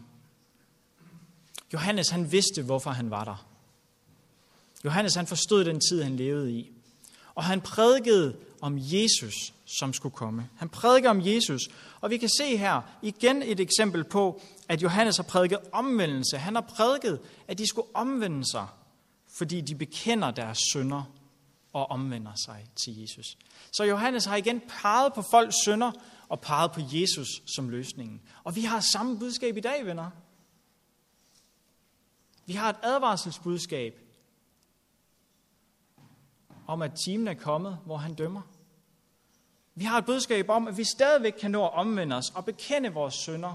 Johannes 1.72 2.08
han 2.08 2.32
vidste, 2.32 2.62
hvorfor 2.62 2.90
han 2.90 3.10
var 3.10 3.24
der. 3.24 3.46
Johannes 4.84 5.14
han 5.14 5.26
forstod 5.26 5.64
den 5.64 5.80
tid, 5.80 6.02
han 6.02 6.16
levede 6.16 6.52
i. 6.52 6.70
Og 7.34 7.44
han 7.44 7.60
prædikede 7.60 8.36
om 8.60 8.78
Jesus, 8.78 9.34
som 9.78 9.92
skulle 9.92 10.14
komme. 10.14 10.48
Han 10.56 10.68
prædiker 10.68 11.10
om 11.10 11.20
Jesus, 11.26 11.68
og 12.00 12.10
vi 12.10 12.16
kan 12.16 12.28
se 12.38 12.56
her 12.56 12.80
igen 13.02 13.42
et 13.42 13.60
eksempel 13.60 14.04
på, 14.04 14.40
at 14.68 14.82
Johannes 14.82 15.16
har 15.16 15.24
prædiket 15.24 15.58
omvendelse. 15.72 16.38
Han 16.38 16.54
har 16.54 16.62
prædiket, 16.62 17.20
at 17.48 17.58
de 17.58 17.68
skulle 17.68 17.88
omvende 17.94 18.50
sig, 18.50 18.66
fordi 19.38 19.60
de 19.60 19.74
bekender 19.74 20.30
deres 20.30 20.58
synder 20.58 21.02
og 21.72 21.90
omvender 21.90 22.32
sig 22.34 22.66
til 22.84 23.00
Jesus. 23.00 23.38
Så 23.72 23.84
Johannes 23.84 24.24
har 24.24 24.36
igen 24.36 24.60
peget 24.82 25.12
på 25.12 25.22
folks 25.30 25.54
synder 25.62 25.92
og 26.28 26.40
peget 26.40 26.72
på 26.72 26.80
Jesus 26.92 27.28
som 27.56 27.68
løsningen. 27.68 28.20
Og 28.44 28.56
vi 28.56 28.62
har 28.62 28.80
samme 28.80 29.18
budskab 29.18 29.56
i 29.56 29.60
dag, 29.60 29.86
venner. 29.86 30.10
Vi 32.46 32.52
har 32.52 32.70
et 32.70 32.76
advarselsbudskab 32.82 34.00
om, 36.66 36.82
at 36.82 36.92
timen 37.04 37.28
er 37.28 37.34
kommet, 37.34 37.78
hvor 37.84 37.96
han 37.96 38.14
dømmer. 38.14 38.42
Vi 39.78 39.84
har 39.84 39.98
et 39.98 40.06
budskab 40.06 40.48
om, 40.48 40.68
at 40.68 40.76
vi 40.76 40.84
stadigvæk 40.84 41.32
kan 41.32 41.50
nå 41.50 41.64
at 41.64 41.74
omvende 41.74 42.16
os 42.16 42.30
og 42.34 42.44
bekende 42.44 42.92
vores 42.92 43.14
synder 43.14 43.54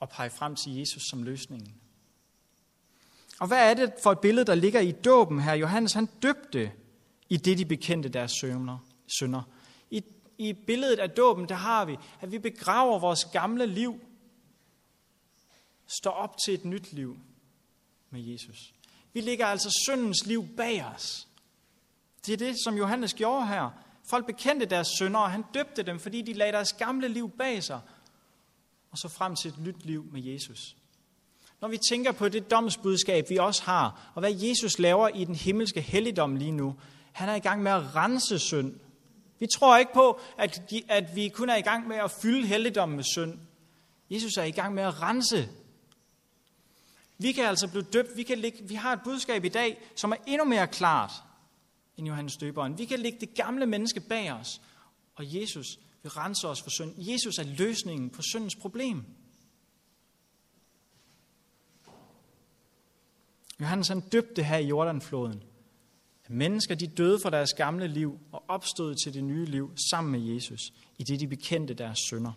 og 0.00 0.08
pege 0.08 0.30
frem 0.30 0.56
til 0.56 0.76
Jesus 0.76 1.02
som 1.10 1.22
løsningen. 1.22 1.74
Og 3.38 3.46
hvad 3.46 3.70
er 3.70 3.74
det 3.74 3.92
for 4.02 4.12
et 4.12 4.18
billede, 4.18 4.46
der 4.46 4.54
ligger 4.54 4.80
i 4.80 4.92
dåben 4.92 5.40
her? 5.40 5.54
Johannes 5.54 5.92
han 5.92 6.06
døbte 6.06 6.72
i 7.28 7.36
det, 7.36 7.58
de 7.58 7.64
bekendte 7.64 8.08
deres 8.08 8.32
synder. 9.06 9.42
I, 9.90 10.04
I 10.38 10.52
billedet 10.52 10.98
af 10.98 11.10
dåben, 11.10 11.48
der 11.48 11.54
har 11.54 11.84
vi, 11.84 11.96
at 12.20 12.32
vi 12.32 12.38
begraver 12.38 12.98
vores 12.98 13.24
gamle 13.24 13.66
liv, 13.66 14.00
står 15.86 16.10
op 16.10 16.36
til 16.44 16.54
et 16.54 16.64
nyt 16.64 16.92
liv 16.92 17.18
med 18.10 18.20
Jesus. 18.20 18.74
Vi 19.12 19.20
ligger 19.20 19.46
altså 19.46 19.70
syndens 19.86 20.26
liv 20.26 20.48
bag 20.56 20.84
os. 20.84 21.26
Det 22.26 22.32
er 22.32 22.36
det, 22.36 22.56
som 22.64 22.76
Johannes 22.76 23.14
gjorde 23.14 23.46
her. 23.46 23.70
Folk 24.04 24.26
bekendte 24.26 24.66
deres 24.66 24.88
synder, 24.88 25.20
og 25.20 25.30
han 25.30 25.44
døbte 25.54 25.82
dem, 25.82 26.00
fordi 26.00 26.22
de 26.22 26.32
lagde 26.32 26.52
deres 26.52 26.72
gamle 26.72 27.08
liv 27.08 27.30
bag 27.30 27.62
sig, 27.62 27.80
og 28.90 28.98
så 28.98 29.08
frem 29.08 29.36
til 29.36 29.48
et 29.48 29.58
nyt 29.58 29.84
liv 29.84 30.06
med 30.12 30.22
Jesus. 30.22 30.76
Når 31.60 31.68
vi 31.68 31.78
tænker 31.78 32.12
på 32.12 32.28
det 32.28 32.50
domsbudskab, 32.50 33.30
vi 33.30 33.36
også 33.36 33.62
har, 33.62 34.10
og 34.14 34.20
hvad 34.20 34.34
Jesus 34.34 34.78
laver 34.78 35.08
i 35.08 35.24
den 35.24 35.34
himmelske 35.34 35.80
helligdom 35.80 36.36
lige 36.36 36.52
nu, 36.52 36.76
han 37.12 37.28
er 37.28 37.34
i 37.34 37.40
gang 37.40 37.62
med 37.62 37.72
at 37.72 37.96
rense 37.96 38.38
synd. 38.38 38.74
Vi 39.38 39.46
tror 39.54 39.76
ikke 39.76 39.92
på, 39.92 40.20
at, 40.38 40.70
de, 40.70 40.82
at 40.88 41.16
vi 41.16 41.28
kun 41.28 41.50
er 41.50 41.56
i 41.56 41.60
gang 41.60 41.88
med 41.88 41.96
at 41.96 42.10
fylde 42.10 42.46
helligdommen 42.46 42.96
med 42.96 43.04
synd. 43.04 43.38
Jesus 44.10 44.36
er 44.36 44.42
i 44.42 44.50
gang 44.50 44.74
med 44.74 44.82
at 44.82 45.02
rense. 45.02 45.48
Vi 47.18 47.32
kan 47.32 47.44
altså 47.44 47.68
blive 47.68 47.82
døbt. 47.82 48.16
Vi, 48.16 48.22
kan 48.22 48.38
ligge, 48.38 48.68
vi 48.68 48.74
har 48.74 48.92
et 48.92 49.00
budskab 49.04 49.44
i 49.44 49.48
dag, 49.48 49.90
som 49.96 50.12
er 50.12 50.16
endnu 50.26 50.44
mere 50.44 50.66
klart 50.66 51.10
end 52.00 52.08
Johannes 52.08 52.36
døberen. 52.36 52.78
Vi 52.78 52.84
kan 52.84 52.98
lægge 52.98 53.20
det 53.20 53.34
gamle 53.34 53.66
menneske 53.66 54.00
bag 54.00 54.32
os, 54.32 54.60
og 55.14 55.34
Jesus 55.34 55.66
vil 56.02 56.10
rense 56.10 56.48
os 56.48 56.62
for 56.62 56.70
synd. 56.70 56.94
Jesus 56.98 57.38
er 57.38 57.44
løsningen 57.44 58.10
på 58.10 58.22
syndens 58.22 58.56
problem. 58.56 59.04
Johannes 63.60 63.88
han 63.88 64.00
døbte 64.00 64.42
her 64.42 64.58
i 64.58 64.66
Jordanfloden. 64.66 65.42
Mennesker 66.28 66.74
de 66.74 66.86
døde 66.86 67.18
for 67.22 67.30
deres 67.30 67.52
gamle 67.52 67.86
liv 67.86 68.18
og 68.32 68.44
opstod 68.48 68.94
til 68.94 69.14
det 69.14 69.24
nye 69.24 69.44
liv 69.44 69.72
sammen 69.90 70.12
med 70.12 70.34
Jesus, 70.34 70.60
i 70.98 71.02
det 71.02 71.20
de 71.20 71.26
bekendte 71.26 71.74
deres 71.74 71.98
synder. 71.98 72.32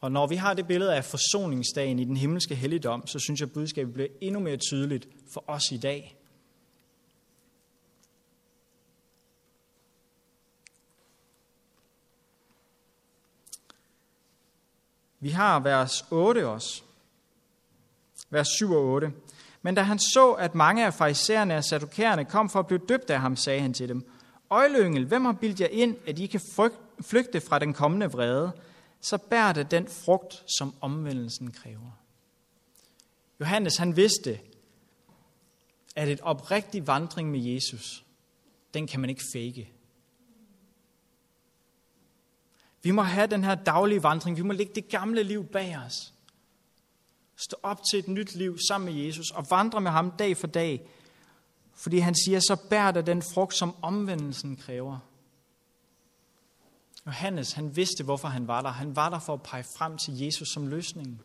Og 0.00 0.12
når 0.12 0.26
vi 0.26 0.36
har 0.36 0.54
det 0.54 0.66
billede 0.66 0.96
af 0.96 1.04
forsoningsdagen 1.04 1.98
i 1.98 2.04
den 2.04 2.16
himmelske 2.16 2.54
helligdom, 2.54 3.06
så 3.06 3.18
synes 3.18 3.40
jeg, 3.40 3.48
at 3.48 3.52
budskabet 3.52 3.94
bliver 3.94 4.08
endnu 4.20 4.40
mere 4.40 4.56
tydeligt 4.56 5.08
for 5.32 5.44
os 5.46 5.62
i 5.72 5.76
dag. 5.76 6.21
Vi 15.22 15.30
har 15.30 15.60
vers 15.60 16.04
8 16.10 16.48
også. 16.48 16.82
Vers 18.30 18.48
7 18.48 18.72
og 18.72 18.84
8. 18.84 19.12
Men 19.62 19.74
da 19.74 19.82
han 19.82 19.98
så, 19.98 20.32
at 20.32 20.54
mange 20.54 20.86
af 20.86 20.94
farisæerne 20.94 21.56
og 21.56 21.64
sadukærerne 21.64 22.24
kom 22.24 22.50
for 22.50 22.58
at 22.58 22.66
blive 22.66 22.80
døbt 22.88 23.10
af 23.10 23.20
ham, 23.20 23.36
sagde 23.36 23.60
han 23.60 23.74
til 23.74 23.88
dem, 23.88 24.10
Øjløngel, 24.50 25.06
hvem 25.06 25.24
har 25.24 25.32
bildt 25.32 25.60
jer 25.60 25.66
ind, 25.66 25.96
at 26.06 26.18
I 26.18 26.26
kan 26.26 26.40
flygte 27.00 27.40
fra 27.40 27.58
den 27.58 27.72
kommende 27.72 28.06
vrede? 28.06 28.52
Så 29.00 29.18
bær 29.18 29.52
det 29.52 29.70
den 29.70 29.88
frugt, 29.88 30.44
som 30.58 30.74
omvendelsen 30.80 31.50
kræver. 31.50 31.98
Johannes 33.40 33.76
han 33.76 33.96
vidste, 33.96 34.40
at 35.96 36.08
et 36.08 36.20
oprigtig 36.20 36.86
vandring 36.86 37.30
med 37.30 37.40
Jesus, 37.40 38.04
den 38.74 38.86
kan 38.86 39.00
man 39.00 39.10
ikke 39.10 39.22
fake. 39.34 39.71
Vi 42.82 42.90
må 42.90 43.02
have 43.02 43.26
den 43.26 43.44
her 43.44 43.54
daglige 43.54 44.02
vandring. 44.02 44.36
Vi 44.36 44.42
må 44.42 44.52
lægge 44.52 44.74
det 44.74 44.88
gamle 44.88 45.22
liv 45.22 45.44
bag 45.44 45.78
os. 45.86 46.12
Stå 47.36 47.56
op 47.62 47.80
til 47.90 47.98
et 47.98 48.08
nyt 48.08 48.34
liv 48.34 48.58
sammen 48.68 48.94
med 48.94 49.04
Jesus 49.04 49.30
og 49.30 49.46
vandre 49.50 49.80
med 49.80 49.90
ham 49.90 50.10
dag 50.10 50.36
for 50.36 50.46
dag. 50.46 50.88
Fordi 51.74 51.98
han 51.98 52.14
siger, 52.14 52.40
så 52.40 52.56
bær 52.70 52.90
der 52.90 53.02
den 53.02 53.22
frugt, 53.34 53.58
som 53.58 53.74
omvendelsen 53.82 54.56
kræver. 54.56 54.98
Johannes, 57.06 57.52
han 57.52 57.76
vidste, 57.76 58.04
hvorfor 58.04 58.28
han 58.28 58.48
var 58.48 58.62
der. 58.62 58.68
Han 58.68 58.96
var 58.96 59.10
der 59.10 59.18
for 59.18 59.34
at 59.34 59.42
pege 59.42 59.64
frem 59.78 59.98
til 59.98 60.18
Jesus 60.18 60.48
som 60.48 60.66
løsningen. 60.66 61.20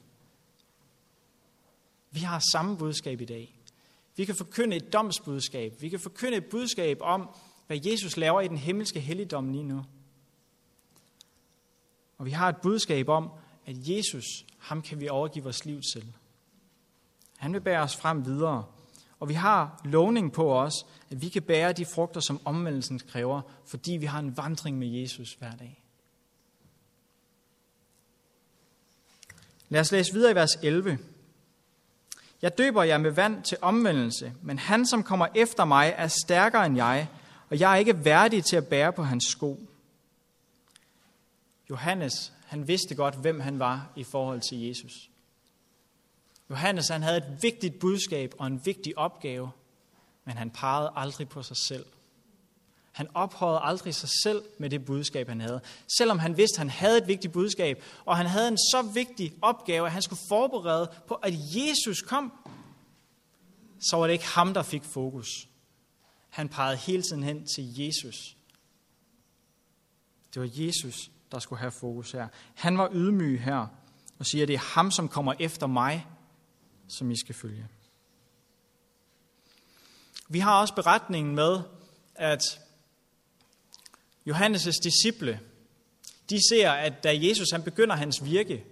Vi 2.12 2.20
har 2.20 2.44
samme 2.52 2.78
budskab 2.78 3.22
i 3.22 3.26
dag. 3.26 3.60
Vi 4.16 4.26
kan 4.26 4.36
forkynde 4.36 4.76
et 4.76 4.94
domsbudskab. 4.94 5.82
Vi 5.82 5.90
kan 5.90 6.00
forkynde 6.00 6.38
et 6.38 6.46
budskab 6.46 6.98
om, 7.02 7.30
hvad 7.68 7.80
Jesus 7.86 8.18
laver 8.18 8.42
i 8.42 8.48
den 8.48 8.58
himmelske 8.58 9.00
helligdom 9.00 9.50
lige 9.50 9.64
nu. 9.64 9.84
Og 12.18 12.26
vi 12.26 12.32
har 12.32 12.50
et 12.50 12.58
budskab 12.58 13.10
om, 13.10 13.30
at 13.66 13.76
Jesus, 13.78 14.26
ham 14.60 14.82
kan 14.82 15.00
vi 15.00 15.10
overgive 15.10 15.44
vores 15.44 15.66
liv 15.66 15.82
til. 15.94 16.14
Han 17.38 17.54
vil 17.54 17.62
bære 17.62 17.82
os 17.82 17.96
frem 17.96 18.26
videre. 18.26 18.66
Og 19.20 19.30
vi 19.30 19.34
har 19.34 19.82
lovning 19.86 20.34
på 20.34 20.54
os, 20.54 20.74
at 21.12 21.22
vi 21.22 21.30
kan 21.30 21.42
bære 21.42 21.74
de 21.74 21.86
frugter, 21.86 22.22
som 22.22 22.42
omvendelsen 22.46 23.00
kræver, 23.00 23.42
fordi 23.66 23.92
vi 23.92 24.06
har 24.06 24.20
en 24.20 24.38
vandring 24.38 24.78
med 24.78 24.88
Jesus 24.88 25.34
hver 25.34 25.52
dag. 25.52 25.84
Lad 29.70 29.82
os 29.82 29.92
læse 29.92 30.14
videre 30.14 30.32
i 30.32 30.36
vers 30.36 30.56
11. 30.64 31.00
Jeg 32.42 32.58
døber 32.58 32.84
jer 32.84 32.98
med 32.98 33.12
vand 33.12 33.44
til 33.44 33.58
omvendelse, 33.62 34.34
men 34.42 34.60
han, 34.60 34.86
som 34.86 35.04
kommer 35.04 35.28
efter 35.36 35.66
mig, 35.66 35.94
er 35.98 36.08
stærkere 36.08 36.66
end 36.66 36.76
jeg, 36.76 37.08
og 37.50 37.60
jeg 37.60 37.72
er 37.72 37.76
ikke 37.76 38.06
værdig 38.06 38.44
til 38.44 38.56
at 38.56 38.68
bære 38.68 38.94
på 38.94 39.04
hans 39.04 39.26
sko. 39.26 39.67
Johannes, 41.70 42.34
han 42.46 42.68
vidste 42.68 42.96
godt, 42.96 43.16
hvem 43.16 43.40
han 43.40 43.60
var 43.60 43.92
i 43.96 44.04
forhold 44.04 44.42
til 44.42 44.60
Jesus. 44.62 45.10
Johannes, 46.50 46.88
han 46.88 47.04
havde 47.04 47.18
et 47.18 47.38
vigtigt 47.42 47.80
budskab 47.80 48.34
og 48.40 48.48
en 48.48 48.66
vigtig 48.66 48.98
opgave, 48.98 49.52
men 50.26 50.38
han 50.38 50.50
pegede 50.50 50.92
aldrig 50.96 51.30
på 51.30 51.44
sig 51.44 51.58
selv. 51.58 51.86
Han 52.92 53.08
ophøjede 53.14 53.60
aldrig 53.64 53.96
sig 53.96 54.10
selv 54.24 54.44
med 54.58 54.70
det 54.70 54.86
budskab, 54.86 55.28
han 55.28 55.42
havde. 55.42 55.62
Selvom 55.98 56.20
han 56.20 56.38
vidste, 56.38 56.56
at 56.56 56.60
han 56.60 56.70
havde 56.70 56.98
et 56.98 57.08
vigtigt 57.08 57.34
budskab, 57.34 57.84
og 58.06 58.18
han 58.18 58.26
havde 58.26 58.48
en 58.48 58.58
så 58.58 58.92
vigtig 58.94 59.34
opgave, 59.42 59.86
at 59.86 59.92
han 59.92 60.02
skulle 60.02 60.20
forberede 60.30 60.92
på, 61.08 61.14
at 61.14 61.34
Jesus 61.56 62.02
kom, 62.02 62.34
så 63.80 63.98
var 63.98 64.08
det 64.08 64.14
ikke 64.14 64.28
ham, 64.28 64.54
der 64.54 64.64
fik 64.64 64.84
fokus. 64.84 65.48
Han 66.30 66.50
pegede 66.50 66.78
hele 66.78 67.04
tiden 67.04 67.24
hen 67.24 67.48
til 67.56 67.80
Jesus. 67.80 68.38
Det 70.34 70.42
var 70.42 70.50
Jesus, 70.54 71.12
der 71.32 71.40
skulle 71.40 71.60
have 71.60 71.72
fokus 71.72 72.12
her. 72.12 72.28
Han 72.56 72.78
var 72.78 72.90
ydmyg 72.94 73.42
her 73.42 73.68
og 74.20 74.26
siger, 74.26 74.44
at 74.44 74.48
det 74.48 74.54
er 74.54 74.74
ham, 74.76 74.92
som 74.92 75.10
kommer 75.10 75.34
efter 75.40 75.68
mig, 75.68 76.08
som 76.88 77.12
I 77.12 77.16
skal 77.16 77.36
følge. 77.36 77.68
Vi 80.30 80.40
har 80.40 80.62
også 80.62 80.76
beretningen 80.76 81.36
med, 81.36 81.60
at 82.16 82.42
Johannes' 84.30 84.80
disciple, 84.84 85.40
de 86.30 86.40
ser, 86.50 86.72
at 86.72 87.04
da 87.04 87.18
Jesus 87.28 87.52
han 87.52 87.64
begynder 87.64 87.96
hans 87.96 88.26
virke 88.26 88.66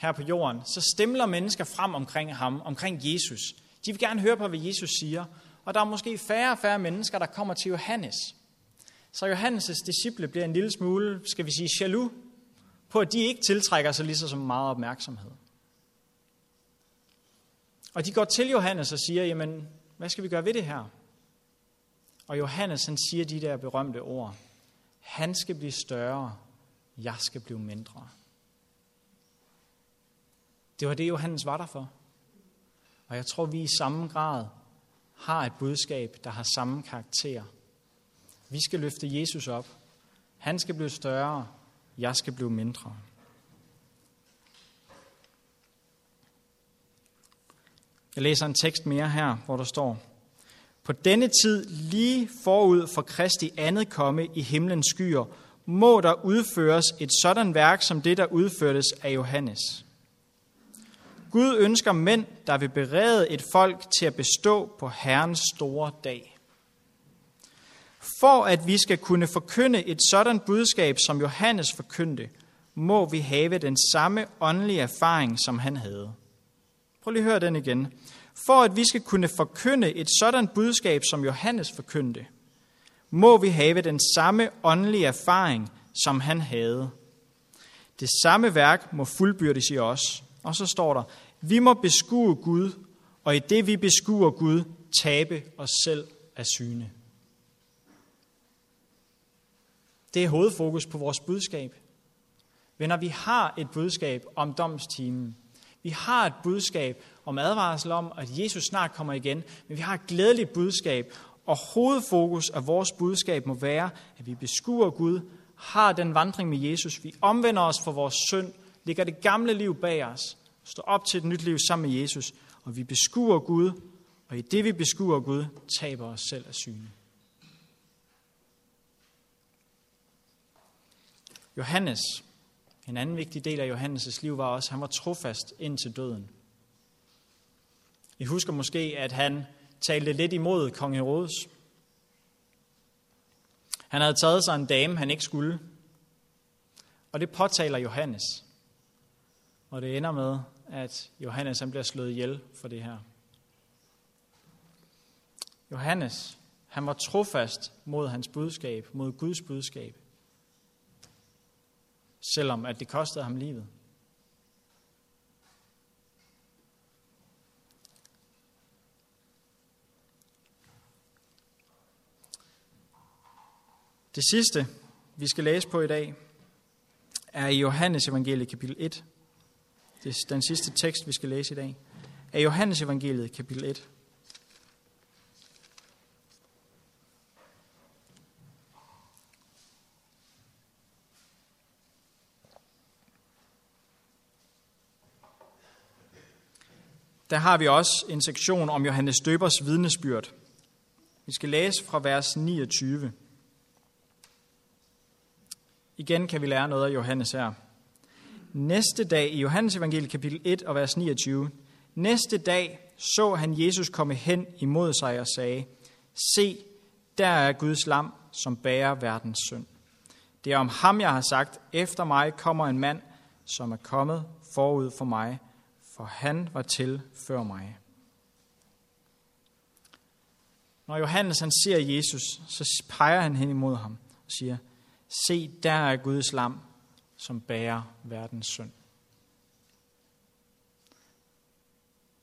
her 0.00 0.12
på 0.12 0.22
jorden, 0.22 0.60
så 0.64 0.90
stemler 0.94 1.26
mennesker 1.26 1.64
frem 1.64 1.94
omkring 1.94 2.36
ham, 2.36 2.60
omkring 2.64 3.00
Jesus. 3.02 3.40
De 3.86 3.92
vil 3.92 3.98
gerne 3.98 4.20
høre 4.20 4.36
på, 4.36 4.48
hvad 4.48 4.58
Jesus 4.58 4.90
siger, 5.00 5.24
og 5.64 5.74
der 5.74 5.80
er 5.80 5.84
måske 5.84 6.18
færre 6.18 6.52
og 6.52 6.58
færre 6.58 6.78
mennesker, 6.78 7.18
der 7.18 7.26
kommer 7.26 7.54
til 7.54 7.68
Johannes. 7.68 8.14
Så 9.12 9.26
Johannes' 9.26 9.86
disciple 9.86 10.28
bliver 10.28 10.44
en 10.44 10.52
lille 10.52 10.70
smule, 10.70 11.20
skal 11.24 11.46
vi 11.46 11.50
sige, 11.50 11.68
jaloux 11.80 12.12
på, 12.88 13.00
at 13.00 13.12
de 13.12 13.18
ikke 13.18 13.40
tiltrækker 13.46 13.92
sig 13.92 14.06
lige 14.06 14.16
så 14.16 14.36
meget 14.36 14.70
opmærksomhed. 14.70 15.30
Og 17.94 18.06
de 18.06 18.12
går 18.12 18.24
til 18.24 18.50
Johannes 18.50 18.92
og 18.92 18.98
siger, 18.98 19.24
jamen, 19.24 19.68
hvad 19.96 20.08
skal 20.08 20.24
vi 20.24 20.28
gøre 20.28 20.44
ved 20.44 20.54
det 20.54 20.64
her? 20.64 20.90
Og 22.26 22.38
Johannes, 22.38 22.84
han 22.84 22.98
siger 23.10 23.24
de 23.24 23.40
der 23.40 23.56
berømte 23.56 24.02
ord. 24.02 24.36
Han 25.00 25.34
skal 25.34 25.54
blive 25.54 25.72
større, 25.72 26.36
jeg 26.98 27.16
skal 27.18 27.40
blive 27.40 27.58
mindre. 27.58 28.08
Det 30.80 30.88
var 30.88 30.94
det, 30.94 31.08
Johannes 31.08 31.46
var 31.46 31.56
der 31.56 31.66
for. 31.66 31.90
Og 33.08 33.16
jeg 33.16 33.26
tror, 33.26 33.46
vi 33.46 33.62
i 33.62 33.76
samme 33.78 34.08
grad 34.08 34.46
har 35.14 35.46
et 35.46 35.52
budskab, 35.58 36.16
der 36.24 36.30
har 36.30 36.46
samme 36.54 36.82
karakter. 36.82 37.42
Vi 38.52 38.60
skal 38.60 38.80
løfte 38.80 39.20
Jesus 39.20 39.48
op. 39.48 39.66
Han 40.38 40.58
skal 40.58 40.74
blive 40.74 40.90
større, 40.90 41.46
jeg 41.98 42.16
skal 42.16 42.32
blive 42.32 42.50
mindre. 42.50 42.96
Jeg 48.16 48.22
læser 48.22 48.46
en 48.46 48.54
tekst 48.54 48.86
mere 48.86 49.08
her, 49.08 49.36
hvor 49.46 49.56
der 49.56 49.64
står, 49.64 50.02
På 50.84 50.92
denne 50.92 51.28
tid, 51.42 51.64
lige 51.64 52.28
forud 52.44 52.86
for 52.86 53.02
Kristi 53.02 53.50
andet 53.56 53.88
komme 53.88 54.28
i 54.34 54.42
himlens 54.42 54.86
skyer, 54.86 55.24
må 55.66 56.00
der 56.00 56.24
udføres 56.24 56.84
et 57.00 57.10
sådan 57.22 57.54
værk 57.54 57.82
som 57.82 58.02
det, 58.02 58.16
der 58.16 58.26
udførtes 58.26 58.86
af 59.02 59.14
Johannes. 59.14 59.84
Gud 61.30 61.56
ønsker 61.58 61.92
mænd, 61.92 62.26
der 62.46 62.58
vil 62.58 62.68
berede 62.68 63.30
et 63.30 63.44
folk 63.52 63.84
til 63.98 64.06
at 64.06 64.14
bestå 64.14 64.76
på 64.78 64.88
Herrens 64.88 65.40
store 65.56 65.90
dag. 66.04 66.31
For 68.20 68.44
at 68.44 68.66
vi 68.66 68.78
skal 68.78 68.98
kunne 68.98 69.26
forkynde 69.26 69.86
et 69.86 69.98
sådan 70.10 70.40
budskab, 70.40 70.96
som 71.06 71.20
Johannes 71.20 71.72
forkyndte, 71.76 72.28
må 72.74 73.08
vi 73.08 73.18
have 73.18 73.58
den 73.58 73.76
samme 73.92 74.26
åndelige 74.40 74.80
erfaring, 74.80 75.38
som 75.44 75.58
han 75.58 75.76
havde. 75.76 76.12
Prøv 77.02 77.12
lige 77.12 77.22
at 77.22 77.30
høre 77.30 77.40
den 77.40 77.56
igen. 77.56 77.92
For 78.46 78.62
at 78.62 78.76
vi 78.76 78.84
skal 78.88 79.00
kunne 79.00 79.28
forkynde 79.28 79.92
et 79.92 80.08
sådan 80.20 80.48
budskab, 80.48 81.02
som 81.10 81.24
Johannes 81.24 81.72
forkyndte, 81.76 82.26
må 83.10 83.36
vi 83.36 83.48
have 83.48 83.80
den 83.80 84.00
samme 84.14 84.50
åndelige 84.62 85.06
erfaring, 85.06 85.72
som 86.04 86.20
han 86.20 86.40
havde. 86.40 86.90
Det 88.00 88.08
samme 88.22 88.54
værk 88.54 88.92
må 88.92 89.04
fuldbyrdes 89.04 89.70
i 89.70 89.78
os. 89.78 90.22
Og 90.42 90.54
så 90.54 90.66
står 90.66 90.94
der, 90.94 91.02
vi 91.40 91.58
må 91.58 91.74
beskue 91.74 92.34
Gud, 92.34 92.72
og 93.24 93.36
i 93.36 93.38
det 93.38 93.66
vi 93.66 93.76
beskuer 93.76 94.30
Gud, 94.30 94.64
tabe 95.02 95.42
os 95.58 95.70
selv 95.84 96.06
af 96.36 96.46
syne. 96.46 96.90
Det 100.14 100.24
er 100.24 100.28
hovedfokus 100.28 100.86
på 100.86 100.98
vores 100.98 101.20
budskab. 101.20 101.74
Venner, 102.78 102.96
vi 102.96 103.08
har 103.08 103.54
et 103.58 103.70
budskab 103.70 104.24
om 104.36 104.54
domstimen. 104.54 105.36
Vi 105.82 105.90
har 105.90 106.26
et 106.26 106.32
budskab 106.42 107.02
om 107.24 107.38
advarsel 107.38 107.92
om, 107.92 108.12
at 108.18 108.38
Jesus 108.38 108.64
snart 108.64 108.92
kommer 108.92 109.12
igen, 109.12 109.44
men 109.68 109.76
vi 109.76 109.82
har 109.82 109.94
et 109.94 110.06
glædeligt 110.06 110.52
budskab, 110.52 111.12
og 111.46 111.56
hovedfokus 111.56 112.50
af 112.50 112.66
vores 112.66 112.92
budskab 112.92 113.46
må 113.46 113.54
være, 113.54 113.90
at 114.18 114.26
vi 114.26 114.34
beskuer 114.34 114.90
Gud, 114.90 115.20
har 115.56 115.92
den 115.92 116.14
vandring 116.14 116.48
med 116.48 116.58
Jesus, 116.58 117.04
vi 117.04 117.14
omvender 117.20 117.62
os 117.62 117.80
for 117.84 117.92
vores 117.92 118.14
synd, 118.28 118.52
lægger 118.84 119.04
det 119.04 119.20
gamle 119.20 119.54
liv 119.54 119.74
bag 119.74 120.04
os, 120.04 120.38
står 120.64 120.82
op 120.82 121.04
til 121.04 121.18
et 121.18 121.24
nyt 121.24 121.42
liv 121.42 121.58
sammen 121.68 121.90
med 121.90 122.00
Jesus, 122.00 122.32
og 122.64 122.76
vi 122.76 122.84
beskuer 122.84 123.38
Gud, 123.38 123.72
og 124.28 124.38
i 124.38 124.40
det 124.40 124.64
vi 124.64 124.72
beskuer 124.72 125.20
Gud, 125.20 125.44
taber 125.80 126.06
os 126.06 126.20
selv 126.20 126.44
af 126.48 126.54
syne. 126.54 126.90
Johannes, 131.56 132.00
en 132.86 132.96
anden 132.96 133.16
vigtig 133.16 133.44
del 133.44 133.60
af 133.60 133.74
Johannes' 133.74 134.18
liv 134.22 134.38
var 134.38 134.46
også, 134.46 134.68
at 134.68 134.70
han 134.70 134.80
var 134.80 134.86
trofast 134.86 135.54
ind 135.58 135.78
til 135.78 135.96
døden. 135.96 136.30
I 138.18 138.24
husker 138.24 138.52
måske, 138.52 138.94
at 138.98 139.12
han 139.12 139.46
talte 139.86 140.12
lidt 140.12 140.32
imod 140.32 140.70
kong 140.70 140.94
Herodes. 140.94 141.32
Han 143.88 144.00
havde 144.00 144.14
taget 144.22 144.44
sig 144.44 144.54
en 144.54 144.66
dame, 144.66 144.96
han 144.96 145.10
ikke 145.10 145.22
skulle. 145.22 145.58
Og 147.12 147.20
det 147.20 147.30
påtaler 147.30 147.78
Johannes. 147.78 148.22
Og 149.70 149.82
det 149.82 149.96
ender 149.96 150.12
med, 150.12 150.38
at 150.68 151.10
Johannes 151.20 151.58
han 151.58 151.70
bliver 151.70 151.82
slået 151.82 152.10
ihjel 152.10 152.40
for 152.54 152.68
det 152.68 152.82
her. 152.82 152.98
Johannes, 155.70 156.38
han 156.68 156.86
var 156.86 156.92
trofast 156.92 157.72
mod 157.84 158.08
hans 158.08 158.28
budskab, 158.28 158.88
mod 158.92 159.12
Guds 159.12 159.40
budskab. 159.40 159.96
Selvom 162.22 162.66
at 162.66 162.80
det 162.80 162.88
kostede 162.88 163.24
ham 163.24 163.36
livet. 163.36 163.66
Det 174.14 174.24
sidste, 174.30 174.66
vi 175.16 175.26
skal 175.28 175.44
læse 175.44 175.68
på 175.68 175.80
i 175.80 175.86
dag, 175.86 176.14
er 177.26 177.46
i 177.46 177.58
Johannes 177.58 178.08
evangeliet 178.08 178.48
kapitel 178.48 178.76
1. 178.78 179.04
Det 180.04 180.10
er 180.10 180.26
den 180.28 180.42
sidste 180.42 180.70
tekst, 180.70 181.06
vi 181.06 181.12
skal 181.12 181.28
læse 181.28 181.54
i 181.54 181.56
dag. 181.56 181.76
Er 182.32 182.40
Johannes 182.40 182.82
evangeliet 182.82 183.32
kapitel 183.32 183.64
1. 183.64 183.88
Der 197.32 197.38
har 197.38 197.58
vi 197.58 197.68
også 197.68 198.06
en 198.08 198.22
sektion 198.22 198.70
om 198.70 198.84
Johannes 198.84 199.16
Døbers 199.24 199.52
vidnesbyrd. 199.64 200.32
Vi 201.26 201.32
skal 201.32 201.48
læse 201.48 201.84
fra 201.84 202.00
vers 202.02 202.36
29. 202.36 203.12
Igen 205.96 206.26
kan 206.26 206.42
vi 206.42 206.46
lære 206.46 206.68
noget 206.68 206.86
af 206.90 206.94
Johannes 206.94 207.32
her. 207.32 207.52
Næste 208.52 209.04
dag 209.04 209.32
i 209.32 209.40
Johannes 209.40 209.76
evangeliet 209.76 210.10
kapitel 210.10 210.40
1 210.44 210.62
og 210.62 210.74
vers 210.74 210.96
29. 210.96 211.50
Næste 211.94 212.38
dag 212.38 212.78
så 212.96 213.34
han 213.34 213.54
Jesus 213.64 213.88
komme 213.88 214.14
hen 214.14 214.46
imod 214.58 214.92
sig 215.00 215.20
og 215.20 215.26
sagde, 215.26 215.64
Se, 216.34 216.56
der 217.18 217.26
er 217.26 217.52
Guds 217.52 217.86
lam, 217.86 218.12
som 218.32 218.56
bærer 218.56 218.94
verdens 218.94 219.38
synd. 219.46 219.66
Det 220.44 220.52
er 220.52 220.58
om 220.58 220.68
ham, 220.68 221.00
jeg 221.00 221.10
har 221.10 221.24
sagt, 221.30 221.60
efter 221.72 222.04
mig 222.04 222.32
kommer 222.36 222.66
en 222.66 222.78
mand, 222.78 223.02
som 223.44 223.72
er 223.72 223.76
kommet 223.76 224.24
forud 224.54 224.90
for 224.98 225.04
mig, 225.04 225.38
for 225.96 226.04
han 226.04 226.48
var 226.52 226.62
til 226.62 227.00
før 227.26 227.42
mig. 227.42 227.78
Når 230.86 230.96
Johannes 230.96 231.40
han 231.40 231.50
ser 231.64 231.78
Jesus, 231.78 232.22
så 232.48 232.82
peger 232.88 233.20
han 233.20 233.36
hen 233.36 233.50
imod 233.50 233.76
ham 233.76 233.98
og 234.24 234.30
siger, 234.38 234.56
Se, 235.26 235.48
der 235.62 235.72
er 235.72 235.96
Guds 235.96 236.32
lam, 236.32 236.60
som 237.16 237.40
bærer 237.40 237.82
verdens 238.04 238.46
synd. 238.46 238.70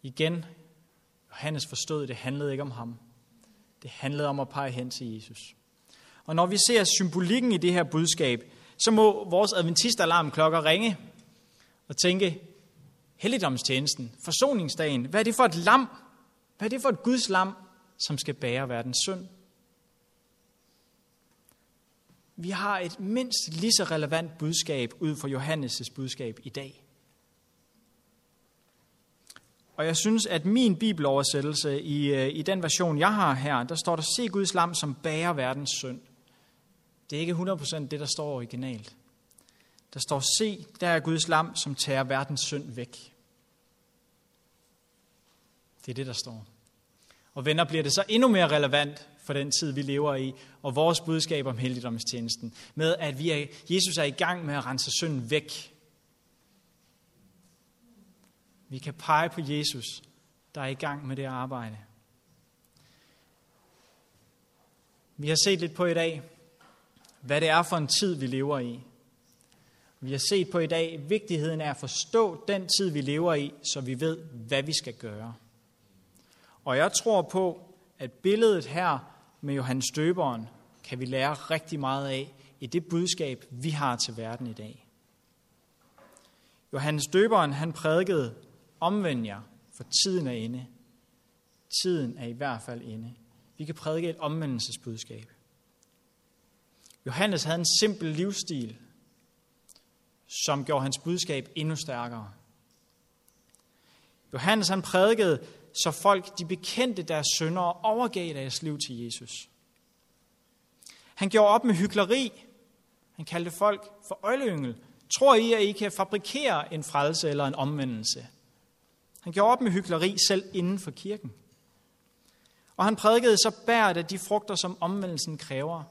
Igen, 0.03 0.45
Johannes 1.31 1.67
forstod, 1.69 2.03
at 2.03 2.07
det 2.07 2.15
handlede 2.15 2.51
ikke 2.51 2.63
om 2.63 2.71
ham. 2.71 2.99
Det 3.81 3.89
handlede 3.89 4.27
om 4.27 4.39
at 4.39 4.49
pege 4.49 4.71
hen 4.71 4.89
til 4.89 5.13
Jesus. 5.13 5.55
Og 6.25 6.35
når 6.35 6.45
vi 6.45 6.57
ser 6.67 6.83
symbolikken 6.83 7.51
i 7.51 7.57
det 7.57 7.73
her 7.73 7.83
budskab, 7.83 8.53
så 8.77 8.91
må 8.91 9.29
vores 9.29 9.53
adventistalarmklokker 9.53 10.65
ringe 10.65 10.97
og 11.87 11.97
tænke, 11.97 12.41
helligdomstjenesten, 13.19 14.11
forsoningsdagen, 14.25 15.05
hvad 15.05 15.19
er 15.19 15.23
det 15.23 15.35
for 15.35 15.43
et 15.43 15.55
lam? 15.55 15.87
Hvad 16.57 16.67
er 16.67 16.69
det 16.69 16.81
for 16.81 16.89
et 16.89 17.03
Guds 17.03 17.29
lam, 17.29 17.53
som 17.97 18.17
skal 18.17 18.33
bære 18.33 18.69
verdens 18.69 18.97
synd? 19.03 19.27
vi 22.41 22.49
har 22.49 22.79
et 22.79 22.99
mindst 22.99 23.53
lige 23.53 23.71
så 23.77 23.83
relevant 23.83 24.37
budskab 24.37 24.93
ud 24.99 25.15
fra 25.15 25.27
Johannes' 25.27 25.93
budskab 25.95 26.39
i 26.43 26.49
dag. 26.49 26.83
Og 29.75 29.85
jeg 29.85 29.97
synes, 29.97 30.25
at 30.25 30.45
min 30.45 30.75
bibeloversættelse 30.75 31.81
i, 31.81 32.13
øh, 32.13 32.35
i 32.35 32.41
den 32.41 32.63
version, 32.63 32.99
jeg 32.99 33.15
har 33.15 33.33
her, 33.33 33.63
der 33.63 33.75
står 33.75 33.95
der, 33.95 34.03
se 34.15 34.27
Guds 34.27 34.53
lam, 34.53 34.73
som 34.73 34.95
bærer 35.03 35.33
verdens 35.33 35.69
synd. 35.69 35.99
Det 37.09 37.15
er 37.15 37.19
ikke 37.19 37.33
100% 37.33 37.87
det, 37.87 37.99
der 37.99 38.05
står 38.05 38.35
originalt. 38.35 38.95
Der 39.93 39.99
står, 39.99 40.19
se, 40.37 40.65
der 40.79 40.87
er 40.87 40.99
Guds 40.99 41.27
lam, 41.27 41.55
som 41.55 41.75
tager 41.75 42.03
verdens 42.03 42.41
synd 42.41 42.71
væk. 42.71 43.13
Det 45.85 45.91
er 45.91 45.95
det, 45.95 46.07
der 46.07 46.13
står. 46.13 46.45
Og 47.33 47.45
venner, 47.45 47.63
bliver 47.63 47.83
det 47.83 47.93
så 47.93 48.03
endnu 48.09 48.27
mere 48.27 48.47
relevant, 48.47 49.09
for 49.23 49.33
den 49.33 49.51
tid, 49.51 49.71
vi 49.71 49.81
lever 49.81 50.15
i, 50.15 50.33
og 50.61 50.75
vores 50.75 51.01
budskab 51.01 51.45
om 51.45 51.57
heldigdomstjenesten, 51.57 52.53
med 52.75 52.95
at 52.99 53.19
vi 53.19 53.31
er, 53.31 53.45
Jesus 53.69 53.97
er 53.97 54.03
i 54.03 54.11
gang 54.11 54.45
med 54.45 54.55
at 54.55 54.65
rense 54.65 54.91
synden 54.91 55.29
væk. 55.29 55.75
Vi 58.69 58.77
kan 58.77 58.93
pege 58.93 59.29
på 59.29 59.41
Jesus, 59.41 60.01
der 60.55 60.61
er 60.61 60.67
i 60.67 60.73
gang 60.73 61.07
med 61.07 61.15
det 61.15 61.25
arbejde. 61.25 61.77
Vi 65.17 65.29
har 65.29 65.37
set 65.45 65.59
lidt 65.59 65.73
på 65.73 65.85
i 65.85 65.93
dag, 65.93 66.21
hvad 67.21 67.41
det 67.41 67.49
er 67.49 67.63
for 67.63 67.77
en 67.77 67.89
tid, 67.99 68.15
vi 68.15 68.27
lever 68.27 68.59
i. 68.59 68.83
Vi 70.01 70.11
har 70.11 70.21
set 70.29 70.49
på 70.49 70.59
i 70.59 70.67
dag 70.67 71.09
vigtigheden 71.09 71.61
af 71.61 71.69
at 71.69 71.77
forstå 71.77 72.43
den 72.47 72.67
tid, 72.77 72.89
vi 72.89 73.01
lever 73.01 73.33
i, 73.33 73.53
så 73.73 73.81
vi 73.81 73.99
ved, 73.99 74.17
hvad 74.17 74.63
vi 74.63 74.73
skal 74.73 74.93
gøre. 74.93 75.33
Og 76.65 76.77
jeg 76.77 76.91
tror 76.93 77.21
på, 77.21 77.61
at 77.99 78.11
billedet 78.11 78.65
her 78.65 79.15
med 79.41 79.55
Johannes 79.55 79.85
Døberen 79.95 80.47
kan 80.83 80.99
vi 80.99 81.05
lære 81.05 81.33
rigtig 81.33 81.79
meget 81.79 82.07
af 82.07 82.33
i 82.59 82.67
det 82.67 82.85
budskab, 82.85 83.45
vi 83.49 83.69
har 83.69 83.95
til 83.95 84.17
verden 84.17 84.47
i 84.47 84.53
dag. 84.53 84.85
Johannes 86.73 87.07
Døberen, 87.07 87.53
han 87.53 87.73
prædikede, 87.73 88.35
omvend 88.79 89.25
jer, 89.25 89.41
for 89.77 89.83
tiden 90.03 90.27
er 90.27 90.31
inde. 90.31 90.65
Tiden 91.83 92.17
er 92.17 92.27
i 92.27 92.31
hvert 92.31 92.61
fald 92.61 92.81
inde. 92.81 93.13
Vi 93.57 93.65
kan 93.65 93.75
prædike 93.75 94.09
et 94.09 94.17
omvendelsesbudskab. 94.17 95.25
Johannes 97.05 97.43
havde 97.43 97.59
en 97.59 97.65
simpel 97.79 98.07
livsstil, 98.07 98.77
som 100.45 100.65
gjorde 100.65 100.81
hans 100.83 100.97
budskab 100.97 101.49
endnu 101.55 101.75
stærkere. 101.75 102.31
Johannes 104.33 104.67
han 104.67 104.81
prædikede 104.81 105.45
så 105.83 105.91
folk 105.91 106.37
de 106.39 106.45
bekendte 106.45 107.03
deres 107.03 107.27
synder 107.35 107.61
og 107.61 107.83
overgav 107.83 108.33
deres 108.33 108.61
liv 108.61 108.77
til 108.87 109.03
Jesus. 109.03 109.49
Han 111.15 111.29
gjorde 111.29 111.49
op 111.49 111.63
med 111.63 111.75
hykleri. 111.75 112.45
Han 113.15 113.25
kaldte 113.25 113.51
folk 113.51 113.91
for 114.07 114.19
øjleyngel. 114.23 114.75
Tror 115.09 115.35
I, 115.35 115.53
at 115.53 115.61
I 115.61 115.71
kan 115.71 115.91
fabrikere 115.91 116.73
en 116.73 116.83
frelse 116.83 117.29
eller 117.29 117.45
en 117.45 117.55
omvendelse? 117.55 118.27
Han 119.21 119.33
gjorde 119.33 119.51
op 119.51 119.61
med 119.61 119.71
hykleri 119.71 120.15
selv 120.27 120.43
inden 120.53 120.79
for 120.79 120.91
kirken. 120.91 121.33
Og 122.77 122.85
han 122.85 122.95
prædikede 122.95 123.37
så 123.37 123.51
bæret 123.65 123.97
af 123.97 124.05
de 124.05 124.19
frugter, 124.19 124.55
som 124.55 124.77
omvendelsen 124.79 125.37
kræver. 125.37 125.83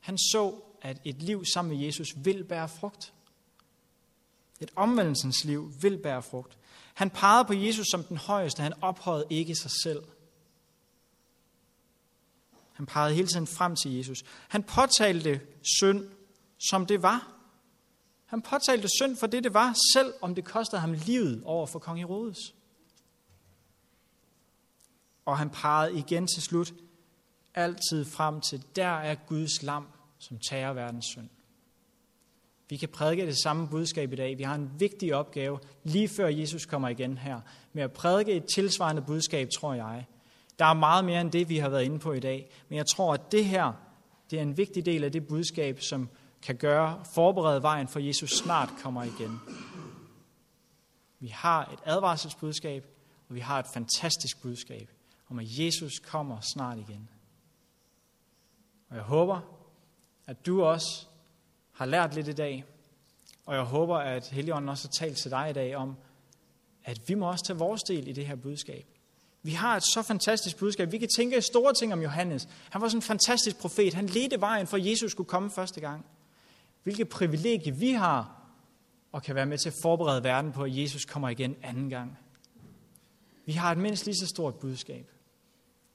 Han 0.00 0.18
så, 0.18 0.54
at 0.82 1.00
et 1.04 1.22
liv 1.22 1.44
sammen 1.44 1.76
med 1.76 1.86
Jesus 1.86 2.08
vil 2.16 2.44
bære 2.44 2.68
frugt. 2.68 3.12
Et 4.60 4.70
omvendelsens 4.76 5.44
liv 5.44 5.72
vil 5.80 5.98
bære 5.98 6.22
frugt. 6.22 6.58
Han 6.94 7.10
pegede 7.10 7.44
på 7.44 7.52
Jesus 7.52 7.86
som 7.90 8.04
den 8.04 8.16
højeste. 8.16 8.62
Han 8.62 8.82
ophøjede 8.82 9.26
ikke 9.30 9.54
sig 9.54 9.70
selv. 9.82 10.02
Han 12.72 12.86
pegede 12.86 13.14
hele 13.14 13.28
tiden 13.28 13.46
frem 13.46 13.76
til 13.76 13.92
Jesus. 13.96 14.24
Han 14.48 14.62
påtalte 14.62 15.40
synd, 15.78 16.08
som 16.70 16.86
det 16.86 17.02
var. 17.02 17.32
Han 18.26 18.42
påtalte 18.42 18.88
synd 18.88 19.16
for 19.16 19.26
det, 19.26 19.44
det 19.44 19.54
var, 19.54 19.76
selv 19.94 20.14
om 20.20 20.34
det 20.34 20.44
kostede 20.44 20.80
ham 20.80 20.92
livet 20.92 21.42
over 21.44 21.66
for 21.66 21.78
kong 21.78 21.98
Herodes. 21.98 22.54
Og 25.24 25.38
han 25.38 25.50
pegede 25.50 25.98
igen 25.98 26.26
til 26.26 26.42
slut 26.42 26.74
altid 27.54 28.04
frem 28.04 28.40
til, 28.40 28.64
der 28.76 28.88
er 28.88 29.14
Guds 29.14 29.62
lam, 29.62 29.86
som 30.18 30.38
tager 30.38 30.72
verdens 30.72 31.04
synd. 31.04 31.28
Vi 32.68 32.76
kan 32.76 32.88
prædike 32.88 33.26
det 33.26 33.42
samme 33.42 33.68
budskab 33.68 34.12
i 34.12 34.16
dag. 34.16 34.38
Vi 34.38 34.42
har 34.42 34.54
en 34.54 34.70
vigtig 34.78 35.14
opgave, 35.14 35.58
lige 35.84 36.08
før 36.08 36.28
Jesus 36.28 36.66
kommer 36.66 36.88
igen 36.88 37.18
her, 37.18 37.40
med 37.72 37.82
at 37.82 37.92
prædike 37.92 38.32
et 38.32 38.44
tilsvarende 38.54 39.02
budskab, 39.02 39.48
tror 39.58 39.74
jeg. 39.74 40.06
Der 40.58 40.64
er 40.64 40.74
meget 40.74 41.04
mere 41.04 41.20
end 41.20 41.30
det, 41.30 41.48
vi 41.48 41.58
har 41.58 41.68
været 41.68 41.84
inde 41.84 41.98
på 41.98 42.12
i 42.12 42.20
dag. 42.20 42.50
Men 42.68 42.76
jeg 42.76 42.86
tror, 42.86 43.14
at 43.14 43.32
det 43.32 43.44
her, 43.44 43.72
det 44.30 44.38
er 44.38 44.42
en 44.42 44.56
vigtig 44.56 44.86
del 44.86 45.04
af 45.04 45.12
det 45.12 45.26
budskab, 45.26 45.80
som 45.80 46.08
kan 46.42 46.56
gøre, 46.56 47.04
forberede 47.14 47.62
vejen 47.62 47.88
for 47.88 47.98
Jesus 47.98 48.30
snart 48.30 48.68
kommer 48.82 49.02
igen. 49.02 49.40
Vi 51.20 51.28
har 51.28 51.64
et 51.72 51.78
advarselsbudskab, 51.84 52.86
og 53.28 53.34
vi 53.34 53.40
har 53.40 53.58
et 53.58 53.66
fantastisk 53.74 54.42
budskab 54.42 54.90
om, 55.28 55.38
at 55.38 55.46
Jesus 55.48 55.92
kommer 55.98 56.40
snart 56.54 56.78
igen. 56.78 57.08
Og 58.88 58.96
jeg 58.96 59.04
håber, 59.04 59.40
at 60.26 60.46
du 60.46 60.62
også 60.62 61.06
har 61.76 61.86
lært 61.86 62.14
lidt 62.14 62.28
i 62.28 62.32
dag, 62.32 62.64
og 63.46 63.54
jeg 63.54 63.62
håber, 63.62 63.96
at 63.96 64.28
Helligånden 64.28 64.68
også 64.68 64.88
har 64.88 65.06
talt 65.06 65.18
til 65.18 65.30
dig 65.30 65.50
i 65.50 65.52
dag 65.52 65.76
om, 65.76 65.96
at 66.84 67.08
vi 67.08 67.14
må 67.14 67.30
også 67.30 67.44
tage 67.44 67.58
vores 67.58 67.82
del 67.82 68.08
i 68.08 68.12
det 68.12 68.26
her 68.26 68.36
budskab. 68.36 68.86
Vi 69.42 69.50
har 69.50 69.76
et 69.76 69.82
så 69.82 70.02
fantastisk 70.02 70.56
budskab. 70.56 70.92
Vi 70.92 70.98
kan 70.98 71.08
tænke 71.16 71.42
store 71.42 71.74
ting 71.74 71.92
om 71.92 72.02
Johannes. 72.02 72.48
Han 72.70 72.80
var 72.80 72.88
sådan 72.88 72.98
en 72.98 73.02
fantastisk 73.02 73.58
profet. 73.58 73.94
Han 73.94 74.06
ledte 74.06 74.40
vejen 74.40 74.66
for, 74.66 74.76
at 74.76 74.86
Jesus 74.86 75.10
skulle 75.10 75.28
komme 75.28 75.50
første 75.50 75.80
gang. 75.80 76.06
Hvilket 76.82 77.08
privilegie 77.08 77.76
vi 77.76 77.90
har, 77.90 78.42
og 79.12 79.22
kan 79.22 79.34
være 79.34 79.46
med 79.46 79.58
til 79.58 79.68
at 79.68 79.74
forberede 79.82 80.24
verden 80.24 80.52
på, 80.52 80.62
at 80.62 80.76
Jesus 80.76 81.04
kommer 81.04 81.28
igen 81.28 81.56
anden 81.62 81.90
gang. 81.90 82.18
Vi 83.44 83.52
har 83.52 83.72
et 83.72 83.78
mindst 83.78 84.06
lige 84.06 84.16
så 84.16 84.26
stort 84.26 84.54
budskab, 84.54 85.10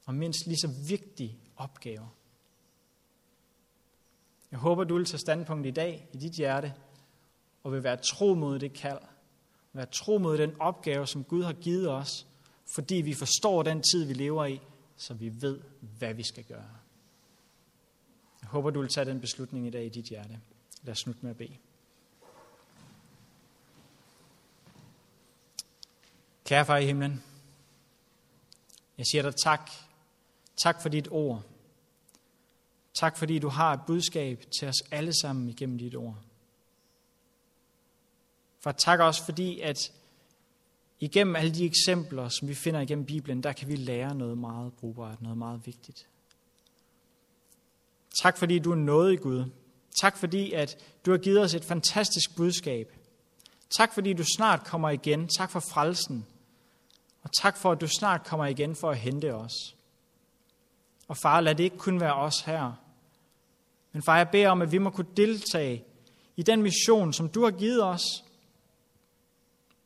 og 0.05 0.15
mindst 0.15 0.47
lige 0.47 0.57
så 0.57 0.69
vigtig 0.88 1.38
opgave. 1.57 2.09
Jeg 4.52 4.60
håber, 4.60 4.84
du 4.84 4.97
vil 4.97 5.06
tage 5.06 5.20
standpunkt 5.20 5.68
i 5.68 5.72
dag 5.72 6.08
i 6.14 6.18
dit 6.18 6.34
hjerte, 6.34 6.74
og 7.64 7.72
vil 7.72 7.84
være 7.84 7.97
tro 7.97 8.34
mod 8.34 8.60
det 8.60 8.74
kald. 8.74 8.99
Være 9.74 9.86
tro 9.86 10.18
mod 10.18 10.38
den 10.38 10.62
opgave, 10.62 11.08
som 11.08 11.24
Gud 11.24 11.43
har 11.43 11.54
givet 11.54 11.89
os, 11.89 12.28
fordi 12.76 12.95
vi 12.95 13.14
forstår 13.14 13.64
den 13.64 13.84
tid, 13.91 14.06
vi 14.06 14.14
lever 14.14 14.45
i, 14.45 14.62
så 14.97 15.14
vi 15.14 15.41
ved, 15.41 15.60
hvad 15.80 16.14
vi 16.14 16.24
skal 16.24 16.43
gøre. 16.43 16.70
Jeg 18.41 18.49
håber, 18.49 18.70
du 18.70 18.80
vil 18.80 18.89
tage 18.89 19.06
den 19.06 19.22
beslutning 19.22 19.68
i 19.68 19.70
dag 19.70 19.86
i 19.86 19.89
dit 19.89 20.06
hjerte. 20.06 20.39
Lad 20.84 20.91
os 20.91 20.99
slutte 20.99 21.22
med 21.22 21.32
at 21.32 21.38
bede. 21.38 21.58
Kære 26.45 26.66
far 26.66 26.78
i 26.78 26.86
himlen, 26.86 27.24
jeg 28.97 29.06
siger 29.06 29.22
dig 29.22 29.36
tak. 29.36 29.72
Tak 30.64 30.82
for 30.82 30.89
dit 30.89 31.08
ord. 31.12 31.43
Tak 32.94 33.18
fordi 33.18 33.39
du 33.39 33.50
har 33.50 33.74
et 33.74 33.80
budskab 33.88 34.44
til 34.60 34.68
os 34.68 34.82
alle 34.92 35.14
sammen 35.22 35.50
igennem 35.50 35.78
dit 35.78 35.96
ord. 35.96 36.18
For 38.60 38.72
tak 38.72 39.00
også 39.00 39.26
fordi, 39.26 39.60
at 39.60 39.92
igennem 41.00 41.36
alle 41.36 41.54
de 41.54 41.66
eksempler, 41.66 42.30
som 42.30 42.48
vi 42.48 42.56
finder 42.56 42.80
igennem 42.80 43.06
Bibelen, 43.06 43.44
der 43.44 43.54
kan 43.54 43.68
vi 43.68 43.76
lære 43.76 44.16
noget 44.16 44.38
meget 44.38 44.74
brugbart, 44.74 45.22
noget 45.22 45.38
meget 45.38 45.66
vigtigt. 45.66 46.08
Tak 48.22 48.38
fordi 48.38 48.60
du 48.60 48.72
er 48.72 48.76
nådig 48.76 49.14
i 49.14 49.18
Gud. 49.18 49.46
Tak 50.02 50.18
fordi, 50.18 50.52
at 50.52 50.78
du 51.06 51.12
har 51.12 51.18
givet 51.18 51.42
os 51.42 51.54
et 51.54 51.66
fantastisk 51.66 52.36
budskab. 52.36 52.94
Tak 53.70 53.94
fordi 53.94 54.14
du 54.14 54.24
snart 54.36 54.64
kommer 54.64 54.89
igen. 54.89 55.28
Tak 55.28 55.52
for 55.52 55.60
frelsen. 55.60 56.26
Og 57.24 57.30
tak 57.42 57.58
for, 57.58 57.72
at 57.72 57.82
du 57.82 57.88
snart 57.88 58.24
kommer 58.24 58.46
igen 58.46 58.76
for 58.76 58.92
at 58.92 58.98
hente 58.98 59.34
os. 59.34 59.76
Og 61.08 61.18
far, 61.18 61.42
lad 61.42 61.56
det 61.56 61.64
ikke 61.64 61.78
kun 61.78 62.00
være 62.00 62.16
os 62.16 62.39
her. 62.39 62.74
Men 63.92 64.02
far, 64.02 64.18
jeg 64.18 64.30
beder 64.30 64.50
om, 64.50 64.62
at 64.62 64.72
vi 64.72 64.78
må 64.78 64.89
kunne 64.89 65.12
deltage 65.18 65.86
i 66.36 66.44
den 66.44 66.62
mission, 66.62 67.14
som 67.14 67.30
du 67.30 67.44
har 67.44 67.52
givet 67.52 67.84
os. 67.84 68.04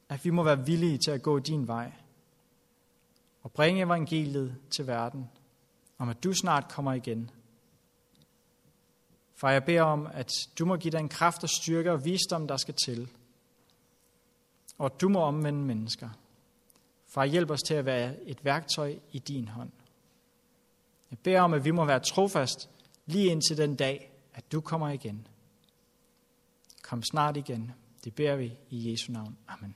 At 0.10 0.26
vi 0.26 0.30
må 0.30 0.44
være 0.44 0.66
villige 0.66 0.98
til 0.98 1.12
at 1.12 1.22
gå 1.22 1.40
din 1.40 1.68
vej. 1.68 1.92
Og 3.44 3.52
bringe 3.52 3.82
evangeliet 3.82 4.56
til 4.76 4.88
verden. 4.88 5.30
Om 5.98 6.10
at 6.10 6.24
du 6.24 6.34
snart 6.34 6.68
kommer 6.68 6.94
igen. 6.94 7.32
Far, 9.34 9.52
jeg 9.52 9.64
beder 9.64 9.82
om, 9.82 10.08
at 10.14 10.32
du 10.60 10.66
må 10.66 10.76
give 10.76 10.92
dig 10.92 11.00
en 11.00 11.10
kraft 11.10 11.44
og 11.44 11.50
styrke 11.50 11.92
og 11.92 12.06
visdom, 12.06 12.48
der 12.48 12.58
skal 12.58 12.74
til. 12.86 13.10
Og 14.78 14.86
at 14.86 15.02
du 15.02 15.10
må 15.10 15.20
omvende 15.20 15.60
mennesker. 15.60 16.10
Far, 17.08 17.26
hjælp 17.26 17.52
os 17.52 17.64
til 17.64 17.74
at 17.74 17.86
være 17.86 18.24
et 18.24 18.46
værktøj 18.46 18.96
i 19.12 19.20
din 19.20 19.48
hånd. 19.48 19.72
Jeg 21.12 21.20
beder 21.20 21.42
om, 21.42 21.54
at 21.54 21.66
vi 21.66 21.72
må 21.72 21.86
være 21.86 22.00
trofast 22.00 22.70
lige 23.06 23.32
indtil 23.32 23.58
den 23.58 23.76
dag, 23.76 24.12
at 24.34 24.52
du 24.52 24.62
kommer 24.62 24.90
igen. 24.90 25.28
Kom 26.82 27.04
snart 27.04 27.38
igen. 27.38 27.72
Det 28.04 28.16
beder 28.16 28.36
vi 28.36 28.58
i 28.70 28.92
Jesu 28.92 29.12
navn. 29.12 29.38
Amen. 29.48 29.76